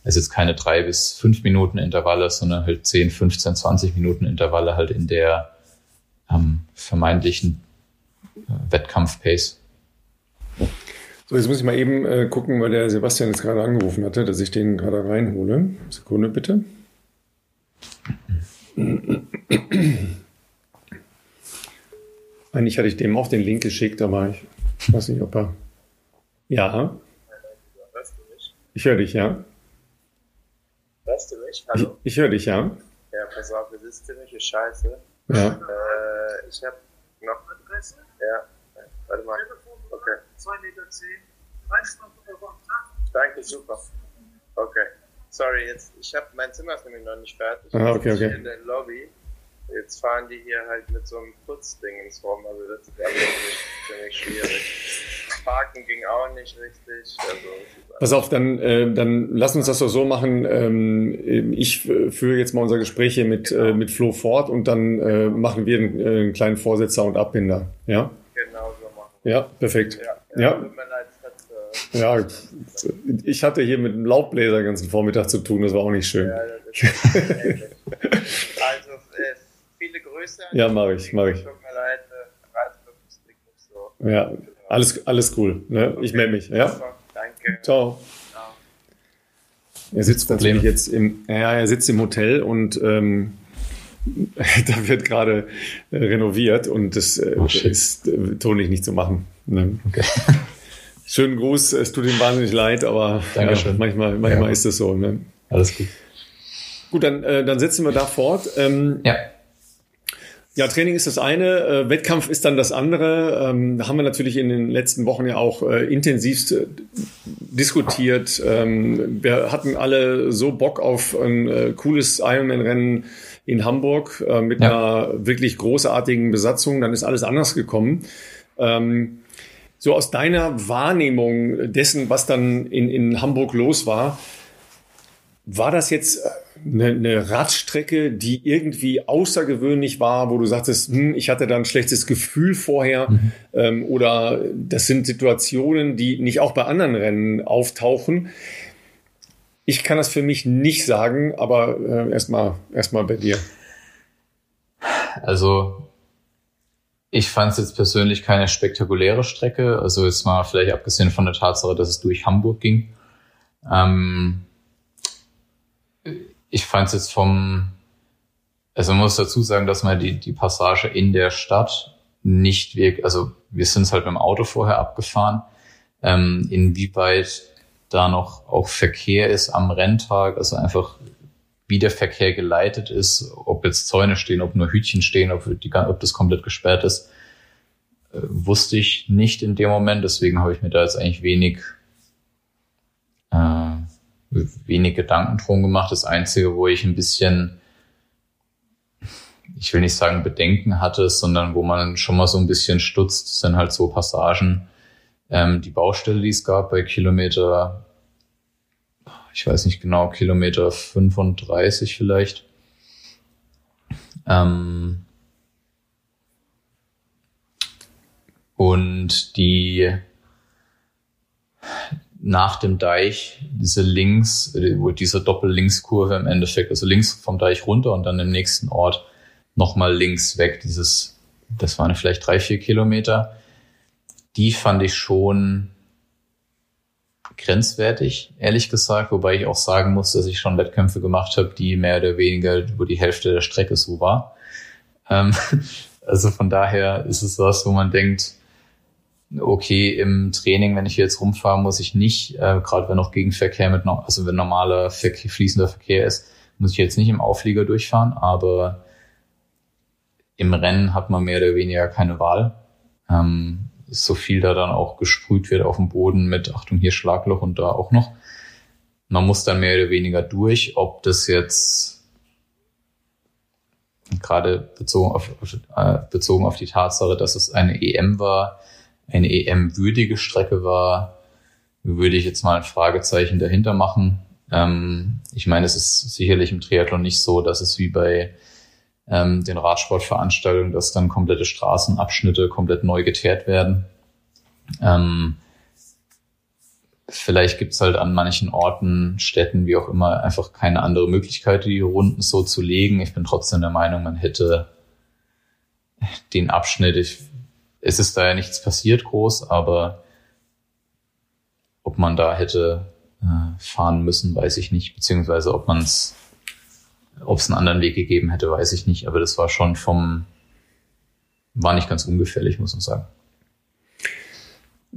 [0.04, 4.76] also jetzt keine drei bis fünf Minuten Intervalle, sondern halt 10, 15, 20 Minuten Intervalle
[4.76, 5.52] halt in der
[6.30, 7.62] ähm, vermeintlichen
[8.70, 9.60] Wettkampf-Pace.
[11.28, 14.24] So, jetzt muss ich mal eben äh, gucken, weil der Sebastian jetzt gerade angerufen hatte,
[14.26, 15.70] dass ich den gerade reinhole.
[15.90, 16.64] Sekunde bitte.
[22.54, 25.54] Eigentlich hatte ich dem auch den Link geschickt, aber ich weiß nicht, ob er.
[26.48, 26.96] Ja.
[28.74, 29.44] Ich höre dich, ja.
[31.06, 31.66] Hörst du mich?
[31.68, 31.98] Hallo?
[32.04, 32.72] Ich, ich höre dich, ja.
[33.12, 34.98] Ja, pass auf, das ist ziemliche Scheiße.
[35.30, 35.48] Ja.
[35.48, 36.78] Äh, ich habe
[37.22, 37.42] noch.
[37.68, 38.48] Adresse, Ja,
[39.08, 39.40] warte mal.
[39.90, 40.18] Okay.
[40.38, 41.08] 2,10 Meter, 10,
[41.70, 42.86] Reinstand Euro am Tag.
[43.14, 43.80] Danke, super.
[44.56, 44.88] Okay.
[45.30, 47.74] Sorry, jetzt, ich habe mein Zimmer ist nämlich noch nicht fertig.
[47.76, 48.26] Ah, okay, bin okay.
[48.28, 49.10] ich In der Lobby.
[49.74, 53.16] Jetzt fahren die hier halt mit so einem Putzding ins Rum, also das ist alles
[53.88, 55.44] ziemlich, schwierig.
[55.44, 57.18] Parken ging auch nicht richtig.
[57.20, 57.48] Also,
[58.00, 60.46] Pass auf, dann, äh, dann lass uns das doch so machen.
[60.46, 65.00] Ähm, ich führe jetzt mal unser Gespräch hier mit, äh, mit Flo fort und dann
[65.00, 67.68] äh, machen wir einen, äh, einen kleinen Vorsetzer und Abbinder.
[67.86, 68.12] Ja?
[68.34, 69.12] genau so machen.
[69.24, 70.00] Ja, perfekt.
[70.36, 70.52] Ja, Ja.
[70.54, 72.28] Tut mir leid, hat, äh, Ja,
[73.24, 76.08] ich hatte hier mit einem Laubbläser den ganzen Vormittag zu tun, das war auch nicht
[76.08, 76.28] schön.
[76.30, 77.64] ja, das ist.
[77.90, 78.87] Also,
[80.28, 80.42] Grüße.
[80.54, 81.38] Ja, die mach ich, mach ich.
[81.44, 84.08] Tut mir leid, äh, nicht so.
[84.08, 84.32] Ja,
[84.70, 85.62] alles, alles cool.
[85.70, 85.98] Ne?
[86.02, 86.50] Ich melde mich.
[86.50, 86.70] Ja?
[86.70, 87.60] Super, Danke.
[87.62, 88.00] Ciao.
[88.32, 88.44] Ciao.
[89.96, 93.34] Er sitzt natürlich jetzt im, ja, er sitzt im Hotel und ähm,
[94.36, 95.48] da wird gerade
[95.92, 99.26] äh, renoviert und das äh, Oh, ist äh, tonlich nicht zu machen.
[99.46, 99.80] Ne?
[99.88, 100.04] Okay.
[101.06, 103.46] Schönen Gruß, es tut ihm wahnsinnig leid, aber ja,
[103.78, 104.50] manchmal, manchmal Ja.
[104.50, 104.94] ist das so.
[104.94, 105.22] Ne?
[105.50, 105.88] Alles gut.
[106.92, 108.50] Gut, dann, äh, dann setzen wir da fort.
[108.58, 109.16] Ähm, Ja.
[110.58, 113.48] Ja, Training ist das eine, äh, Wettkampf ist dann das andere.
[113.48, 116.66] Ähm, da haben wir natürlich in den letzten Wochen ja auch äh, intensivst äh,
[117.26, 118.42] diskutiert.
[118.44, 123.04] Ähm, wir hatten alle so Bock auf ein äh, cooles Ironman-Rennen
[123.46, 124.70] in Hamburg äh, mit Ja.
[125.10, 126.82] einer wirklich großartigen Besatzung.
[126.82, 128.06] Dann ist alles anders gekommen.
[128.58, 129.20] Ähm,
[129.78, 134.18] so aus deiner Wahrnehmung dessen, was dann in, in Hamburg los war,
[135.46, 136.24] war das jetzt
[136.66, 141.66] eine, eine Radstrecke, die irgendwie außergewöhnlich war, wo du sagtest, hm, ich hatte da ein
[141.66, 143.08] schlechtes Gefühl vorher?
[143.54, 148.30] Ähm, oder das sind Situationen, die nicht auch bei anderen Rennen auftauchen?
[149.66, 153.38] Ich kann das für mich nicht sagen, aber äh, erstmal erstmal bei dir.
[155.24, 155.88] Also
[157.10, 159.80] ich fand es jetzt persönlich keine spektakuläre Strecke.
[159.80, 162.90] Also jetzt mal vielleicht abgesehen von der Tatsache, dass es durch Hamburg ging.
[163.72, 164.47] Ähm,
[166.78, 167.70] fand es jetzt vom,
[168.76, 173.04] also man muss dazu sagen, dass man die, die Passage in der Stadt nicht wirklich,
[173.04, 175.42] also wir sind es halt mit dem Auto vorher abgefahren,
[176.04, 177.42] ähm, inwieweit
[177.90, 181.00] da noch auch Verkehr ist am Renntag, also einfach
[181.68, 185.74] wie der Verkehr geleitet ist, ob jetzt Zäune stehen, ob nur Hütchen stehen, ob, die,
[185.74, 187.10] ob das komplett gesperrt ist,
[188.14, 190.04] äh, wusste ich nicht in dem Moment.
[190.04, 191.58] Deswegen habe ich mir da jetzt eigentlich wenig,
[194.66, 195.92] wenig Gedanken drum gemacht.
[195.92, 197.60] Das Einzige, wo ich ein bisschen,
[199.58, 203.40] ich will nicht sagen Bedenken hatte, sondern wo man schon mal so ein bisschen stutzt,
[203.40, 204.68] sind halt so Passagen,
[205.30, 207.84] ähm, die Baustelle, die es gab bei Kilometer
[209.38, 212.44] ich weiß nicht genau, Kilometer 35 vielleicht.
[214.26, 215.06] Ähm
[218.56, 219.96] und die
[222.28, 227.94] nach dem Deich, diese links, wo diese Doppellinkskurve im Endeffekt, also links vom Deich runter
[227.94, 229.06] und dann im nächsten Ort
[229.56, 231.18] nochmal links weg, dieses,
[231.48, 233.38] das waren vielleicht drei, vier Kilometer,
[234.36, 235.70] die fand ich schon
[237.38, 241.78] grenzwertig, ehrlich gesagt, wobei ich auch sagen muss, dass ich schon Wettkämpfe gemacht habe, die
[241.78, 244.36] mehr oder weniger über die Hälfte der Strecke so war.
[245.10, 245.34] Ähm,
[246.06, 248.34] also von daher ist es was, wo man denkt,
[249.40, 253.70] okay, im Training, wenn ich jetzt rumfahre, muss ich nicht, äh, gerade wenn noch Gegenverkehr
[253.70, 257.66] mit, no also wenn normaler Verkehr, fließender Verkehr ist, muss ich jetzt nicht im Auflieger
[257.66, 258.86] durchfahren, aber
[260.38, 262.56] im Rennen hat man mehr oder weniger keine Wahl.
[263.10, 267.42] Ähm, so viel da dann auch gesprüht wird auf dem Boden mit, Achtung, hier Schlagloch
[267.42, 268.12] und da auch noch.
[269.08, 272.04] Man muss dann mehr oder weniger durch, ob das jetzt
[274.22, 275.30] gerade bezogen auf,
[275.76, 278.60] äh, bezogen auf die Tatsache, dass es eine EM war,
[279.08, 281.20] eine EM-würdige Strecke war,
[281.84, 284.20] würde ich jetzt mal ein Fragezeichen dahinter machen.
[284.52, 288.34] Ähm, ich meine, es ist sicherlich im Triathlon nicht so, dass es wie bei
[289.08, 293.86] ähm, den Radsportveranstaltungen, dass dann komplette Straßenabschnitte komplett neu geteert werden.
[294.82, 295.38] Ähm,
[297.10, 301.80] vielleicht gibt's halt an manchen Orten, Städten, wie auch immer, einfach keine andere Möglichkeit, die
[301.80, 303.00] Runden so zu legen.
[303.00, 304.68] Ich bin trotzdem der Meinung, man hätte
[306.34, 307.20] den Abschnitt, ich,
[307.82, 310.04] es ist da ja nichts passiert groß, aber
[311.84, 316.16] ob man da hätte äh, fahren müssen, weiß ich nicht, beziehungsweise ob man es
[317.26, 319.08] ob es einen anderen Weg gegeben hätte, weiß ich nicht.
[319.08, 320.26] Aber das war schon vom,
[321.54, 323.06] war nicht ganz ungefährlich, muss man sagen.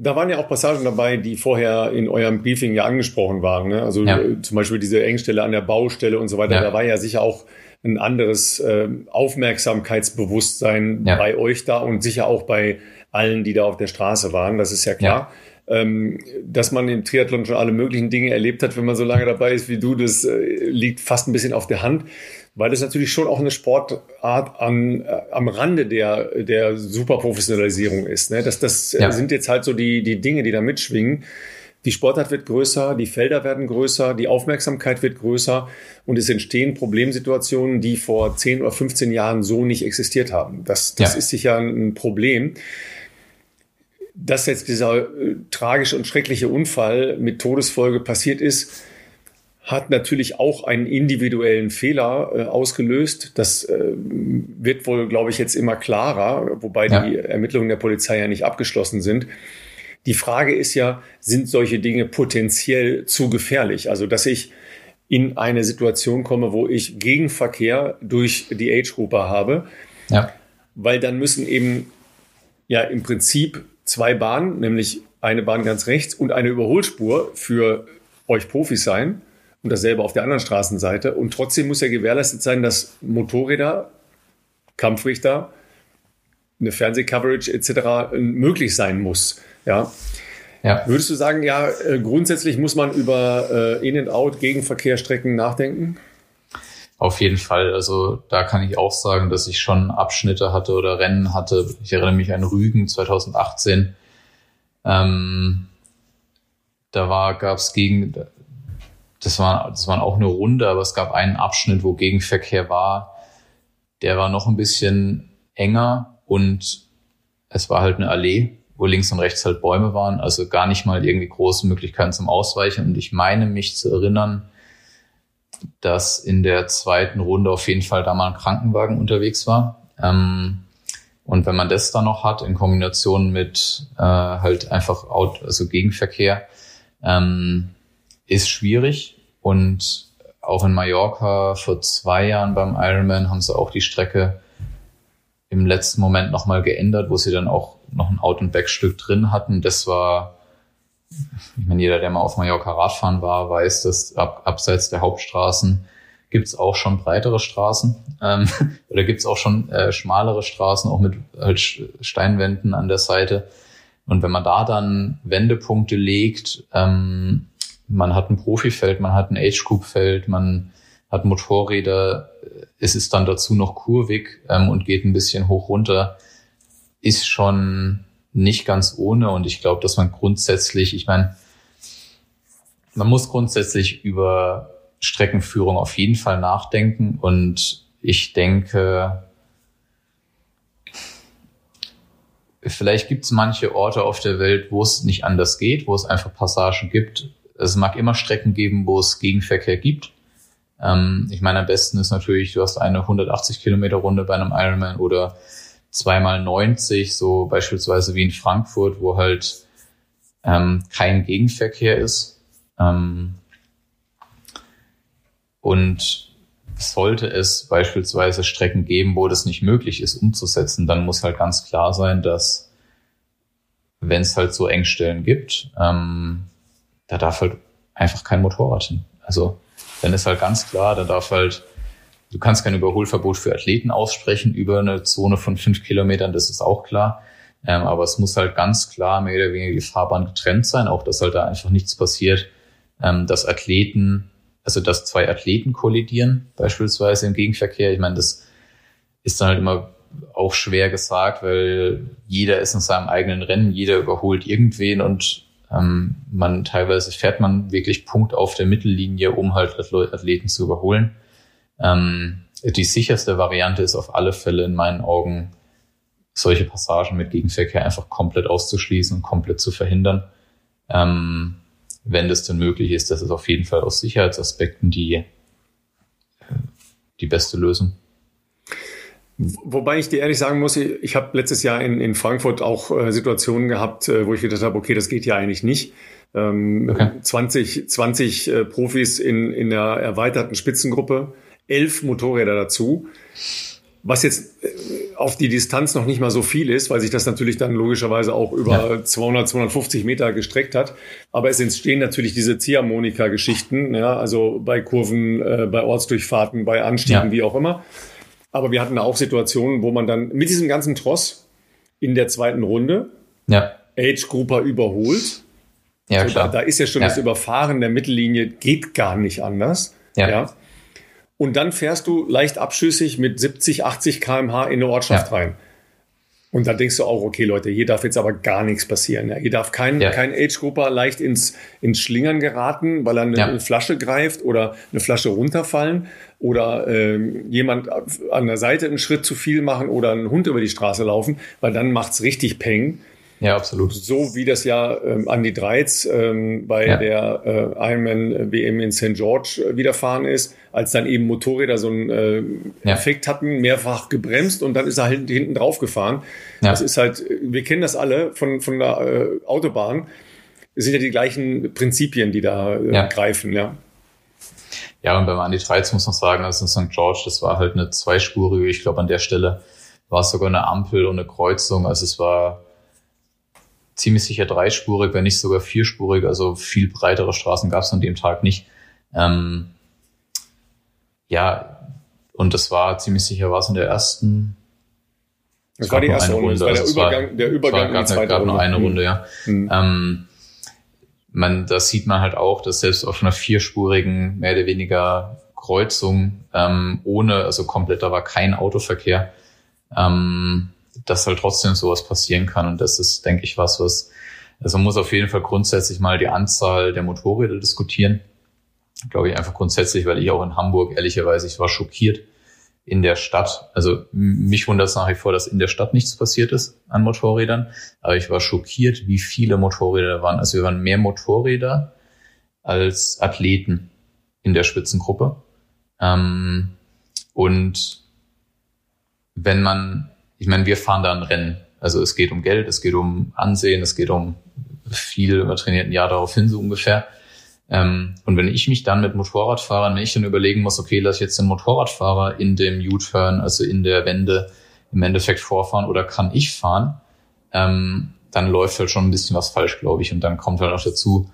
[0.02, 3.68] Da waren ja auch Passagen dabei, die vorher in eurem Briefing ja angesprochen waren.
[3.68, 3.82] Ne?
[3.82, 4.18] Also ja.
[4.18, 6.54] Äh, zum Beispiel diese Engstelle an der Baustelle und so weiter.
[6.54, 6.62] Ja.
[6.62, 7.44] Da war ja sicher auch
[7.84, 11.16] ein anderes äh, Aufmerksamkeitsbewusstsein ja.
[11.16, 12.78] bei euch da und sicher auch bei
[13.10, 14.56] allen, die da auf der Straße waren.
[14.56, 15.30] Das ist ja klar.
[15.72, 19.24] Ähm, dass man im Triathlon schon alle möglichen Dinge erlebt hat, wenn man so lange
[19.24, 22.04] dabei ist wie du, das äh, liegt fast ein bisschen auf der Hand
[22.54, 28.30] weil das natürlich schon auch eine Sportart an, äh, am Rande der, der Superprofessionalisierung ist.
[28.30, 28.42] Ne?
[28.42, 29.12] Das, das äh, ja.
[29.12, 31.24] sind jetzt halt so die, die Dinge, die da mitschwingen.
[31.86, 35.66] Die Sportart wird größer, die Felder werden größer, die Aufmerksamkeit wird größer
[36.04, 40.62] und es entstehen Problemsituationen, die vor 10 oder 15 Jahren so nicht existiert haben.
[40.66, 41.18] Das, das ja.
[41.18, 42.52] ist sicher ein Problem.
[44.14, 48.82] Dass jetzt dieser äh, tragische und schreckliche Unfall mit Todesfolge passiert ist,
[49.62, 53.32] hat natürlich auch einen individuellen Fehler äh, ausgelöst.
[53.36, 57.06] Das äh, wird wohl, glaube ich, jetzt immer klarer, wobei ja.
[57.06, 59.26] die Ermittlungen der Polizei ja nicht abgeschlossen sind.
[60.06, 63.90] Die Frage ist ja, sind solche Dinge potenziell zu gefährlich?
[63.90, 64.52] Also, dass ich
[65.08, 69.66] in eine Situation komme, wo ich Gegenverkehr durch die Age-Gruppe habe,
[70.08, 70.32] ja.
[70.74, 71.92] weil dann müssen eben
[72.68, 77.88] ja im Prinzip zwei Bahnen, nämlich eine Bahn ganz rechts und eine Überholspur für
[78.28, 79.20] euch Profis sein
[79.64, 81.14] und dasselbe auf der anderen Straßenseite.
[81.14, 83.90] Und trotzdem muss ja gewährleistet sein, dass Motorräder,
[84.76, 85.52] Kampfrichter,
[86.60, 88.12] eine Fernsehcoverage etc.
[88.12, 89.40] möglich sein muss.
[89.66, 89.90] Ja.
[90.62, 90.84] ja.
[90.86, 95.96] Würdest du sagen, ja, äh, grundsätzlich muss man über äh, In-and-Out Gegenverkehrsstrecken nachdenken?
[97.00, 97.72] Auf jeden Fall.
[97.72, 101.74] Also da kann ich auch sagen, dass ich schon Abschnitte hatte oder Rennen hatte.
[101.82, 103.96] Ich erinnere mich an Rügen 2018.
[104.84, 105.68] Ähm,
[106.90, 108.12] da war, gab es gegen,
[109.22, 113.16] das war, das war auch eine Runde, aber es gab einen Abschnitt, wo Gegenverkehr war.
[114.02, 116.82] Der war noch ein bisschen enger und
[117.48, 120.84] es war halt eine Allee, wo links und rechts halt Bäume waren, also gar nicht
[120.84, 122.84] mal irgendwie große Möglichkeiten zum Ausweichen.
[122.84, 124.50] Und ich meine mich zu erinnern,
[125.80, 129.82] dass in der zweiten Runde auf jeden Fall da mal ein Krankenwagen unterwegs war.
[130.02, 130.64] Ähm,
[131.24, 135.68] und wenn man das dann noch hat in Kombination mit äh, halt einfach Auto, also
[135.68, 136.48] Gegenverkehr,
[137.02, 137.70] ähm,
[138.26, 140.06] ist schwierig und
[140.40, 144.40] auch in Mallorca vor zwei Jahren beim Ironman haben sie auch die Strecke
[145.50, 149.32] im letzten Moment nochmal geändert, wo sie dann auch noch ein Out- und Backstück drin
[149.32, 149.62] hatten.
[149.62, 150.36] Das war,
[151.10, 155.84] ich meine, jeder, der mal auf Mallorca Radfahren war, weiß, dass ab, abseits der Hauptstraßen
[156.30, 158.48] gibt's auch schon breitere Straßen ähm,
[158.88, 161.60] oder gibt's auch schon äh, schmalere Straßen, auch mit halt
[162.00, 163.48] Steinwänden an der Seite.
[164.06, 167.46] Und wenn man da dann Wendepunkte legt, ähm,
[167.88, 170.72] man hat ein Profifeld, man hat ein Age-Group-Feld, man
[171.10, 172.30] hat Motorräder,
[172.78, 176.16] es ist dann dazu noch kurvig ähm, und geht ein bisschen hoch runter,
[177.00, 179.30] ist schon nicht ganz ohne.
[179.30, 181.36] Und ich glaube, dass man grundsätzlich, ich meine,
[182.94, 184.70] man muss grundsätzlich über
[185.00, 187.18] Streckenführung auf jeden Fall nachdenken.
[187.20, 189.24] Und ich denke,
[192.62, 196.04] vielleicht gibt es manche Orte auf der Welt, wo es nicht anders geht, wo es
[196.04, 200.12] einfach Passagen gibt, es mag immer Strecken geben, wo es Gegenverkehr gibt.
[200.80, 204.52] Ähm, ich meine, am besten ist natürlich, du hast eine 180 Kilometer Runde bei einem
[204.52, 205.36] Ironman oder
[205.90, 209.66] zweimal 90, so beispielsweise wie in Frankfurt, wo halt
[210.44, 212.40] ähm, kein Gegenverkehr ist.
[212.78, 213.34] Ähm,
[215.60, 216.30] und
[216.76, 221.64] sollte es beispielsweise Strecken geben, wo das nicht möglich ist umzusetzen, dann muss halt ganz
[221.66, 222.70] klar sein, dass
[224.00, 226.44] wenn es halt so Engstellen gibt, ähm,
[227.06, 227.58] da darf halt
[227.94, 229.04] einfach kein Motorrad hin.
[229.22, 229.58] Also
[230.00, 231.64] dann ist halt ganz klar, da darf halt,
[232.32, 236.60] du kannst kein Überholverbot für Athleten aussprechen über eine Zone von fünf Kilometern, das ist
[236.60, 237.22] auch klar.
[237.66, 241.02] Ähm, aber es muss halt ganz klar mehr oder weniger die Fahrbahn getrennt sein, auch
[241.02, 242.46] dass halt da einfach nichts passiert,
[243.02, 244.30] ähm, dass Athleten,
[244.64, 247.92] also dass zwei Athleten kollidieren, beispielsweise im Gegenverkehr.
[247.92, 248.46] Ich meine, das
[249.22, 249.90] ist dann halt immer
[250.32, 256.16] auch schwer gesagt, weil jeder ist in seinem eigenen Rennen, jeder überholt irgendwen und ähm,
[256.32, 261.14] man teilweise fährt man wirklich Punkt auf der Mittellinie, um halt Athleten zu überholen.
[261.82, 265.50] Ähm, die sicherste Variante ist auf alle Fälle in meinen Augen,
[266.34, 270.24] solche Passagen mit Gegenverkehr einfach komplett auszuschließen und komplett zu verhindern.
[270.88, 271.56] Ähm,
[272.04, 275.24] wenn das denn möglich ist, das ist auf jeden Fall aus Sicherheitsaspekten die, äh,
[277.20, 277.92] die beste Lösung.
[279.38, 283.10] Wobei ich dir ehrlich sagen muss, ich habe letztes Jahr in, in Frankfurt auch äh,
[283.10, 285.94] Situationen gehabt, äh, wo ich gedacht habe, okay, das geht ja eigentlich nicht.
[286.34, 287.12] Ähm, okay.
[287.22, 291.32] 20, 20 äh, Profis in, in der erweiterten Spitzengruppe,
[291.70, 293.06] elf Motorräder dazu.
[294.02, 294.68] was jetzt äh,
[295.16, 298.32] auf die Distanz noch nicht mal so viel ist, weil sich das natürlich dann logischerweise
[298.32, 299.04] auch über ja.
[299.04, 300.94] 200, 250 Meter gestreckt hat.
[301.32, 307.26] Aber es entstehen natürlich diese Ziehharmonika-Geschichten, ja, also bei Kurven, äh, bei Ortsdurchfahrten, bei Anstiegen,
[307.26, 307.32] ja.
[307.32, 307.84] wie auch immer.
[308.52, 311.46] Aber wir hatten da auch Situationen, wo man dann mit diesem ganzen Tross
[312.00, 313.10] in der zweiten Runde
[313.46, 313.72] ja.
[313.98, 315.42] Age Grouper überholt.
[316.08, 316.46] Ja, klar.
[316.46, 319.94] Da, da, ist ja schon das Überfahren der Mittellinie, geht gar nicht anders.
[320.16, 320.52] Ja.
[321.40, 325.38] Und dann fährst du leicht abschüssig mit 70, 80 kmh in eine Ortschaft ja.
[325.38, 325.54] rein.
[326.50, 329.30] Und da denkst du auch, okay, Leute, hier darf jetzt aber gar nichts passieren.
[329.30, 329.36] Ja.
[329.36, 330.10] Hier darf kein, ja.
[330.10, 333.58] kein Age-Grupper leicht ins, ins Schlingern geraten, weil er eine, ja.
[333.58, 336.08] Flasche greift oder eine Flasche runterfallen
[336.40, 337.88] oder ähm, jemand
[338.30, 341.38] an der Seite einen Schritt zu viel machen oder einen Hund über die Straße laufen,
[341.62, 342.98] weil dann macht's richtig Peng.
[343.40, 343.94] Ja, absolut.
[343.94, 346.96] So wie das ja ähm, Andy Dreiz ähm, bei ja.
[346.98, 349.14] der äh, Ironman WM in St.
[349.14, 352.42] George äh, widerfahren ist, als dann eben Motorräder so einen äh,
[352.84, 352.94] ja.
[352.94, 356.22] Effekt hatten, mehrfach gebremst und dann ist er halt hinten drauf gefahren.
[356.60, 356.70] Ja.
[356.70, 360.06] Das ist halt, wir kennen das alle von, von der äh, Autobahn.
[360.74, 363.74] Es sind ja die gleichen Prinzipien, die da äh, greifen, ja.
[365.02, 366.92] Ja, und beim Andy Dreiz muss man sagen, also in St.
[366.92, 369.62] George, das war halt eine zweispurige, ich glaube an der Stelle
[370.10, 372.60] war es sogar eine Ampel und eine Kreuzung, also es war
[374.00, 376.24] ziemlich sicher dreispurig, wenn nicht sogar vierspurig.
[376.24, 378.66] Also viel breitere Straßen gab es an dem Tag nicht.
[379.14, 379.70] Ähm,
[381.28, 381.78] ja,
[382.32, 384.56] und das war ziemlich sicher, war es in der ersten.
[385.78, 386.58] Das war die erste Runde, Runde.
[386.58, 388.54] Das war der also Übergang, war, der Übergang war, in die zweite gab Runde.
[388.54, 389.24] noch eine Runde, ja.
[389.46, 389.70] Mhm.
[389.72, 390.28] Ähm,
[391.32, 396.44] man, da sieht man halt auch, dass selbst auf einer vierspurigen, mehr oder weniger Kreuzung,
[396.52, 399.32] ähm, ohne, also komplett, da war kein Autoverkehr,
[399.96, 400.70] ähm,
[401.04, 402.66] dass halt trotzdem sowas passieren kann.
[402.66, 404.10] Und das ist, denke ich, was, was,
[404.60, 408.20] also man muss auf jeden Fall grundsätzlich mal die Anzahl der Motorräder diskutieren.
[409.08, 412.20] Glaube ich einfach grundsätzlich, weil ich auch in Hamburg, ehrlicherweise, ich war schockiert
[412.84, 413.70] in der Stadt.
[413.74, 417.02] Also mich wundert es nach wie vor, dass in der Stadt nichts passiert ist an
[417.02, 417.68] Motorrädern.
[418.00, 420.38] Aber ich war schockiert, wie viele Motorräder da waren.
[420.38, 421.94] Also wir waren mehr Motorräder
[422.62, 423.90] als Athleten
[424.42, 425.36] in der Spitzengruppe.
[426.00, 426.70] Ähm,
[427.32, 428.02] und
[429.34, 431.58] wenn man ich meine, wir fahren da ein Rennen.
[431.80, 434.34] Also es geht um Geld, es geht um Ansehen, es geht um
[434.90, 437.06] viel übertrainierten Jahr darauf hin, so ungefähr.
[437.68, 441.16] Ähm, und wenn ich mich dann mit Motorradfahrern, wenn ich dann überlegen muss, okay, lass
[441.16, 444.50] ich jetzt den Motorradfahrer in dem U-Turn, also in der Wende,
[444.92, 447.00] im Endeffekt vorfahren oder kann ich fahren,
[447.52, 450.10] ähm, dann läuft halt schon ein bisschen was falsch, glaube ich.
[450.10, 451.30] Und dann kommt halt auch dazu,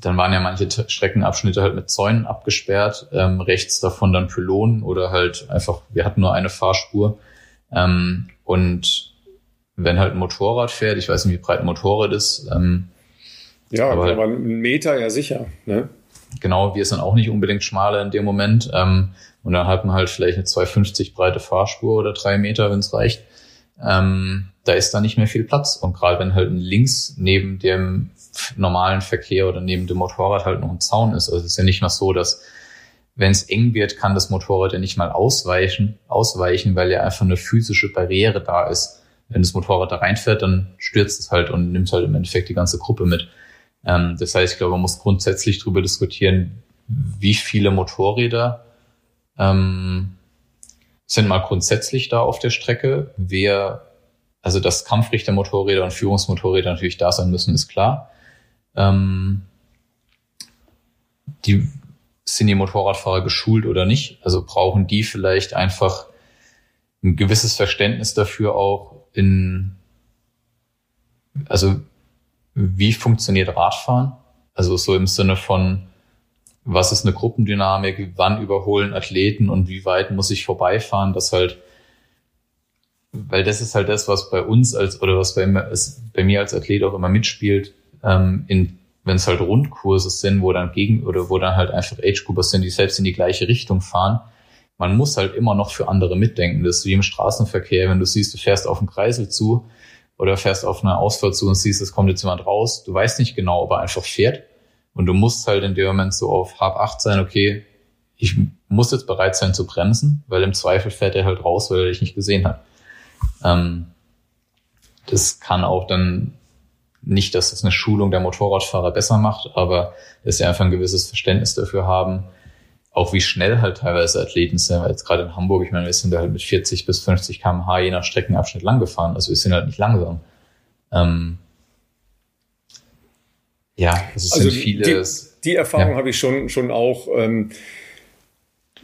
[0.00, 5.10] dann waren ja manche Streckenabschnitte halt mit Zäunen abgesperrt, ähm, rechts davon dann Pylonen oder
[5.10, 7.18] halt einfach, wir hatten nur eine Fahrspur.
[7.72, 9.14] Ähm, und
[9.76, 12.48] wenn halt ein Motorrad fährt, ich weiß nicht, wie breit ein Motorrad ist.
[12.54, 12.88] Ähm,
[13.70, 15.46] ja, aber, aber ein Meter ja sicher.
[15.66, 15.88] Ne?
[16.40, 18.70] Genau, wir sind auch nicht unbedingt schmaler in dem Moment.
[18.72, 19.10] Ähm,
[19.42, 22.94] und dann hat man halt vielleicht eine 250 breite Fahrspur oder drei Meter, wenn es
[22.94, 23.22] reicht.
[23.82, 25.76] Ähm, da ist da nicht mehr viel Platz.
[25.76, 28.10] Und gerade wenn halt links neben dem
[28.56, 31.28] normalen Verkehr oder neben dem Motorrad halt noch ein Zaun ist.
[31.28, 32.42] Also es ist ja nicht mal so, dass
[33.16, 37.24] wenn es eng wird, kann das Motorrad ja nicht mal ausweichen, ausweichen, weil ja einfach
[37.24, 39.02] eine physische Barriere da ist.
[39.28, 42.54] Wenn das Motorrad da reinfährt, dann stürzt es halt und nimmt halt im Endeffekt die
[42.54, 43.28] ganze Gruppe mit.
[43.84, 48.64] Ähm, das heißt, ich glaube, man muss grundsätzlich darüber diskutieren, wie viele Motorräder
[49.38, 50.16] ähm,
[51.06, 53.14] sind mal grundsätzlich da auf der Strecke.
[53.16, 53.86] Wer,
[54.42, 58.10] also dass Kampfrichtermotorräder und Führungsmotorräder natürlich da sein müssen, ist klar.
[58.74, 59.42] Ähm,
[61.44, 61.68] die
[62.24, 64.18] sind die Motorradfahrer geschult oder nicht?
[64.22, 66.06] Also brauchen die vielleicht einfach
[67.02, 69.76] ein gewisses Verständnis dafür auch in,
[71.48, 71.80] also
[72.54, 74.12] wie funktioniert Radfahren?
[74.54, 75.86] Also so im Sinne von,
[76.64, 81.58] was ist eine Gruppendynamik, wann überholen Athleten und wie weit muss ich vorbeifahren, das halt,
[83.12, 86.54] weil das ist halt das, was bei uns als, oder was bei, bei mir als
[86.54, 91.28] Athlet auch immer mitspielt, ähm, in wenn es halt Rundkurse sind, wo dann gegen oder
[91.28, 94.20] wo dann halt einfach Age-Groupers sind, die selbst in die gleiche Richtung fahren,
[94.78, 96.64] man muss halt immer noch für andere mitdenken.
[96.64, 99.66] Das ist wie im Straßenverkehr, wenn du siehst, du fährst auf einen Kreisel zu
[100.16, 103.18] oder fährst auf eine Ausfahrt zu und siehst, es kommt jetzt jemand raus, du weißt
[103.18, 104.44] nicht genau, ob er einfach fährt
[104.94, 107.64] und du musst halt in dem Moment so auf hab acht sein, okay,
[108.16, 108.36] ich
[108.68, 111.88] muss jetzt bereit sein zu bremsen, weil im Zweifel fährt er halt raus, weil er
[111.88, 112.64] dich nicht gesehen hat.
[113.42, 113.86] Ähm,
[115.06, 116.34] das kann auch dann
[117.06, 119.94] nicht, dass das eine Schulung der Motorradfahrer besser macht, aber
[120.24, 122.24] dass sie einfach ein gewisses Verständnis dafür haben,
[122.90, 124.80] auch wie schnell halt teilweise Athleten sind.
[124.80, 127.40] Weil jetzt gerade in Hamburg, ich meine, wir sind da halt mit 40 bis 50
[127.40, 129.14] km/h je nach Streckenabschnitt lang gefahren.
[129.14, 130.20] Also wir sind halt nicht langsam.
[130.92, 131.38] Ähm,
[133.76, 134.84] ja, es also sind viele.
[134.84, 135.08] Die,
[135.44, 135.96] die Erfahrung ja.
[135.96, 137.08] habe ich schon, schon auch.
[137.14, 137.50] Ähm,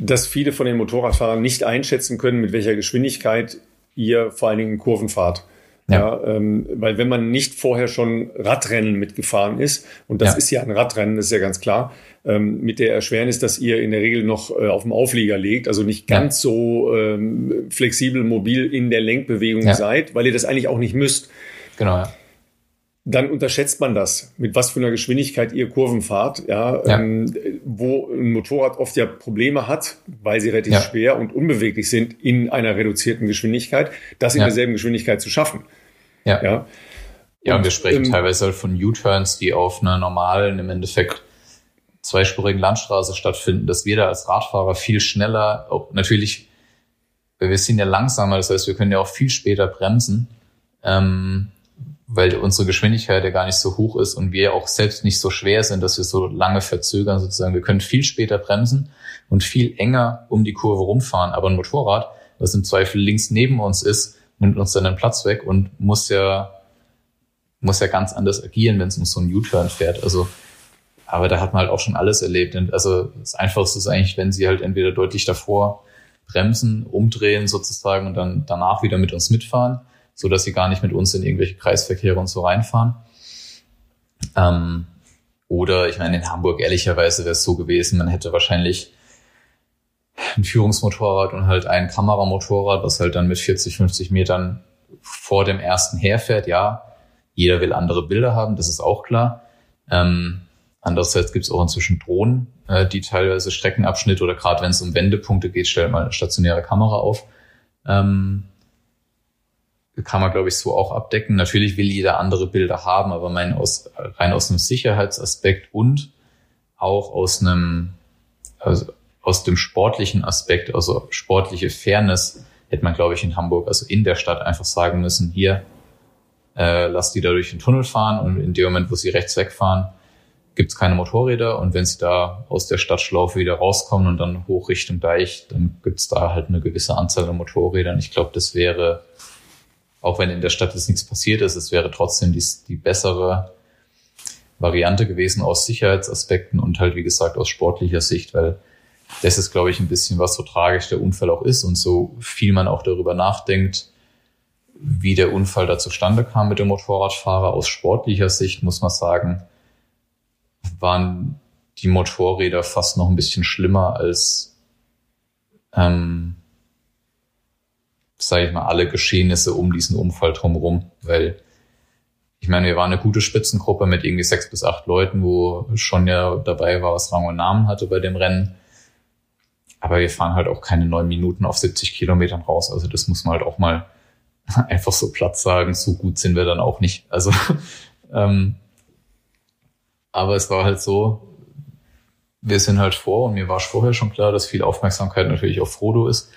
[0.01, 3.59] dass viele von den Motorradfahrern nicht einschätzen können, mit welcher Geschwindigkeit
[3.95, 5.45] ihr vor allen Dingen in Kurven fahrt.
[5.91, 10.39] Ja, ja ähm, weil wenn man nicht vorher schon Radrennen mitgefahren ist, und das ja.
[10.39, 11.93] ist ja ein Radrennen, das ist ja ganz klar,
[12.25, 15.69] ähm, mit der Erschwernis, dass ihr in der Regel noch äh, auf dem Auflieger legt,
[15.69, 16.51] also nicht ganz ja.
[16.51, 21.31] so ähm, flexibel, mobil in der Lenkbewegung seid, weil ihr das eigentlich auch nicht müsst.
[21.77, 22.13] Genau, ja
[23.05, 27.01] dann unterschätzt man das, mit was für einer Geschwindigkeit ihr Kurven fahrt, ja, ja.
[27.01, 27.35] Ähm,
[27.65, 30.81] wo ein Motorrad oft ja Probleme hat, weil sie relativ ja.
[30.81, 35.63] schwer und unbeweglich sind in einer reduzierten Geschwindigkeit, das in derselben Geschwindigkeit zu schaffen.
[36.25, 36.43] Ja.
[36.43, 36.67] Ja,
[37.43, 41.23] ja und, wir sprechen ähm, teilweise halt von U-Turns, die auf einer normalen, im Endeffekt
[42.03, 46.49] zweispurigen Landstraße stattfinden, dass wir da als Radfahrer viel schneller, auch natürlich,
[47.39, 50.29] wir sind ja langsamer, das heißt, wir können ja auch viel später bremsen.
[50.83, 51.53] Ähm,
[52.13, 55.31] weil unsere Geschwindigkeit ja gar nicht so hoch ist und wir auch selbst nicht so
[55.31, 57.55] schwer sind, dass wir so lange verzögern sozusagen.
[57.55, 58.91] Wir können viel später bremsen
[59.29, 61.33] und viel enger um die Kurve rumfahren.
[61.33, 62.09] Aber ein Motorrad,
[62.41, 66.09] das im Zweifel links neben uns ist, nimmt uns dann den Platz weg und muss
[66.09, 66.51] ja,
[67.61, 70.03] muss ja ganz anders agieren, wenn es um so einen U-Turn fährt.
[70.03, 70.29] Also,
[71.07, 72.57] aber da hat man halt auch schon alles erlebt.
[72.57, 75.85] Und also das Einfachste ist eigentlich, wenn sie halt entweder deutlich davor
[76.27, 79.81] bremsen, umdrehen sozusagen und dann danach wieder mit uns mitfahren
[80.21, 82.95] so dass sie gar nicht mit uns in irgendwelche Kreisverkehre und so reinfahren.
[84.37, 84.87] Ähm,
[85.49, 88.93] oder ich meine, in Hamburg ehrlicherweise wäre es so gewesen, man hätte wahrscheinlich
[90.37, 94.63] ein Führungsmotorrad und halt ein Kameramotorrad, was halt dann mit 40, 50 Metern
[95.01, 96.47] vor dem ersten herfährt.
[96.47, 96.83] Ja,
[97.35, 99.43] jeder will andere Bilder haben, das ist auch klar.
[99.91, 100.43] Ähm,
[100.81, 104.95] andererseits gibt es auch inzwischen Drohnen, äh, die teilweise Streckenabschnitte oder gerade wenn es um
[104.95, 107.25] Wendepunkte geht, stellt mal eine stationäre Kamera auf.
[107.87, 108.45] Ähm,
[110.05, 111.37] kann man, glaube ich, so auch abdecken.
[111.37, 116.13] Natürlich will jeder andere Bilder haben, aber mein aus, rein aus einem Sicherheitsaspekt und
[116.77, 117.95] auch aus einem,
[118.59, 118.93] also
[119.23, 124.05] aus dem sportlichen Aspekt, also sportliche Fairness, hätte man, glaube ich, in Hamburg, also in
[124.05, 125.63] der Stadt einfach sagen müssen, hier,
[126.57, 129.37] äh, lasst die da durch den Tunnel fahren und in dem Moment, wo sie rechts
[129.37, 129.89] wegfahren,
[130.55, 134.47] gibt es keine Motorräder und wenn sie da aus der Stadtschlaufe wieder rauskommen und dann
[134.47, 137.99] hoch Richtung Deich, dann gibt es da halt eine gewisse Anzahl an Motorrädern.
[137.99, 139.05] Ich glaube, das wäre
[140.01, 143.53] auch wenn in der Stadt jetzt nichts passiert ist, es wäre trotzdem die, die bessere
[144.59, 148.59] Variante gewesen aus Sicherheitsaspekten und halt, wie gesagt, aus sportlicher Sicht, weil
[149.23, 152.17] das ist, glaube ich, ein bisschen was so tragisch der Unfall auch ist und so
[152.21, 153.91] viel man auch darüber nachdenkt,
[154.75, 157.53] wie der Unfall da zustande kam mit dem Motorradfahrer.
[157.53, 159.43] Aus sportlicher Sicht muss man sagen,
[160.79, 161.39] waren
[161.79, 164.57] die Motorräder fast noch ein bisschen schlimmer als
[165.75, 166.37] ähm,
[168.23, 171.41] sage ich mal, alle Geschehnisse um diesen Unfall drumherum, weil
[172.41, 176.07] ich meine, wir waren eine gute Spitzengruppe mit irgendwie sechs bis acht Leuten, wo schon
[176.07, 178.55] ja dabei war, was Rang und Namen hatte bei dem Rennen.
[179.81, 182.71] Aber wir fahren halt auch keine neun Minuten auf 70 Kilometern raus.
[182.71, 183.87] Also das muss man halt auch mal
[184.69, 185.75] einfach so platt sagen.
[185.75, 187.07] So gut sind wir dann auch nicht.
[187.09, 187.33] Also,
[188.13, 188.57] ähm,
[190.13, 191.23] aber es war halt so,
[192.43, 195.73] wir sind halt vor und mir war vorher schon klar, dass viel Aufmerksamkeit natürlich auf
[195.73, 196.31] Frodo ist.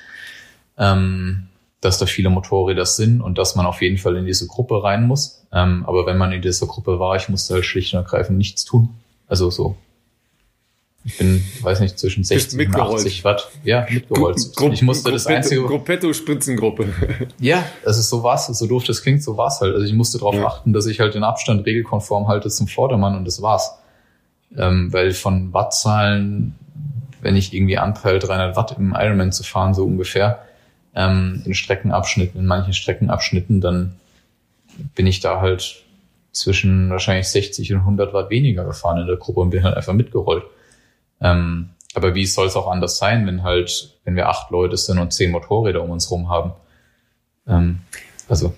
[0.77, 1.49] Ähm,
[1.83, 5.05] dass da viele Motorräder sind und dass man auf jeden Fall in diese Gruppe rein
[5.05, 5.45] muss.
[5.51, 8.63] Ähm, aber wenn man in dieser Gruppe war, ich musste halt schlicht und ergreifend nichts
[8.63, 8.89] tun.
[9.27, 9.75] Also so.
[11.05, 13.49] Ich bin, weiß nicht, zwischen 60 und 80 Watt.
[13.65, 14.37] Ja, mitgerollt.
[14.55, 15.63] Gru ich musste Gruppetto, das einzige.
[15.63, 16.87] Gruppetto-Spritzengruppe.
[17.39, 19.73] Ja, das ist so was, so doof das klingt, so war's halt.
[19.73, 20.45] Also ich musste darauf ja.
[20.45, 23.77] achten, dass ich halt den Abstand regelkonform halte zum Vordermann und das war's.
[24.57, 26.55] Ähm, weil von Wattzahlen,
[27.21, 30.43] wenn ich irgendwie anpeile, 300 Watt im Ironman zu fahren, so ungefähr,
[30.95, 33.95] ähm, in Streckenabschnitten, in manchen Streckenabschnitten, dann
[34.95, 35.83] bin ich da halt
[36.31, 39.93] zwischen wahrscheinlich 60 und 100 Watt weniger gefahren in der Gruppe und bin halt einfach
[39.93, 40.43] mitgerollt.
[41.23, 44.99] Ähm, aber wie soll es auch anders sein, wenn halt, wenn wir acht Leute sind
[44.99, 46.53] und zehn Motorräder um uns rum haben?
[47.47, 47.79] Ähm,
[48.27, 48.53] also.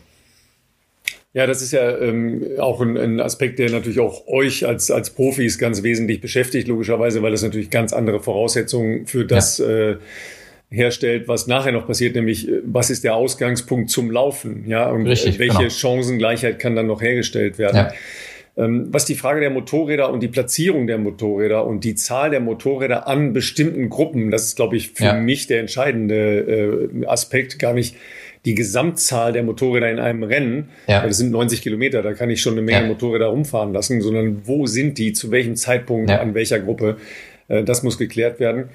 [1.33, 5.09] Ja, das ist ja ähm, auch ein, ein Aspekt, der natürlich auch euch als, als
[5.09, 9.67] Profis ganz wesentlich beschäftigt, logischerweise, weil das natürlich ganz andere Voraussetzungen für das ja.
[9.67, 9.97] äh,
[10.69, 15.07] herstellt, was nachher noch passiert, nämlich äh, was ist der Ausgangspunkt zum Laufen, ja, und
[15.07, 15.69] Richtig, welche genau.
[15.69, 17.75] Chancengleichheit kann dann noch hergestellt werden.
[17.75, 17.93] Ja.
[18.57, 22.39] Ähm, was die Frage der Motorräder und die Platzierung der Motorräder und die Zahl der
[22.39, 25.13] Motorräder an bestimmten Gruppen, das ist, glaube ich, für ja.
[25.13, 27.97] mich der entscheidende äh, Aspekt, gar nicht
[28.45, 31.05] die Gesamtzahl der Motorräder in einem Rennen, ja.
[31.05, 32.87] das sind 90 Kilometer, da kann ich schon eine Menge ja.
[32.87, 36.21] Motorräder rumfahren lassen, sondern wo sind die, zu welchem Zeitpunkt, ja.
[36.21, 36.97] an welcher Gruppe,
[37.49, 38.69] äh, das muss geklärt werden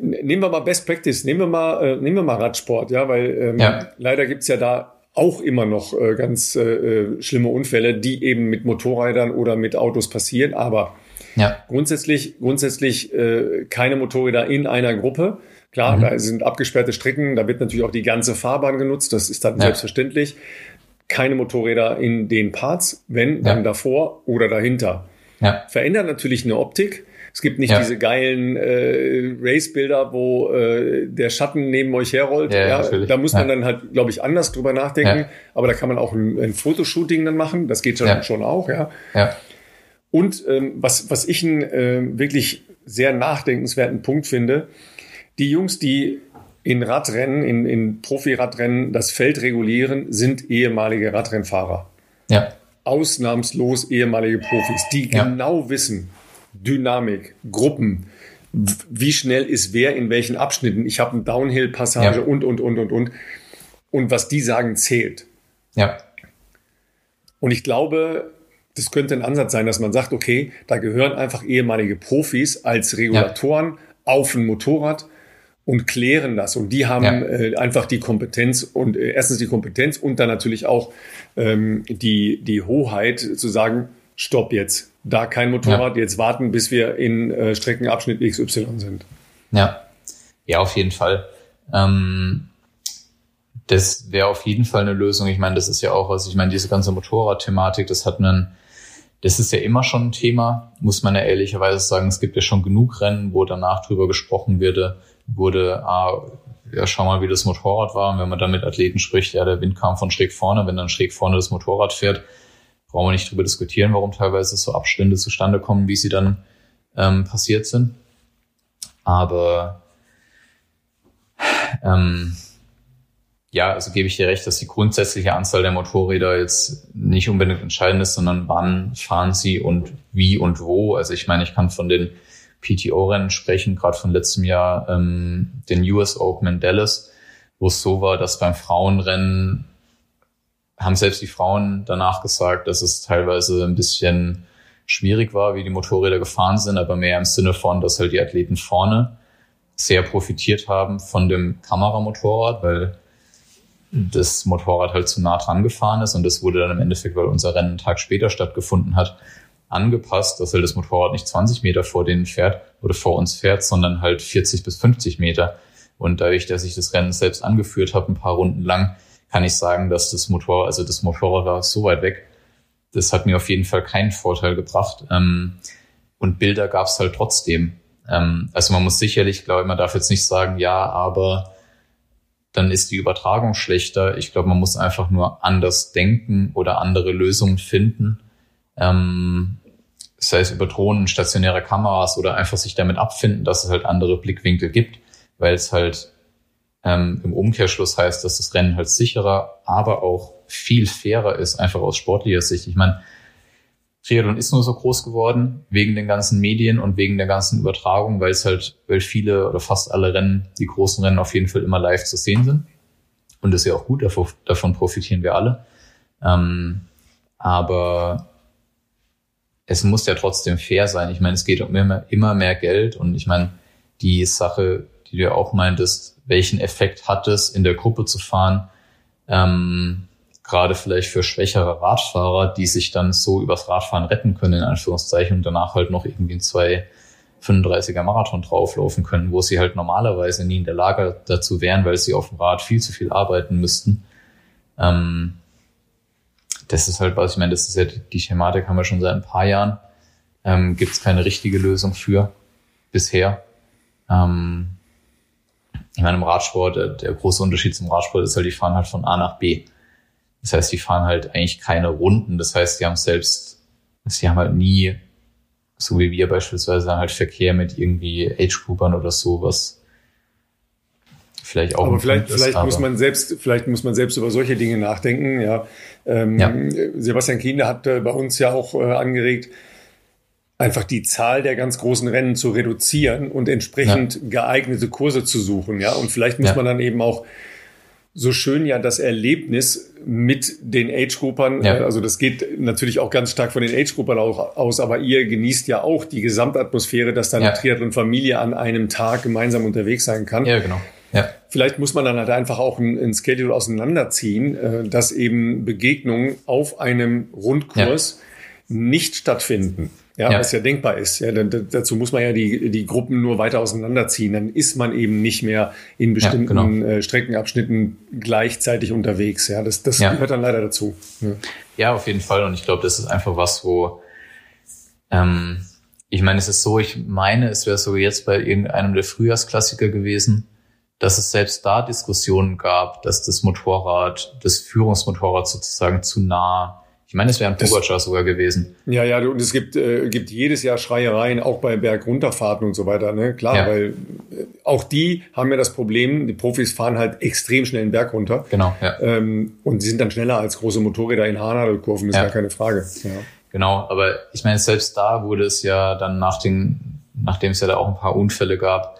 [0.00, 3.56] nehmen wir mal Best Practice, nehmen wir mal, äh, nehmen wir mal Radsport, ja, weil
[3.60, 8.22] ähm, leider gibt's ja da auch immer noch äh, ganz äh, äh, schlimme Unfälle, die
[8.22, 10.54] eben mit Motorrädern oder mit Autos passieren.
[10.54, 10.94] Aber
[11.36, 11.64] Ja.
[11.68, 15.38] Grundsätzlich, grundsätzlich äh, keine Motorräder in einer Gruppe.
[15.72, 16.00] Klar, mhm.
[16.02, 19.56] da sind abgesperrte Strecken, da wird natürlich auch die ganze Fahrbahn genutzt, das ist dann
[19.56, 19.62] ja.
[19.62, 20.36] selbstverständlich.
[21.08, 25.08] Keine Motorräder in den Parts, wenn, dann davor oder dahinter.
[25.40, 25.64] Ja.
[25.68, 27.04] Verändert natürlich eine Optik.
[27.36, 27.80] Es gibt nicht ja.
[27.80, 32.54] diese geilen äh, Race-Bilder, wo äh, der Schatten neben euch herrollt.
[32.54, 35.26] Ja, ja da muss man dann halt, glaube ich, anders drüber nachdenken.
[35.52, 37.68] Aber da kann man auch ein, ein Fotoshooting dann machen.
[37.68, 38.88] Das geht schon, schon auch, ja.
[40.10, 44.68] Und ähm, was, was ich einen äh, wirklich sehr nachdenkenswerten Punkt finde,
[45.38, 46.22] die Jungs, die
[46.62, 51.90] in Radrennen, in, in Profi-Radrennen das Feld regulieren, sind ehemalige Radrennfahrer.
[52.30, 52.54] Ja.
[52.84, 55.24] Ausnahmslos ehemalige Profis, die ja.
[55.24, 56.08] genau wissen,
[56.62, 58.06] Dynamik, Gruppen,
[58.52, 60.86] wie schnell ist wer in welchen Abschnitten.
[60.86, 62.24] Ich habe eine Downhill-Passage ja.
[62.24, 63.10] und, und, und, und, und.
[63.90, 65.26] Und was die sagen, zählt.
[65.74, 65.98] Ja.
[67.40, 68.32] Und ich glaube,
[68.74, 72.96] das könnte ein Ansatz sein, dass man sagt, okay, da gehören einfach ehemalige Profis als
[72.96, 73.78] Regulatoren ja.
[74.04, 75.06] auf ein Motorrad
[75.64, 76.56] und klären das.
[76.56, 77.20] Und die haben ja.
[77.20, 80.92] äh, einfach die Kompetenz und äh, erstens die Kompetenz und dann natürlich auch
[81.36, 86.02] ähm, die, die Hoheit zu sagen, stopp jetzt, da kein Motorrad, ja.
[86.02, 89.06] jetzt warten, bis wir in äh, Streckenabschnitt XY sind.
[89.52, 89.82] Ja,
[90.46, 91.24] ja, auf jeden Fall.
[91.72, 92.48] Ähm,
[93.68, 95.28] das wäre auf jeden Fall eine Lösung.
[95.28, 98.48] Ich meine, das ist ja auch was, ich meine, diese ganze Motorradthematik, das hat einen,
[99.20, 102.08] das ist ja immer schon ein Thema, muss man ja ehrlicherweise sagen.
[102.08, 106.26] Es gibt ja schon genug Rennen, wo danach drüber gesprochen wurde, wurde, ah,
[106.72, 108.12] ja, schau mal, wie das Motorrad war.
[108.12, 110.76] Und wenn man dann mit Athleten spricht, ja, der Wind kam von schräg vorne, wenn
[110.76, 112.22] dann schräg vorne das Motorrad fährt,
[112.88, 116.38] brauchen wir nicht drüber diskutieren, warum teilweise so Abstände zustande kommen, wie sie dann
[116.96, 117.94] ähm, passiert sind.
[119.04, 119.82] Aber
[121.82, 122.36] ähm,
[123.50, 127.62] ja, also gebe ich dir recht, dass die grundsätzliche Anzahl der Motorräder jetzt nicht unbedingt
[127.62, 130.96] entscheidend ist, sondern wann fahren sie und wie und wo.
[130.96, 132.10] Also ich meine, ich kann von den
[132.60, 137.10] PTO-Rennen sprechen, gerade von letztem Jahr ähm, den US Open in Dallas,
[137.58, 139.64] wo es so war, dass beim Frauenrennen
[140.78, 144.46] haben selbst die Frauen danach gesagt, dass es teilweise ein bisschen
[144.84, 148.20] schwierig war, wie die Motorräder gefahren sind, aber mehr im Sinne von, dass halt die
[148.20, 149.16] Athleten vorne
[149.74, 152.98] sehr profitiert haben von dem Kameramotorrad, weil
[153.90, 157.26] das Motorrad halt zu nah dran gefahren ist und das wurde dann im Endeffekt, weil
[157.26, 159.18] unser Rennen einen Tag später stattgefunden hat,
[159.68, 163.64] angepasst, dass halt das Motorrad nicht 20 Meter vor denen fährt oder vor uns fährt,
[163.64, 165.58] sondern halt 40 bis 50 Meter.
[165.98, 168.96] Und dadurch, dass ich das Rennen selbst angeführt habe, ein paar Runden lang,
[169.30, 172.26] kann ich sagen, dass das Motorrad, also das Motorrad war so weit weg,
[172.92, 175.04] das hat mir auf jeden Fall keinen Vorteil gebracht.
[175.10, 175.58] Ähm,
[176.18, 177.74] und Bilder gab es halt trotzdem.
[178.08, 181.52] Ähm, also man muss sicherlich, glaube ich, man darf jetzt nicht sagen, ja, aber
[182.52, 184.16] dann ist die Übertragung schlechter.
[184.16, 188.20] Ich glaube, man muss einfach nur anders denken oder andere Lösungen finden.
[188.76, 189.58] Ähm,
[190.16, 194.16] sei es über Drohnen, stationäre Kameras oder einfach sich damit abfinden, dass es halt andere
[194.16, 194.98] Blickwinkel gibt,
[195.38, 196.12] weil es halt
[196.86, 201.80] ähm, im Umkehrschluss heißt, dass das Rennen halt sicherer, aber auch viel fairer ist, einfach
[201.80, 202.68] aus sportlicher Sicht.
[202.68, 203.02] Ich meine,
[204.06, 208.20] Triathlon ist nur so groß geworden wegen den ganzen Medien und wegen der ganzen Übertragung,
[208.20, 211.64] weil es halt, weil viele oder fast alle Rennen, die großen Rennen auf jeden Fall
[211.64, 212.66] immer live zu sehen sind.
[213.40, 214.04] Und das ist ja auch gut,
[214.44, 215.66] davon profitieren wir alle.
[216.22, 216.82] Ähm,
[217.36, 218.28] aber
[219.66, 221.10] es muss ja trotzdem fair sein.
[221.10, 223.50] Ich meine, es geht um immer, immer mehr Geld und ich meine,
[224.00, 228.18] die Sache, die du ja auch meintest, welchen Effekt hat es, in der Gruppe zu
[228.18, 228.68] fahren,
[229.28, 230.08] ähm,
[230.42, 235.38] gerade vielleicht für schwächere Radfahrer, die sich dann so übers Radfahren retten können, in Anführungszeichen,
[235.38, 240.58] und danach halt noch irgendwie ein 235er Marathon drauflaufen können, wo sie halt normalerweise nie
[240.58, 244.04] in der Lage dazu wären, weil sie auf dem Rad viel zu viel arbeiten müssten.
[244.78, 245.38] Ähm,
[246.68, 249.00] das ist halt was, ich meine, das ist ja die, die Thematik haben wir schon
[249.00, 249.78] seit ein paar Jahren.
[250.44, 252.32] Ähm, Gibt es keine richtige Lösung für
[252.92, 253.42] bisher.
[254.08, 254.75] Ähm,
[255.96, 258.86] ich meine, im Radsport, der, der große Unterschied zum Radsport ist halt, die fahren halt
[258.86, 259.64] von A nach B.
[260.42, 262.36] Das heißt, die fahren halt eigentlich keine Runden.
[262.36, 263.62] Das heißt, die haben selbst,
[264.04, 264.96] sie haben halt nie,
[265.78, 269.82] so wie wir beispielsweise, halt Verkehr mit irgendwie Age-Groupern oder so, was
[271.42, 271.86] vielleicht auch.
[271.86, 274.76] Aber vielleicht, ist, vielleicht aber muss man selbst, vielleicht muss man selbst über solche Dinge
[274.76, 275.40] nachdenken.
[275.40, 275.66] Ja,
[276.04, 276.52] ähm, ja.
[276.94, 279.48] Sebastian Kinder hat äh, bei uns ja auch äh, angeregt,
[280.58, 284.20] einfach die Zahl der ganz großen Rennen zu reduzieren und entsprechend ja.
[284.30, 285.80] geeignete Kurse zu suchen.
[285.80, 286.56] Ja, und vielleicht muss ja.
[286.56, 287.26] man dann eben auch
[288.18, 291.80] so schön ja das Erlebnis mit den Age-Groupern, ja.
[291.80, 295.68] Äh, also das geht natürlich auch ganz stark von den Age-Groupern aus, aber ihr genießt
[295.68, 297.50] ja auch die Gesamtatmosphäre, dass dann ja.
[297.50, 300.46] Triathlon-Familie an einem Tag gemeinsam unterwegs sein kann.
[300.46, 300.80] Ja, genau.
[301.12, 301.28] Ja.
[301.50, 306.36] Vielleicht muss man dann halt einfach auch ein, ein Schedule auseinanderziehen, äh, dass eben Begegnungen
[306.46, 308.20] auf einem Rundkurs
[308.68, 308.76] ja.
[308.76, 309.90] nicht stattfinden.
[310.16, 311.18] Ja, ja, was ja denkbar ist.
[311.18, 314.32] Ja, dann, dazu muss man ja die, die Gruppen nur weiter auseinanderziehen.
[314.32, 316.86] Dann ist man eben nicht mehr in bestimmten ja, genau.
[316.86, 319.48] äh, Streckenabschnitten gleichzeitig unterwegs.
[319.48, 320.12] Ja, das, das ja.
[320.12, 320.96] gehört dann leider dazu.
[321.76, 321.92] Ja.
[321.94, 322.44] auf jeden Fall.
[322.44, 324.00] Und ich glaube, das ist einfach was, wo
[325.10, 325.66] ähm,
[326.08, 329.88] ich meine, es ist so, ich meine, es wäre so jetzt bei irgendeinem der Frühjahrsklassiker
[329.88, 330.48] gewesen,
[330.98, 337.14] dass es selbst da Diskussionen gab, dass das Motorrad, das Führungsmotorrad sozusagen zu nah ich
[337.14, 338.74] meine, es wäre ein Pogacar sogar gewesen.
[338.84, 342.84] Ja, ja, und es gibt, äh, gibt jedes Jahr Schreiereien, auch bei Bergrunterfahrten und so
[342.84, 343.12] weiter.
[343.12, 343.34] Ne?
[343.34, 343.66] Klar, ja.
[343.68, 343.84] weil
[344.32, 348.12] äh, auch die haben ja das Problem, die Profis fahren halt extrem schnell den Berg
[348.12, 348.44] runter.
[348.50, 349.00] Genau, ja.
[349.00, 352.22] Ähm, und sie sind dann schneller als große Motorräder in Haarnadelkurven, ist ja.
[352.22, 352.84] gar keine Frage.
[353.04, 353.10] Ja.
[353.52, 357.68] Genau, aber ich meine, selbst da wurde es ja dann nach den, nachdem es ja
[357.68, 358.98] da auch ein paar Unfälle gab,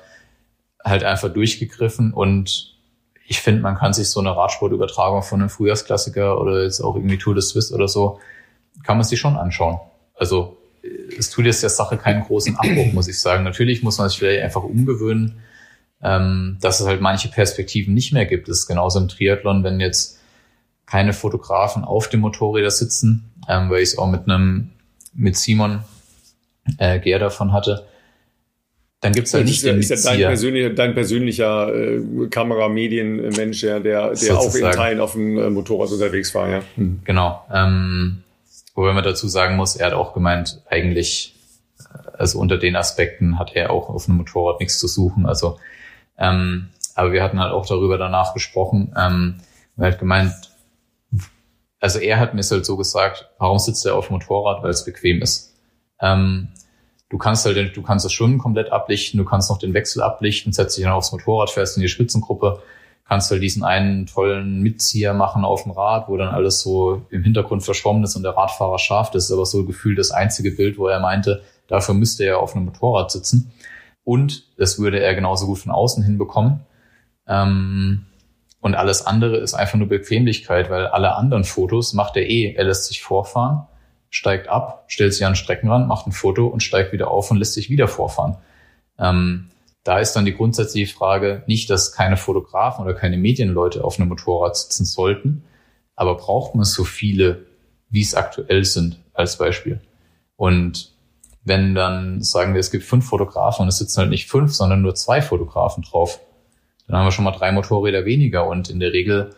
[0.85, 2.76] halt einfach durchgegriffen und
[3.29, 7.19] ich finde, man kann sich so eine Radsportübertragung von einem Frühjahrsklassiker oder jetzt auch irgendwie
[7.19, 8.21] Tour de Suisse oder so,
[8.85, 9.81] kann man sich schon anschauen.
[10.15, 10.57] Also
[11.19, 13.45] es tut jetzt der Sache keinen großen Abbruch, muss ich sagen.
[13.45, 15.41] Natürlich muss man sich vielleicht einfach umgewöhnen,
[16.03, 18.49] ähm, dass es halt manche Perspektiven nicht mehr gibt.
[18.49, 20.21] Das ist genauso im Triathlon, wenn jetzt
[20.85, 24.71] keine Fotografen auf dem Motorräder sitzen, ähm, weil ich es auch mit einem
[25.13, 25.83] mit Simon
[26.79, 27.87] äh, Gehr davon hatte,
[29.07, 34.15] dann gibt's halt nicht den ist ja dein persönlicher, dein persönlicher äh, Kameramedienmensch, ja, der,
[34.15, 36.49] der auch in Teilen auf dem äh, Motorrad unterwegs war.
[36.49, 36.63] Ja.
[36.75, 37.03] Mhm.
[37.05, 37.45] Genau.
[37.53, 38.25] Ähm,
[38.75, 41.37] wobei man dazu sagen muss, er hat auch gemeint, eigentlich,
[41.79, 45.25] äh, also unter den Aspekten hat er auch auf einem Motorrad nichts zu suchen.
[45.25, 45.61] Also,
[46.19, 48.93] ähm, aber wir hatten halt auch darüber danach gesprochen.
[48.99, 49.37] Ähm,
[49.77, 50.33] er hat gemeint,
[51.79, 54.85] also er hat mir halt so gesagt, warum sitzt er auf dem Motorrad, weil es
[54.85, 55.55] bequem ist.
[56.01, 56.49] Ähm,
[57.09, 60.53] Du kannst halt, du kannst das Schwimmen komplett ablichten, du kannst noch den Wechsel ablichten,
[60.53, 62.61] setzt dich dann aufs Motorrad, fährst in die Spitzengruppe,
[63.07, 67.23] kannst halt diesen einen tollen Mitzieher machen auf dem Rad, wo dann alles so im
[67.23, 69.13] Hintergrund verschwommen ist und der Radfahrer scharf.
[69.13, 72.57] Das ist aber so gefühlt das einzige Bild, wo er meinte, dafür müsste er auf
[72.57, 73.53] einem Motorrad sitzen.
[74.03, 76.61] Und das würde er genauso gut von außen hinbekommen.
[77.29, 78.07] Ähm,
[78.61, 82.55] und alles andere ist einfach nur Bequemlichkeit, weil alle anderen Fotos macht er eh.
[82.55, 83.69] Er lässt sich vorfahren
[84.17, 87.37] steigt ab, stellt sich an den Streckenrand, macht ein Foto und steigt wieder auf und
[87.37, 88.39] lässt sich wieder vorfahren.
[88.99, 89.51] Ähm,
[89.85, 94.09] da ist dann die grundsätzliche Frage nicht, dass keine Fotografen oder keine Medienleute auf einem
[94.09, 95.45] Motorrad sitzen sollten,
[95.97, 97.45] aber braucht man so viele,
[97.91, 99.83] wie es aktuell sind, als Beispiel.
[100.37, 100.93] Und
[101.45, 104.81] wenn dann sagen wir, es gibt fünf Fotografen und es sitzen halt nicht fünf, sondern
[104.81, 106.21] nur zwei Fotografen drauf,
[106.87, 109.35] dann haben wir schon mal drei Motorräder weniger und in der Regel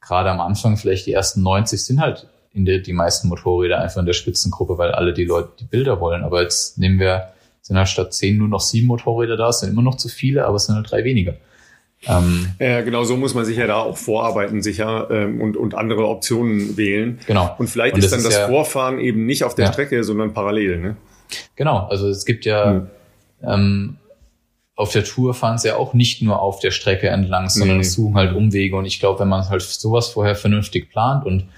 [0.00, 4.00] gerade am Anfang vielleicht die ersten 90 sind halt in der, die meisten Motorräder einfach
[4.00, 6.24] in der Spitzengruppe, weil alle die Leute die Bilder wollen.
[6.24, 7.32] Aber jetzt nehmen wir,
[7.62, 10.46] sind halt statt zehn nur noch sieben Motorräder da, es sind immer noch zu viele,
[10.46, 11.34] aber es sind halt drei weniger.
[12.06, 15.74] Ähm, ja, genau so muss man sich ja da auch vorarbeiten, sicher ähm, und, und
[15.74, 17.18] andere Optionen wählen.
[17.26, 17.54] Genau.
[17.58, 19.72] Und vielleicht und ist dann ist das ja, Vorfahren eben nicht auf der ja.
[19.72, 20.78] Strecke, sondern parallel.
[20.78, 20.96] Ne?
[21.56, 22.86] Genau, also es gibt ja hm.
[23.42, 23.96] ähm,
[24.76, 27.82] auf der Tour fahren sie ja auch nicht nur auf der Strecke entlang, sondern nee.
[27.82, 28.76] suchen halt Umwege.
[28.76, 31.48] Und ich glaube, wenn man halt sowas vorher vernünftig plant und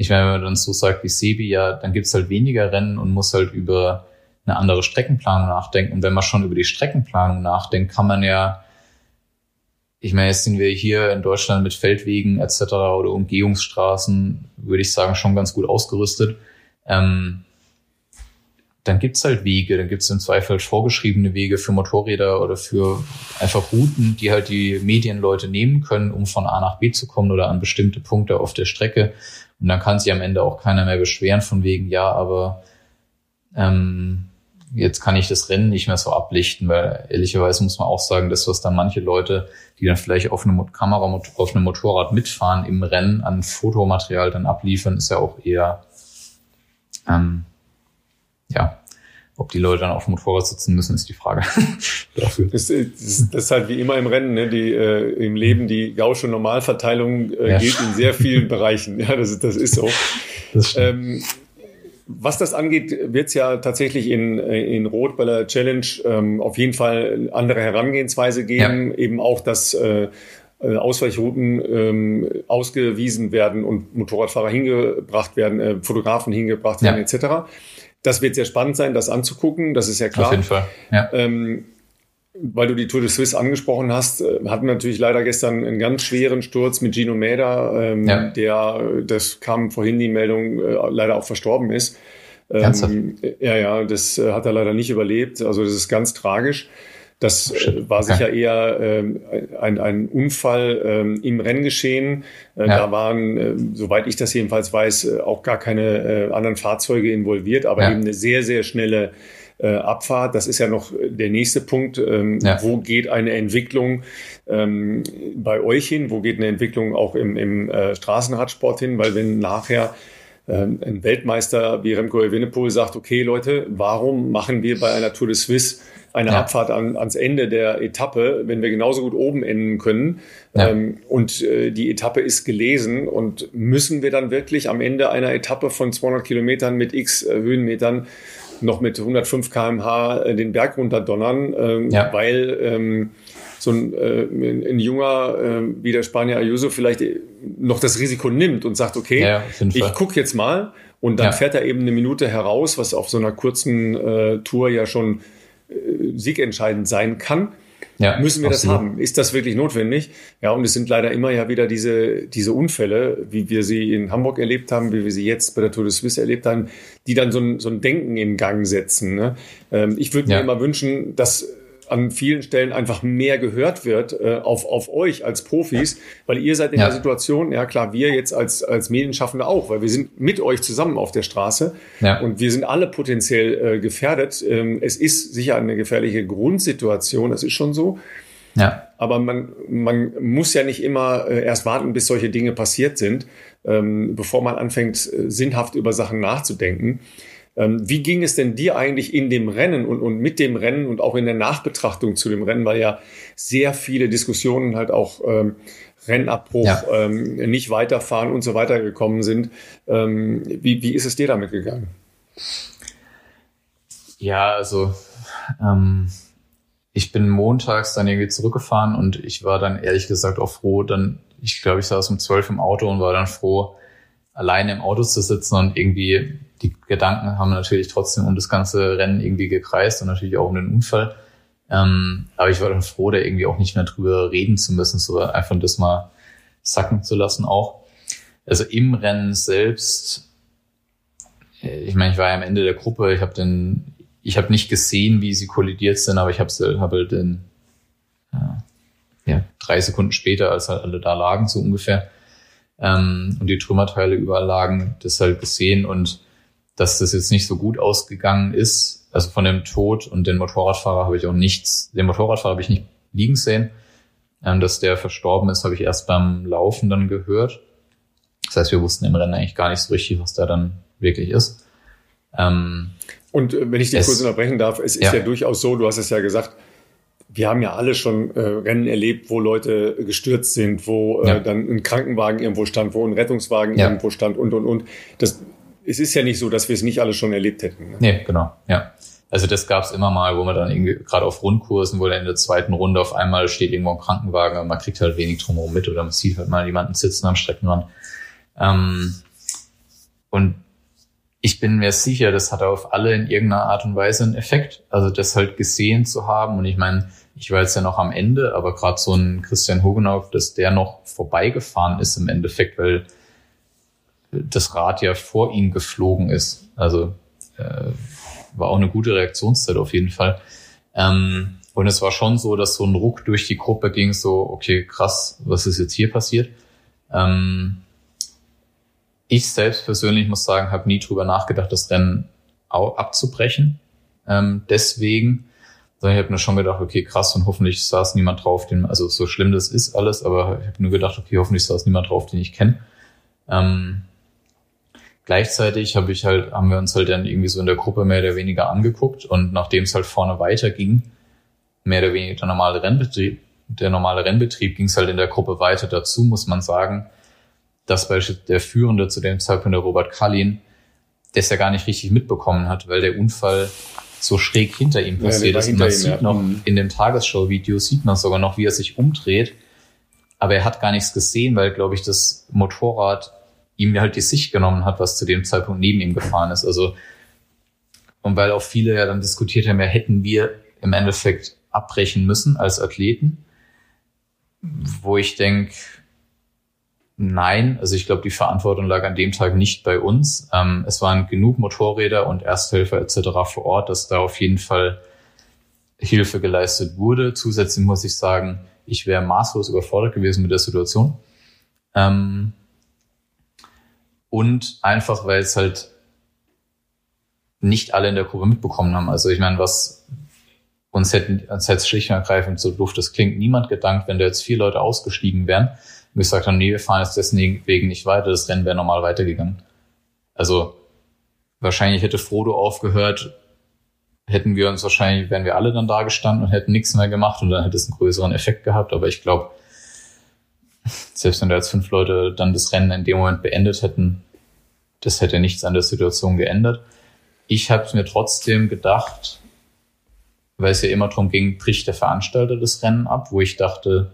[0.00, 2.98] ich meine, wenn man dann so sagt wie Sebi, ja, dann gibt's halt weniger Rennen
[2.98, 4.06] und muss halt über
[4.46, 5.92] eine andere Streckenplanung nachdenken.
[5.92, 8.62] Und wenn man schon über die Streckenplanung nachdenkt, kann man ja,
[9.98, 12.62] ich meine, jetzt sind wir hier in Deutschland mit Feldwegen etc.
[12.72, 16.38] oder Umgehungsstraßen, würde ich sagen, schon ganz gut ausgerüstet.
[16.86, 17.44] Ähm,
[18.84, 23.02] dann gibt's halt Wege, dann gibt's im Zweifel vorgeschriebene Wege für Motorräder oder für
[23.40, 27.32] einfach Routen, die halt die Medienleute nehmen können, um von A nach B zu kommen
[27.32, 29.12] oder an bestimmte Punkte auf der Strecke.
[29.60, 32.62] Und dann kann sich am Ende auch keiner mehr beschweren von wegen, ja, aber
[33.56, 34.28] ähm,
[34.74, 38.30] jetzt kann ich das Rennen nicht mehr so ablichten, weil ehrlicherweise muss man auch sagen,
[38.30, 39.48] dass was dann manche Leute,
[39.80, 44.46] die dann vielleicht auf eine Kamera, auf einem Motorrad mitfahren im Rennen an Fotomaterial dann
[44.46, 45.84] abliefern, ist ja auch eher,
[47.08, 47.44] ähm,
[48.48, 48.78] ja,
[49.38, 51.42] ob die Leute dann auf dem Motorrad sitzen müssen, ist die Frage
[52.16, 52.46] dafür.
[52.46, 54.48] Das, das, ist halt wie immer im Rennen, ne?
[54.48, 57.58] die, äh, im Leben, die Gausche Normalverteilung äh, ja.
[57.58, 58.98] gilt in sehr vielen Bereichen.
[58.98, 59.88] Ja, das, das ist so.
[60.52, 61.22] Das ähm,
[62.10, 66.56] was das angeht, wird es ja tatsächlich in, in Rot bei der Challenge ähm, auf
[66.56, 68.90] jeden Fall andere Herangehensweise geben.
[68.92, 68.96] Ja.
[68.96, 70.08] Eben auch, dass äh,
[70.60, 77.02] äh, Ausweichrouten ähm, ausgewiesen werden und Motorradfahrer hingebracht werden, äh, Fotografen hingebracht werden, ja.
[77.02, 77.48] etc.
[78.08, 80.28] Das wird sehr spannend sein, das anzugucken, das ist ja klar.
[80.28, 80.64] Auf jeden Fall.
[80.90, 81.10] Ja.
[81.12, 81.66] Ähm,
[82.32, 85.78] weil du die Tour de Suisse angesprochen hast, äh, hatten wir natürlich leider gestern einen
[85.78, 88.30] ganz schweren Sturz mit Gino Mäder, ähm, ja.
[88.30, 91.98] der, das kam vorhin die Meldung, äh, leider auch verstorben ist.
[92.50, 95.42] Ähm, ja, ja, das äh, hat er leider nicht überlebt.
[95.42, 96.70] Also das ist ganz tragisch.
[97.20, 99.20] Das äh, war sicher eher ähm,
[99.60, 102.22] ein, ein Unfall ähm, im Renngeschehen.
[102.56, 102.76] Äh, Ja.
[102.78, 107.12] Da waren, äh, soweit ich das jedenfalls weiß, äh, auch gar keine äh, anderen Fahrzeuge
[107.12, 107.90] involviert, aber Ja.
[107.90, 109.10] eben eine sehr, sehr schnelle
[109.60, 110.36] äh, Abfahrt.
[110.36, 111.98] Das ist ja noch der nächste Punkt.
[111.98, 112.62] Ähm, Ja.
[112.62, 114.02] Wo geht eine Entwicklung
[114.46, 115.02] ähm,
[115.34, 116.10] bei euch hin?
[116.10, 118.98] Wo geht eine Entwicklung auch im, im äh, Straßenradsport hin?
[118.98, 119.92] Weil wenn nachher
[120.48, 125.26] ähm, ein Weltmeister wie Remco Evenepoel sagt, okay Leute, warum machen wir bei einer Tour
[125.26, 125.80] de Suisse
[126.12, 126.40] eine Ja.
[126.40, 130.20] Abfahrt an, ans Ende der Etappe, wenn wir genauso gut oben enden können
[130.54, 130.68] Ja.
[130.70, 135.32] ähm, und äh, die Etappe ist gelesen und müssen wir dann wirklich am Ende einer
[135.32, 138.06] Etappe von 200 Kilometern mit x äh, Höhenmetern
[138.60, 142.12] noch mit 105 km/h äh, den Berg runterdonnern, ähm, Ja.
[142.12, 143.10] weil ähm,
[143.60, 144.22] so ein, äh,
[144.70, 147.20] ein, junger äh, wie der Spanier Ayuso vielleicht äh,
[147.58, 149.42] noch das Risiko nimmt und sagt, okay, Ja,
[149.74, 151.32] ich gucke jetzt mal und dann Ja.
[151.32, 155.20] fährt er eben eine Minute heraus, was auf so einer kurzen äh, Tour ja schon
[156.16, 157.52] siegentscheidend sein kann.
[158.00, 158.90] Ja, Müssen wir das absolut.
[158.92, 158.98] haben?
[159.00, 160.10] Ist das wirklich notwendig?
[160.40, 164.12] Ja, und es sind leider immer ja wieder diese, diese Unfälle, wie wir sie in
[164.12, 166.68] Hamburg erlebt haben, wie wir sie jetzt bei der Tour de Suisse erlebt haben,
[167.08, 169.16] die dann so ein, so ein Denken in Gang setzen.
[169.16, 169.34] Ne?
[169.72, 170.36] Ähm, ich würde Ja.
[170.36, 171.48] mir immer wünschen, dass
[171.90, 176.54] an vielen Stellen einfach mehr gehört wird äh, auf, auf euch als Profis, weil ihr
[176.56, 176.86] seid in Ja.
[176.86, 180.62] der Situation, ja klar, wir jetzt als, als Medienschaffende auch, weil wir sind mit euch
[180.62, 182.20] zusammen auf der Straße Ja.
[182.20, 184.44] und wir sind alle potenziell äh, gefährdet.
[184.48, 187.98] Ähm, es ist sicher eine gefährliche Grundsituation, das ist schon so.
[188.54, 192.98] Ja, Aber man, man muss ja nicht immer äh, erst warten, bis solche Dinge passiert
[192.98, 193.26] sind,
[193.64, 196.98] ähm, bevor man anfängt, äh, sinnhaft über Sachen nachzudenken.
[197.58, 200.86] Ähm, wie ging es denn dir eigentlich in dem Rennen und, und mit dem Rennen
[200.86, 203.00] und auch in der Nachbetrachtung zu dem Rennen, weil ja
[203.34, 205.56] sehr viele Diskussionen halt auch ähm,
[206.06, 206.84] Rennabbruch, Ja.
[206.92, 209.50] ähm, nicht weiterfahren und so weiter gekommen sind.
[209.88, 211.88] Ähm, wie, wie ist es dir damit gegangen?
[214.18, 214.94] Ja, also
[215.60, 216.08] ähm,
[216.92, 221.18] ich bin montags dann irgendwie zurückgefahren und ich war dann ehrlich gesagt auch froh, dann,
[221.42, 223.76] ich glaube, ich saß um zwölf im Auto und war dann froh,
[224.32, 228.98] alleine im Auto zu sitzen und irgendwie die Gedanken haben natürlich trotzdem um das ganze
[228.98, 231.14] Rennen irgendwie gekreist und natürlich auch um den Unfall.
[231.70, 234.98] Ähm, aber ich war dann froh, da irgendwie auch nicht mehr drüber reden zu müssen,
[234.98, 236.10] so einfach das mal
[236.62, 237.84] sacken zu lassen auch.
[238.46, 240.30] Also im Rennen selbst,
[241.62, 244.50] äh, ich meine, ich war ja am Ende der Gruppe, ich habe den, ich habe
[244.50, 247.44] nicht gesehen, wie sie kollidiert sind, aber ich habe hab halt den,
[248.32, 248.58] ja,
[249.26, 252.10] ja, drei Sekunden später, als halt alle da lagen, so ungefähr,
[252.78, 256.20] ähm, und die Trümmerteile überall lagen, das halt gesehen und
[256.78, 259.08] dass das jetzt nicht so gut ausgegangen ist.
[259.12, 262.68] Also von dem Tod und den Motorradfahrer habe ich auch nichts, den Motorradfahrer habe ich
[262.68, 263.70] nicht liegen sehen.
[264.44, 267.60] Ähm, dass der verstorben ist, habe ich erst beim Laufen dann gehört.
[268.46, 271.30] Das heißt, wir wussten im Rennen eigentlich gar nicht so richtig, was da dann wirklich
[271.30, 271.66] ist.
[272.36, 272.90] Ähm,
[273.32, 275.18] Und äh, wenn ich dich kurz unterbrechen darf, es ist Ja.
[275.18, 275.24] ja.
[275.24, 276.52] durchaus so, du hast es ja gesagt,
[277.30, 281.40] wir haben ja alle schon äh, Rennen erlebt, wo Leute gestürzt sind, wo äh, Ja.
[281.40, 283.86] dann ein Krankenwagen irgendwo stand, wo ein Rettungswagen Ja.
[283.88, 284.84] irgendwo stand und, und, und.
[285.18, 285.40] Das,
[285.88, 287.90] es ist ja nicht so, dass wir es nicht alle schon erlebt hätten.
[287.90, 287.96] Ne?
[287.98, 288.92] Nee, genau, ja.
[289.30, 292.24] Also das gab's immer mal, wo man dann irgendwie, gerade auf Rundkursen, wo dann in
[292.26, 295.72] der zweiten Runde auf einmal steht irgendwo ein Krankenwagen, aber man kriegt halt wenig drumherum
[295.72, 297.86] mit oder man sieht halt mal jemanden sitzen am Streckenrand.
[298.58, 299.14] Ähm,
[300.30, 300.56] und
[301.40, 304.82] ich bin mir sicher, das hat auf alle in irgendeiner Art und Weise einen Effekt.
[304.90, 306.58] Also das halt gesehen zu haben.
[306.58, 309.82] Und ich meine, ich war jetzt ja noch am Ende, aber gerade so ein Christian
[309.82, 313.06] Hugenau, dass der noch vorbeigefahren ist im Endeffekt, weil
[314.30, 316.68] das Rad ja vor ihm geflogen ist.
[316.76, 317.14] Also
[317.56, 317.92] äh,
[318.54, 320.40] war auch eine gute Reaktionszeit auf jeden Fall.
[320.94, 324.50] Ähm, und es war schon so, dass so ein Ruck durch die Gruppe ging, so,
[324.50, 326.50] okay, krass, was ist jetzt hier passiert?
[327.12, 327.82] Ähm,
[329.28, 332.28] ich selbst persönlich muss sagen, habe nie drüber nachgedacht, das Rennen
[332.68, 333.78] abzubrechen.
[334.26, 335.48] Ähm, deswegen,
[336.00, 339.08] sondern ich habe mir schon gedacht, okay, krass, und hoffentlich saß niemand drauf, den, also
[339.08, 342.26] so schlimm das ist alles, aber ich habe nur gedacht, okay, hoffentlich saß niemand drauf,
[342.26, 342.78] den ich kenne.
[343.48, 344.02] Ähm,
[345.28, 348.20] gleichzeitig habe ich halt, haben wir uns halt dann irgendwie so in der Gruppe mehr
[348.20, 351.02] oder weniger angeguckt und nachdem es halt vorne weiterging,
[351.84, 353.38] mehr oder weniger der normale Rennbetrieb,
[353.68, 355.86] der normale Rennbetrieb ging es halt in der Gruppe weiter.
[355.86, 357.10] Dazu muss man sagen,
[357.84, 360.62] dass beispielsweise der Führende zu dem Zeitpunkt, der Robert Kallin,
[361.34, 363.68] das ja gar nicht richtig mitbekommen hat, weil der Unfall
[364.20, 365.68] so schräg hinter ihm passiert war ist.
[365.68, 366.22] Und man sieht ja.
[366.22, 366.62] noch, Mhm.
[366.64, 369.52] in dem Tagesschau-Video sieht man sogar noch, wie er sich umdreht.
[370.38, 373.30] Aber er hat gar nichts gesehen, weil, glaube ich, das Motorrad
[373.78, 376.66] ihm halt die Sicht genommen hat, was zu dem Zeitpunkt neben ihm gefahren ist.
[376.66, 376.96] Also,
[378.20, 380.50] und weil auch viele ja dann diskutiert haben, ja, hätten wir
[380.82, 383.44] im Endeffekt abbrechen müssen als Athleten,
[384.60, 385.72] wo ich denke,
[387.16, 390.48] nein, also ich glaube, die Verantwortung lag an dem Tag nicht bei uns.
[390.52, 393.30] Ähm, es waren genug Motorräder und Ersthelfer etc.
[393.44, 395.00] vor Ort, dass da auf jeden Fall
[395.98, 397.32] Hilfe geleistet wurde.
[397.32, 401.16] Zusätzlich muss ich sagen, ich wäre maßlos überfordert gewesen mit der Situation.
[401.94, 402.54] Ähm,
[404.30, 405.90] und einfach, weil es halt
[407.60, 409.08] nicht alle in der Gruppe mitbekommen haben.
[409.08, 410.06] Also ich meine, was
[410.90, 414.24] uns hätten, uns hätte schlicht und ergreifend so doof das klingt, niemand gedankt, wenn da
[414.24, 415.68] jetzt vier Leute ausgestiegen wären
[416.14, 419.62] und gesagt haben, nee, wir fahren jetzt deswegen nicht weiter, das Rennen wäre normal weitergegangen.
[420.34, 420.74] Also
[421.60, 423.34] wahrscheinlich hätte Frodo aufgehört,
[424.26, 427.42] hätten wir uns wahrscheinlich, wären wir alle dann da gestanden und hätten nichts mehr gemacht
[427.42, 428.92] und dann hätte es einen größeren Effekt gehabt.
[428.92, 429.50] Aber ich glaube,
[431.14, 434.22] selbst wenn da jetzt fünf Leute dann das Rennen in dem Moment beendet hätten,
[435.00, 436.82] das hätte nichts an der Situation geändert.
[437.46, 439.40] Ich habe mir trotzdem gedacht,
[440.58, 444.10] weil es ja immer darum ging, bricht der Veranstalter das Rennen ab, wo ich dachte,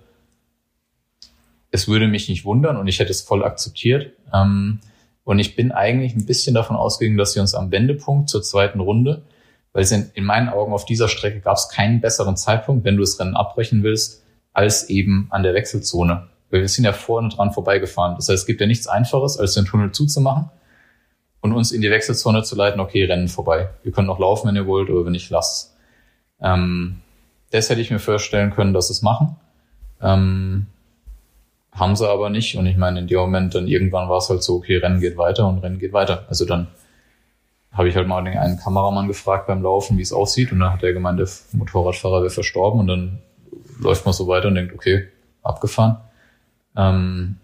[1.71, 4.13] es würde mich nicht wundern und ich hätte es voll akzeptiert.
[4.33, 4.79] Ähm,
[5.25, 8.79] und ich bin eigentlich ein bisschen davon ausgegangen, dass wir uns am Wendepunkt zur zweiten
[8.79, 9.23] Runde,
[9.73, 12.97] weil es in, in meinen Augen auf dieser Strecke gab es keinen besseren Zeitpunkt, wenn
[12.97, 14.23] du das Rennen abbrechen willst,
[14.53, 16.29] als eben an der Wechselzone.
[16.51, 18.17] Weil wir sind ja vorne dran vorbeigefahren.
[18.17, 20.51] Das heißt, es gibt ja nichts Einfaches, als den Tunnel zuzumachen
[21.41, 23.69] und uns in die Wechselzone zu leiten, okay, Rennen vorbei.
[23.83, 25.77] Ihr könnt noch laufen, wenn ihr wollt, oder wenn nicht, lasst.
[26.41, 27.01] Ähm,
[27.51, 29.37] das hätte ich mir vorstellen können, dass sie es machen.
[30.01, 30.67] Ähm,
[31.71, 32.57] haben sie aber nicht.
[32.57, 35.17] Und ich meine, in dem Moment dann irgendwann war es halt so, okay, Rennen geht
[35.17, 36.25] weiter und Rennen geht weiter.
[36.29, 36.69] Also dann
[37.73, 40.53] habe ich halt mal den einen Kameramann gefragt beim Laufen, wie es aussieht.
[40.53, 42.81] Und dann hat er gemeint, der Motorradfahrer wäre verstorben.
[42.81, 43.19] Und dann
[43.81, 45.09] läuft man so weiter und denkt, okay,
[45.43, 45.99] abgefahren.
[46.77, 47.37] Ähm,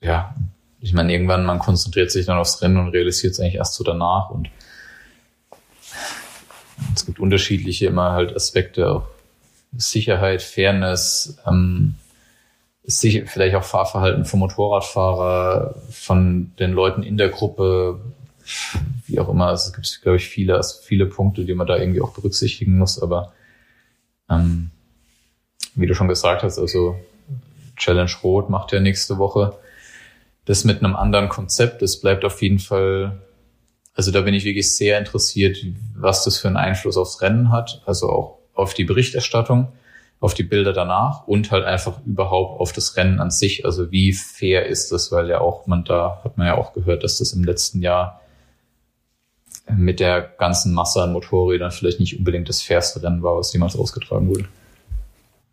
[0.00, 0.34] ja,
[0.80, 3.84] ich meine, irgendwann, man konzentriert sich dann aufs Rennen und realisiert es eigentlich erst so
[3.84, 4.48] danach und
[6.94, 9.08] es gibt unterschiedliche immer halt Aspekte, auch
[9.76, 11.96] Sicherheit, Fairness, ähm,
[12.84, 18.00] sicher, vielleicht auch Fahrverhalten vom Motorradfahrer, von den Leuten in der Gruppe,
[19.06, 19.48] wie auch immer.
[19.48, 23.00] Also es gibt, glaube ich, viele, viele Punkte, die man da irgendwie auch berücksichtigen muss,
[23.00, 23.32] aber
[24.30, 24.70] ähm,
[25.74, 26.96] wie du schon gesagt hast, also
[27.76, 29.56] Challenge Rot macht ja nächste Woche
[30.48, 31.82] das mit einem anderen Konzept.
[31.82, 33.20] Es bleibt auf jeden Fall,
[33.94, 35.58] also da bin ich wirklich sehr interessiert,
[35.94, 39.68] was das für einen Einfluss aufs Rennen hat, also auch auf die Berichterstattung,
[40.20, 43.66] auf die Bilder danach und halt einfach überhaupt auf das Rennen an sich.
[43.66, 47.04] Also wie fair ist das, weil ja auch man da hat man ja auch gehört,
[47.04, 48.22] dass das im letzten Jahr
[49.70, 53.76] mit der ganzen Masse an Motorrädern vielleicht nicht unbedingt das fairste Rennen war, was jemals
[53.76, 54.46] ausgetragen wurde.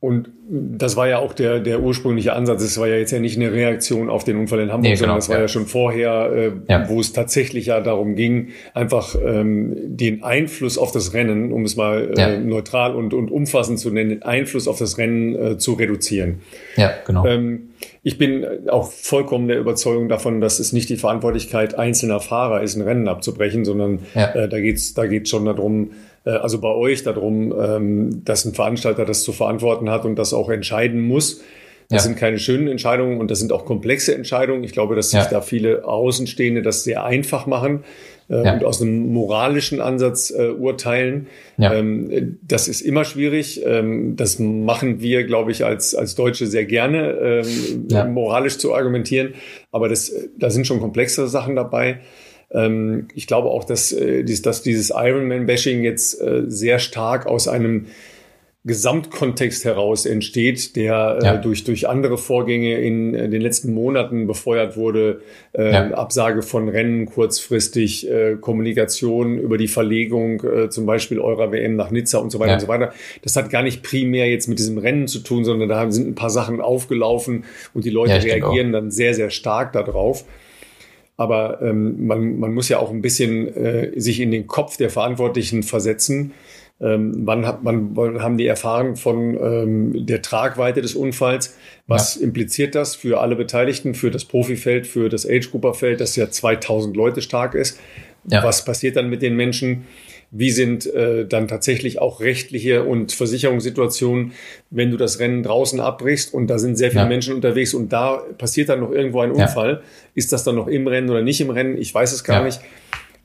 [0.02, 2.62] Und das war ja auch der, der ursprüngliche Ansatz.
[2.62, 5.00] Es war ja jetzt ja nicht eine Reaktion auf den Unfall in Hamburg, nee, genau,
[5.00, 6.88] sondern das war ja, ja schon vorher, äh, ja.
[6.90, 11.76] wo es tatsächlich ja darum ging, einfach ähm, den Einfluss auf das Rennen, um es
[11.76, 12.38] mal äh, ja.
[12.38, 16.42] neutral und, und umfassend zu nennen, den Einfluss auf das Rennen äh, zu reduzieren.
[16.76, 17.26] Ja, genau.
[17.26, 17.70] Ähm,
[18.04, 22.76] ich bin auch vollkommen der Überzeugung davon, dass es nicht die Verantwortlichkeit einzelner Fahrer ist,
[22.76, 25.92] ein Rennen abzubrechen, sondern äh, da geht's da geht's schon darum,
[26.30, 30.50] also bei euch darum, ähm, dass ein Veranstalter das zu verantworten hat und das auch
[30.50, 31.42] entscheiden muss.
[31.90, 32.10] Das ja.
[32.10, 34.64] sind keine schönen Entscheidungen und das sind auch komplexe Entscheidungen.
[34.64, 35.30] Ich glaube, dass sich ja.
[35.30, 37.84] da viele Außenstehende das sehr einfach machen
[38.28, 38.54] äh, ja.
[38.54, 41.28] und aus einem moralischen Ansatz äh, urteilen.
[41.60, 43.62] Ähm, das ist immer schwierig.
[43.64, 47.44] Ähm, das machen wir, glaube ich, als, als Deutsche sehr gerne,
[47.92, 49.36] ähm, moralisch zu argumentieren.
[49.72, 52.00] Aber das, da sind schon komplexere Sachen dabei.
[52.56, 57.88] Ähm, ich glaube auch, dass, äh, dass dieses Ironman-Bashing jetzt äh, sehr stark aus einem
[58.68, 61.36] Gesamtkontext heraus entsteht, der äh, ja.
[61.36, 65.22] äh, durch, durch andere Vorgänge in äh, den letzten Monaten befeuert wurde.
[65.54, 65.92] Äh, ja.
[65.92, 71.92] Absage von Rennen kurzfristig, äh, Kommunikation über die Verlegung äh, zum Beispiel eurer WM nach
[71.92, 72.56] Nizza und so weiter ja.
[72.56, 72.92] und so weiter.
[73.22, 76.16] Das hat gar nicht primär jetzt mit diesem Rennen zu tun, sondern da sind ein
[76.16, 77.44] paar Sachen aufgelaufen
[77.76, 80.26] und die Leute reagieren dann sehr, sehr stark darauf.
[81.18, 84.90] Aber ähm, man, man muss ja auch ein bisschen äh, sich in den Kopf der
[84.90, 86.34] Verantwortlichen versetzen.
[86.82, 91.56] Ähm, wann, hat, man, wann haben die erfahren von ähm, der Tragweite des Unfalls?
[91.88, 92.24] Was ja.
[92.24, 97.22] impliziert das für alle Beteiligten, für das Profifeld, für das Age-Grupper-Feld, das ja 2000 Leute
[97.22, 97.80] stark ist?
[98.30, 98.44] Ja.
[98.44, 99.86] Was passiert dann mit den Menschen?
[100.38, 104.34] Wie sind äh, dann tatsächlich auch rechtliche und Versicherungssituationen,
[104.70, 107.08] wenn du das Rennen draußen abbrichst und da sind sehr viele ja.
[107.08, 109.70] Menschen unterwegs und da passiert dann noch irgendwo ein Unfall?
[109.70, 109.82] Ja.
[110.14, 111.78] Ist das dann noch im Rennen oder nicht im Rennen?
[111.78, 112.46] Ich weiß es gar ja.
[112.48, 112.60] nicht.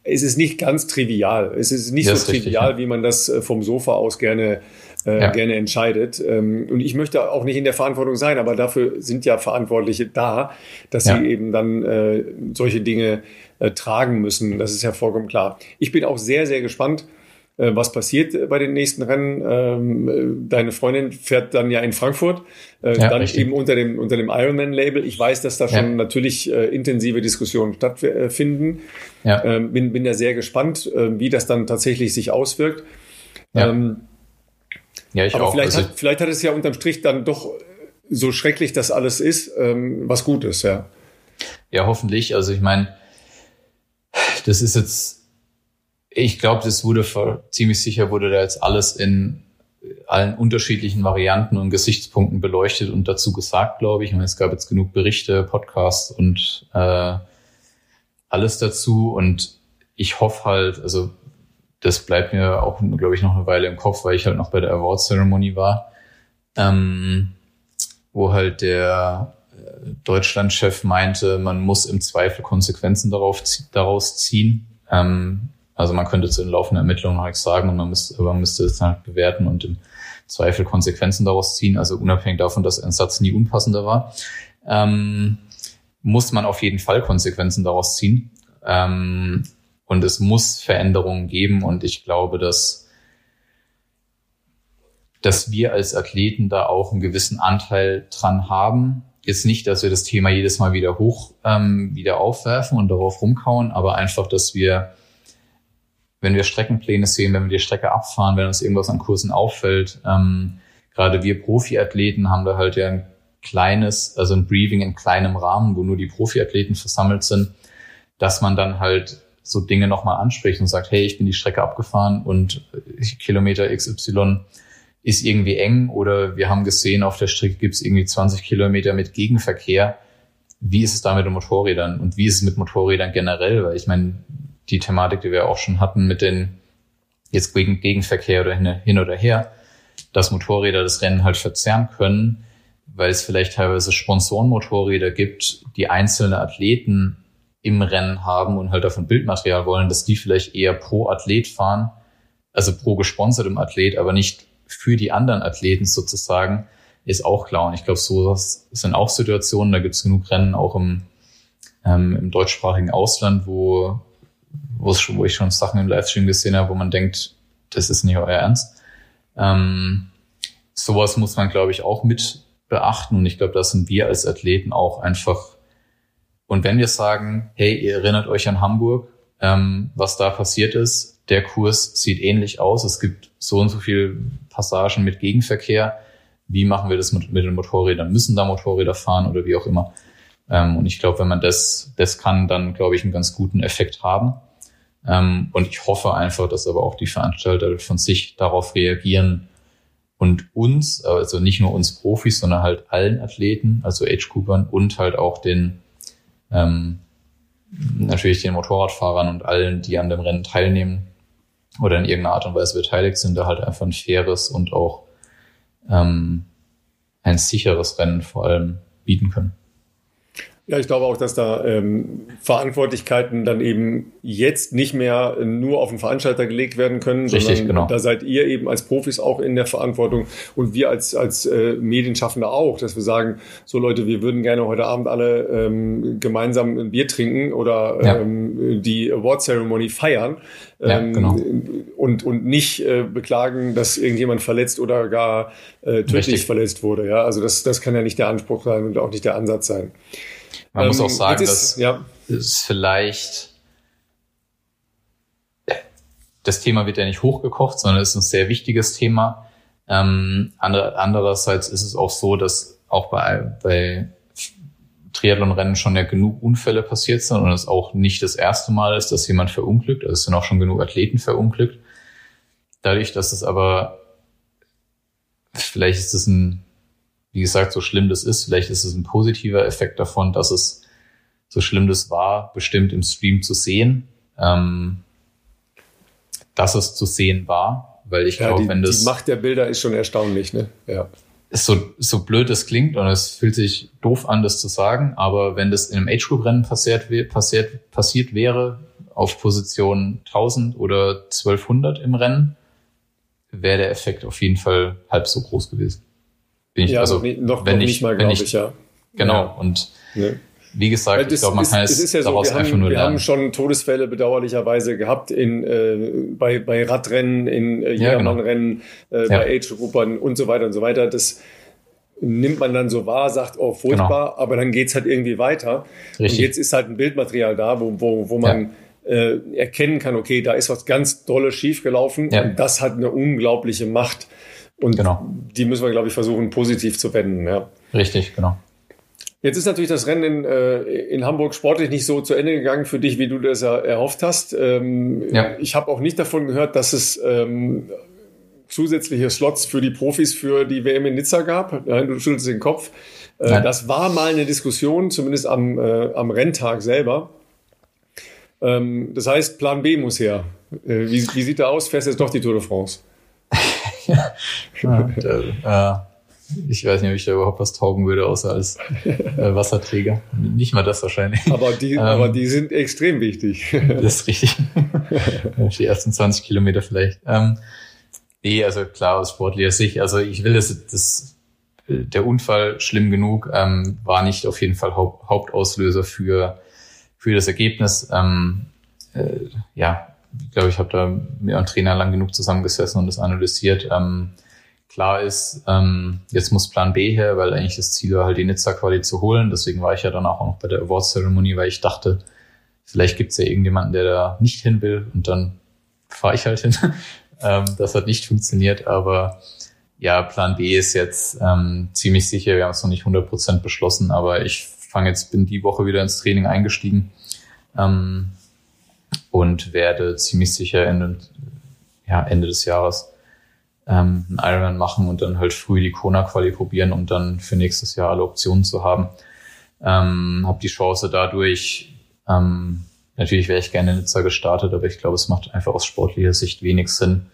[0.04, 1.52] Es ist nicht ganz trivial.
[1.58, 4.18] Es ist nicht das so ist trivial, richtig, wie man das äh, vom Sofa aus
[4.18, 4.60] gerne
[5.06, 5.30] äh, ja.
[5.30, 6.22] gerne entscheidet.
[6.24, 10.06] Ähm, und ich möchte auch nicht in der Verantwortung sein, aber dafür sind ja Verantwortliche
[10.06, 10.52] da,
[10.90, 11.18] dass ja.
[11.18, 12.24] sie eben dann äh,
[12.54, 13.22] solche Dinge
[13.60, 14.58] äh, tragen müssen.
[14.58, 15.58] Das ist ja vollkommen klar.
[15.78, 17.06] Ich bin auch sehr, sehr gespannt,
[17.56, 19.42] äh, was passiert bei den nächsten Rennen.
[19.46, 22.42] Ähm, äh, deine Freundin fährt dann ja in Frankfurt,
[22.82, 23.42] ja, dann richtig.
[23.42, 25.04] eben unter dem, unter dem Ironman-Label.
[25.04, 25.96] Ich weiß, dass da schon ja.
[25.96, 28.80] natürlich intensive Diskussionen stattfinden.
[29.22, 29.44] Ja.
[29.44, 32.82] Ähm, bin, bin da sehr gespannt, wie das dann tatsächlich sich auswirkt.
[33.54, 33.96] Ähm,
[35.12, 35.52] Ja, ich aber auch.
[35.52, 37.52] vielleicht, Also, hat, vielleicht hat es ja unterm Strich dann doch
[38.08, 40.86] so schrecklich das alles ist, ähm, was gut ist, ja.
[41.70, 42.34] Ja, hoffentlich.
[42.34, 42.94] Also ich meine,
[44.44, 45.22] das ist jetzt,
[46.08, 49.42] ich glaube, das wurde ver- ziemlich sicher wurde da jetzt alles in
[50.06, 54.12] allen unterschiedlichen Varianten und Gesichtspunkten beleuchtet und dazu gesagt, glaube ich.
[54.12, 57.14] Meine, es gab jetzt genug Berichte, Podcasts und äh,
[58.28, 59.12] alles dazu.
[59.12, 59.58] Und
[59.94, 61.10] ich hoffe halt, also
[61.80, 64.50] das bleibt mir auch, glaube ich, noch eine Weile im Kopf, weil ich halt noch
[64.50, 65.92] bei der Award Ceremony war,
[66.56, 67.32] ähm,
[68.12, 69.34] wo halt der
[70.04, 73.42] Deutschlandchef meinte, man muss im Zweifel Konsequenzen darauf,
[73.72, 74.66] daraus ziehen.
[74.90, 78.40] Ähm, also man könnte zu den laufenden Ermittlungen noch nichts sagen und man müsste, man
[78.40, 79.78] müsste es dann bewerten und im
[80.26, 81.78] Zweifel Konsequenzen daraus ziehen.
[81.78, 84.14] Also unabhängig davon, dass ein Satz nie unpassender war,
[84.66, 85.38] ähm,
[86.02, 88.30] muss man auf jeden Fall Konsequenzen daraus ziehen.
[88.64, 89.44] Ähm,
[89.86, 92.86] und es muss Veränderungen geben und ich glaube, dass
[95.22, 99.02] dass wir als Athleten da auch einen gewissen Anteil dran haben.
[99.30, 103.22] Jetzt nicht, dass wir das Thema jedes Mal wieder hoch ähm, wieder aufwerfen und darauf
[103.22, 104.92] rumkauen, aber einfach, dass wir,
[106.20, 110.00] wenn wir Streckenpläne sehen, wenn wir die Strecke abfahren, wenn uns irgendwas an Kursen auffällt,
[110.04, 110.58] ähm,
[110.96, 113.06] gerade wir Profiathleten haben da halt ja ein
[113.40, 117.52] kleines, also ein Briefing in kleinem Rahmen, wo nur die Profiathleten versammelt sind,
[118.18, 121.62] dass man dann halt so Dinge nochmal anspricht und sagt, hey, ich bin die Strecke
[121.62, 122.68] abgefahren und
[123.20, 124.40] Kilometer XY
[125.02, 128.92] ist irgendwie eng oder wir haben gesehen, auf der Strecke gibt es irgendwie 20 Kilometer
[128.92, 129.98] mit Gegenverkehr.
[130.60, 133.64] Wie ist es da mit den Motorrädern und wie ist es mit Motorrädern generell?
[133.64, 134.22] Weil ich meine,
[134.68, 136.60] die Thematik, die wir auch schon hatten mit den
[137.30, 139.52] jetzt gegen Gegenverkehr oder hin, hin oder her,
[140.12, 142.44] dass Motorräder das Rennen halt verzerren können,
[142.86, 147.16] weil es vielleicht teilweise Sponsorenmotorräder gibt, die einzelne Athleten
[147.62, 151.90] im Rennen haben und halt davon Bildmaterial wollen, dass die vielleicht eher pro Athlet fahren,
[152.52, 156.66] also pro gesponsertem Athlet, aber nicht für die anderen Athleten sozusagen,
[157.04, 157.68] ist auch klar.
[157.68, 161.02] Und ich glaube, so sind auch Situationen, da gibt es genug Rennen auch im,
[161.84, 164.00] ähm, im deutschsprachigen Ausland, wo,
[164.78, 167.34] wo, ich schon Sachen im Livestream gesehen habe, wo man denkt,
[167.70, 168.80] das ist nicht euer Ernst.
[169.36, 170.10] Ähm,
[170.74, 173.16] sowas muss man, glaube ich, auch mit beachten.
[173.16, 175.56] Und ich glaube, da sind wir als Athleten auch einfach.
[176.46, 179.08] Und wenn wir sagen, hey, ihr erinnert euch an Hamburg,
[179.40, 182.84] ähm, was da passiert ist, der Kurs sieht ähnlich aus.
[182.84, 184.16] Es gibt so und so viele
[184.50, 186.00] Passagen mit Gegenverkehr.
[186.48, 188.12] Wie machen wir das mit, mit den Motorrädern?
[188.12, 189.94] Müssen da Motorräder fahren oder wie auch immer?
[190.50, 193.62] Ähm, und ich glaube, wenn man das, das kann, dann glaube ich einen ganz guten
[193.62, 194.34] Effekt haben.
[195.06, 199.48] Ähm, und ich hoffe einfach, dass aber auch die Veranstalter von sich darauf reagieren
[200.18, 205.16] und uns, also nicht nur uns Profis, sondern halt allen Athleten, also Age-Groupern und halt
[205.16, 205.80] auch den,
[206.50, 206.98] ähm,
[207.70, 211.06] natürlich den Motorradfahrern und allen, die an dem Rennen teilnehmen,
[211.80, 215.04] oder in irgendeiner Art und Weise beteiligt sind, da halt einfach ein faires und auch
[215.88, 216.44] ähm,
[217.22, 219.52] ein sicheres Rennen vor allem bieten können.
[220.70, 225.88] Ja, ich glaube auch, dass da ähm, Verantwortlichkeiten dann eben jetzt nicht mehr nur auf
[225.88, 227.86] den Veranstalter gelegt werden können, Richtig, sondern genau.
[227.88, 231.72] da seid ihr eben als Profis auch in der Verantwortung und wir als, als äh,
[231.72, 236.78] Medienschaffende auch, dass wir sagen, so Leute, wir würden gerne heute Abend alle ähm, gemeinsam
[236.78, 238.18] ein Bier trinken oder Ja.
[238.20, 240.36] ähm, die Award Ceremony feiern
[240.78, 241.36] Ja, ähm, genau.
[241.96, 245.50] und, und nicht äh, beklagen, dass irgendjemand verletzt oder gar
[245.82, 246.46] äh, tödlich Richtig.
[246.46, 247.08] verletzt wurde.
[247.08, 249.66] Ja, also das, das kann ja nicht der Anspruch sein und auch nicht der Ansatz
[249.66, 249.90] sein.
[250.72, 253.50] Man muss Ähm, auch sagen, jetzt dass ja, es vielleicht
[256.42, 259.46] das Thema wird ja nicht hochgekocht, sondern es ist ein sehr wichtiges Thema.
[259.88, 264.08] Ähm, andere, andererseits ist es auch so, dass auch bei, bei
[265.12, 269.12] Triathlonrennen schon ja genug Unfälle passiert sind und es auch nicht das erste Mal ist,
[269.12, 270.02] dass jemand verunglückt.
[270.02, 271.78] Also es sind auch schon genug Athleten verunglückt.
[272.82, 273.98] Dadurch, dass es aber
[275.54, 276.64] vielleicht ist es ein,
[277.32, 280.82] wie gesagt, so schlimm das ist, vielleicht ist es ein positiver Effekt davon, dass es
[281.48, 284.08] so schlimm das war, bestimmt im Stream zu sehen,
[284.38, 284.98] ähm,
[286.54, 289.68] dass es zu sehen war, weil ich ja glaube, wenn das die Macht der Bilder
[289.68, 290.68] ist schon erstaunlich, ne?
[290.86, 291.08] Ja.
[291.50, 295.14] ist so, so blöd es klingt und es fühlt sich doof an, das zu sagen,
[295.16, 298.80] aber wenn das in einem Age-Group-Rennen passiert, passiert, passiert wäre,
[299.14, 302.56] auf Position 1000 oder 1200 im Rennen,
[303.50, 306.02] wäre der Effekt auf jeden Fall halb so groß gewesen.
[306.74, 308.72] Bin ich, Ja, also, noch, nicht, noch, wenn noch ich- mal, glaube ich- ich, ja.
[309.16, 309.32] genau.
[309.34, 309.56] Ja.
[309.58, 310.38] Und Ne?
[310.74, 312.72] wie gesagt, Das ich glaube, man ist- kann es es ja so, daraus wir, einfach
[312.72, 313.18] haben, nur wir haben lernen.
[313.18, 315.96] schon Todesfälle bedauerlicherweise gehabt in, äh,
[316.38, 318.04] bei, bei Radrennen, in äh, Ja, genau.
[318.34, 319.38] Jedermannrennen, äh, Ja.
[319.38, 321.08] bei Age-Gruppern und so weiter und so weiter.
[321.08, 321.40] Das
[322.20, 325.78] nimmt man dann so wahr, sagt, oh, furchtbar, aber dann geht's halt irgendwie weiter.
[325.78, 325.84] Und
[326.18, 326.26] Genau.
[326.26, 326.40] Richtig.
[326.40, 328.70] jetzt ist halt ein Bildmaterial da, wo, wo, wo man
[329.06, 332.42] äh, erkennen kann, okay, da ist was ganz Dolles schiefgelaufen Ja.
[332.42, 334.28] und das hat eine unglaubliche Macht.
[334.80, 335.26] Und Genau.
[335.56, 337.46] die müssen wir, glaube ich, versuchen, positiv zu wenden.
[337.46, 337.68] Ja.
[337.92, 338.56] Richtig, genau.
[339.42, 342.84] Jetzt ist natürlich das Rennen in, äh, in Hamburg sportlich nicht so zu Ende gegangen
[342.84, 344.54] für dich, wie du das erhofft hast.
[344.58, 345.56] Ähm, Ja.
[345.58, 347.88] Ich habe auch nicht davon gehört, dass es ähm,
[348.68, 351.86] zusätzliche Slots für die Profis für die WM in Nizza gab.
[351.86, 352.90] Nein, du schüttelst den Kopf.
[353.38, 357.30] Äh, das war mal eine Diskussion, zumindest am, äh, am Renntag selber.
[358.60, 360.44] Ähm, das heißt, Plan B muss her.
[360.86, 361.88] Äh, wie, wie sieht der aus?
[361.88, 363.00] Fährst jetzt doch die Tour de France?
[364.82, 366.10] Ja, da, äh,
[366.68, 370.20] ich weiß nicht, ob ich da überhaupt was taugen würde, außer als äh, Wasserträger.
[370.36, 371.40] Nicht mal das wahrscheinlich.
[371.50, 372.00] Aber die, Ähm.
[372.00, 373.72] aber die sind extrem wichtig.
[373.88, 374.56] Das ist richtig.
[375.78, 377.20] die ersten 20 Kilometer vielleicht.
[377.26, 377.58] Ähm,
[378.42, 380.00] nee, also klar, aus sportlicher Sicht.
[380.00, 381.36] Also ich will das, das
[381.90, 386.60] der Unfall schlimm genug, ähm, war nicht auf jeden Fall Haupt, Hauptauslöser für,
[387.16, 388.08] für das Ergebnis.
[388.12, 388.66] Ähm,
[389.12, 391.06] äh, ja, ich glaube, ich habe da
[391.40, 393.88] mit einem Trainer lang genug zusammengesessen und das analysiert.
[393.90, 394.32] Ähm,
[394.88, 398.44] klar ist, ähm, jetzt muss Plan B her, weil eigentlich das Ziel war halt die
[398.44, 399.50] Nizza-Quali zu holen.
[399.50, 402.20] Deswegen war ich ja dann auch noch bei der Awards-Zeremonie, weil ich dachte,
[402.84, 405.58] vielleicht gibt's ja irgendjemanden, der da nicht hin will und dann
[406.08, 406.76] fahre ich halt hin.
[407.40, 409.40] ähm, das hat nicht funktioniert, aber
[409.98, 412.56] ja, Plan B ist jetzt ähm, ziemlich sicher.
[412.56, 416.00] Wir haben es noch nicht 100% beschlossen, aber ich fange jetzt, bin die Woche wieder
[416.02, 417.12] ins Training eingestiegen
[417.76, 418.32] ähm,
[419.30, 421.18] und werde ziemlich sicher Ende,
[422.06, 423.12] ja, Ende des Jahres
[423.86, 427.96] ähm, einen Ironman machen und dann halt früh die Kona-Quali probieren, um dann für nächstes
[427.96, 429.08] Jahr alle Optionen zu haben.
[429.82, 431.94] Ähm, habe die Chance dadurch,
[432.28, 432.84] ähm,
[433.16, 436.34] natürlich wäre ich gerne in Nizza gestartet, aber ich glaube, es macht einfach aus sportlicher
[436.34, 437.26] Sicht wenig Sinn.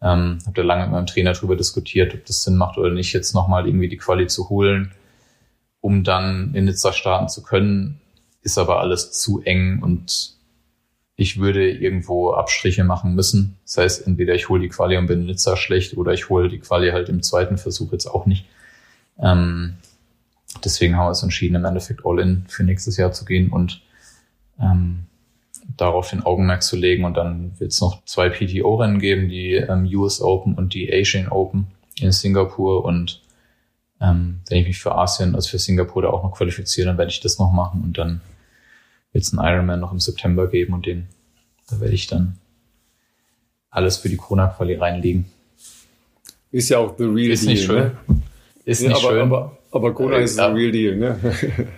[0.00, 3.12] Ähm, habe da lange mit meinem Trainer drüber diskutiert, ob das Sinn macht oder nicht,
[3.12, 4.92] jetzt nochmal irgendwie die Quali zu holen,
[5.80, 8.00] um dann in Nizza starten zu können.
[8.42, 10.34] Ist aber alles zu eng und
[11.16, 13.56] ich würde irgendwo Abstriche machen müssen.
[13.64, 16.48] Das heißt, entweder ich hole die Quali und bin in Nizza schlecht oder ich hole
[16.48, 18.46] die Quali halt im zweiten Versuch jetzt auch nicht.
[19.20, 19.74] Ähm,
[20.64, 23.82] deswegen haben wir uns entschieden, im Endeffekt All-In für nächstes Jahr zu gehen und
[24.60, 25.06] ähm,
[25.76, 27.04] darauf den Augenmerk zu legen.
[27.04, 31.28] Und dann wird es noch zwei PTO-Rennen geben, die ähm, US Open und die Asian
[31.28, 31.66] Open
[32.00, 32.84] in Singapur.
[32.84, 33.20] Und
[34.00, 37.10] ähm, wenn ich mich für Asien, also für Singapur da auch noch qualifiziere, dann werde
[37.10, 37.82] ich das noch machen.
[37.82, 38.20] Und dann
[39.12, 41.06] wird es einen Ironman noch im September geben und den,
[41.68, 42.38] da werde ich dann
[43.70, 45.26] alles für die Kona-Quali reinlegen.
[46.50, 47.54] Ist ja auch the real Ist deal.
[47.54, 47.76] nicht schön.
[47.78, 47.92] Ne?
[48.64, 49.20] Ist Ja, nicht aber, schön.
[49.22, 50.48] aber, aber Kona ist Ja.
[50.48, 50.96] the real deal.
[50.96, 51.18] Ne?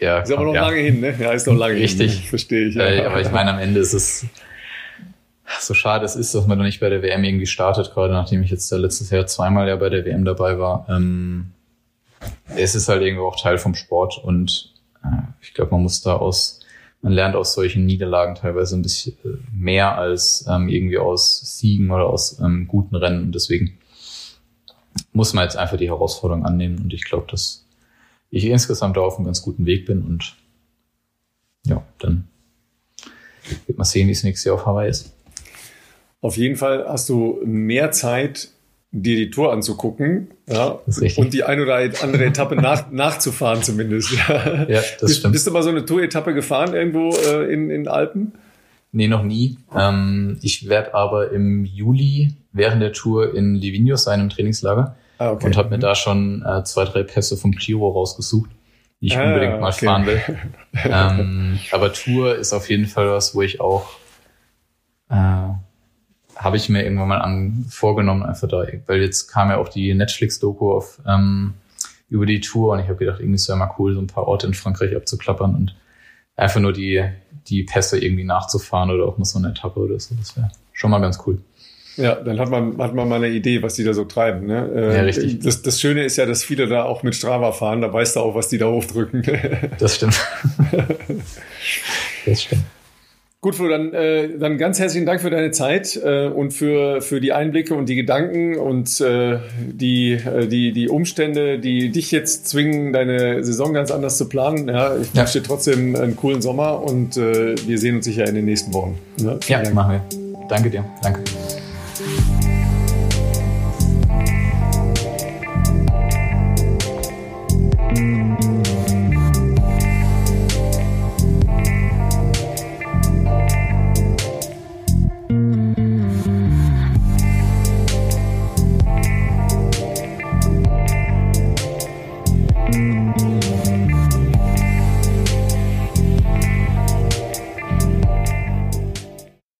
[0.00, 0.62] ja, Ist aber noch ja.
[0.66, 1.14] lange hin, ne?
[1.18, 2.12] Ja, ist noch lange Richtig.
[2.12, 2.22] hin.
[2.22, 2.28] ne?
[2.28, 2.74] Verstehe ich.
[2.74, 2.86] Ja.
[2.86, 4.26] Äh, aber ich meine, am Ende ist es
[5.60, 8.42] so schade es ist, dass man noch nicht bei der WM irgendwie startet, gerade nachdem
[8.42, 10.86] ich jetzt da letztes Jahr zweimal ja bei der WM dabei war.
[10.90, 11.52] Ähm,
[12.54, 14.74] es ist halt irgendwo auch Teil vom Sport und
[15.04, 15.08] äh,
[15.40, 16.57] ich glaube, man muss da aus,
[17.00, 21.90] man lernt aus solchen Niederlagen teilweise ein bisschen äh, mehr als ähm, irgendwie aus Siegen
[21.90, 23.24] oder aus ähm, guten Rennen.
[23.24, 23.78] Und deswegen
[25.12, 26.78] muss man jetzt einfach die Herausforderung annehmen.
[26.78, 27.66] Und ich glaube, dass
[28.30, 30.02] ich insgesamt da auf einem ganz guten Weg bin.
[30.02, 30.36] Und
[31.66, 32.28] ja, dann
[33.66, 35.14] wird man sehen, wie es nächstes Jahr auf Hawaii ist.
[36.20, 38.50] Auf jeden Fall hast du mehr Zeit,
[38.90, 40.78] dir die Tour anzugucken ja,
[41.16, 44.12] und die ein oder andere Etappe nach, nachzufahren zumindest.
[44.12, 45.32] Ja, Ja, das bist, stimmt.
[45.32, 48.32] bist du mal so eine Tour-Etappe gefahren irgendwo äh, in, in Alpen?
[48.92, 49.58] Nee, noch nie.
[49.76, 54.96] Ähm, ich werde aber im Juli während der Tour in Livigno sein, im Trainingslager.
[55.18, 55.44] Ah, okay.
[55.46, 58.50] Und habe mir da schon äh, zwei, drei Pässe vom Giro rausgesucht,
[59.02, 59.84] die ich Ah, unbedingt mal okay.
[59.84, 60.22] fahren will.
[60.84, 63.90] ähm, aber Tour ist auf jeden Fall was, wo ich auch
[65.10, 65.48] äh,
[66.38, 69.92] habe ich mir irgendwann mal an, vorgenommen, einfach da, weil jetzt kam ja auch die
[69.92, 71.54] Netflix-Doku auf ähm,
[72.08, 74.26] über die Tour und ich habe gedacht, irgendwie ist ja mal cool, so ein paar
[74.26, 75.74] Orte in Frankreich abzuklappern und
[76.36, 77.04] einfach nur die,
[77.48, 80.14] die Pässe irgendwie nachzufahren oder auch mal so eine Etappe oder so.
[80.14, 81.38] Das wäre schon mal ganz cool.
[81.96, 84.46] Ja, dann hat man, hat man mal eine Idee, was die da so treiben.
[84.46, 84.70] Ne?
[84.72, 85.40] Äh, Ja, richtig.
[85.40, 88.20] Das, das Schöne ist ja, dass viele da auch mit Strava fahren, da weißt du
[88.20, 89.24] auch, was die da hochdrücken.
[89.80, 90.16] Das stimmt.
[92.24, 92.62] das stimmt.
[93.40, 97.20] Gut, Flo, dann, äh, dann ganz herzlichen Dank für deine Zeit äh, und für, für
[97.20, 102.48] die Einblicke und die Gedanken und äh, die, äh, die, die Umstände, die dich jetzt
[102.48, 104.66] zwingen, deine Saison ganz anders zu planen.
[104.68, 105.20] Ja, ich Ja.
[105.20, 108.74] wünsche dir trotzdem einen coolen Sommer und äh, wir sehen uns sicher in den nächsten
[108.74, 108.98] Wochen.
[109.20, 109.38] Ne?
[109.46, 109.72] Ja, Dank.
[109.72, 110.46] machen wir.
[110.48, 110.84] Danke dir.
[111.00, 111.20] Danke.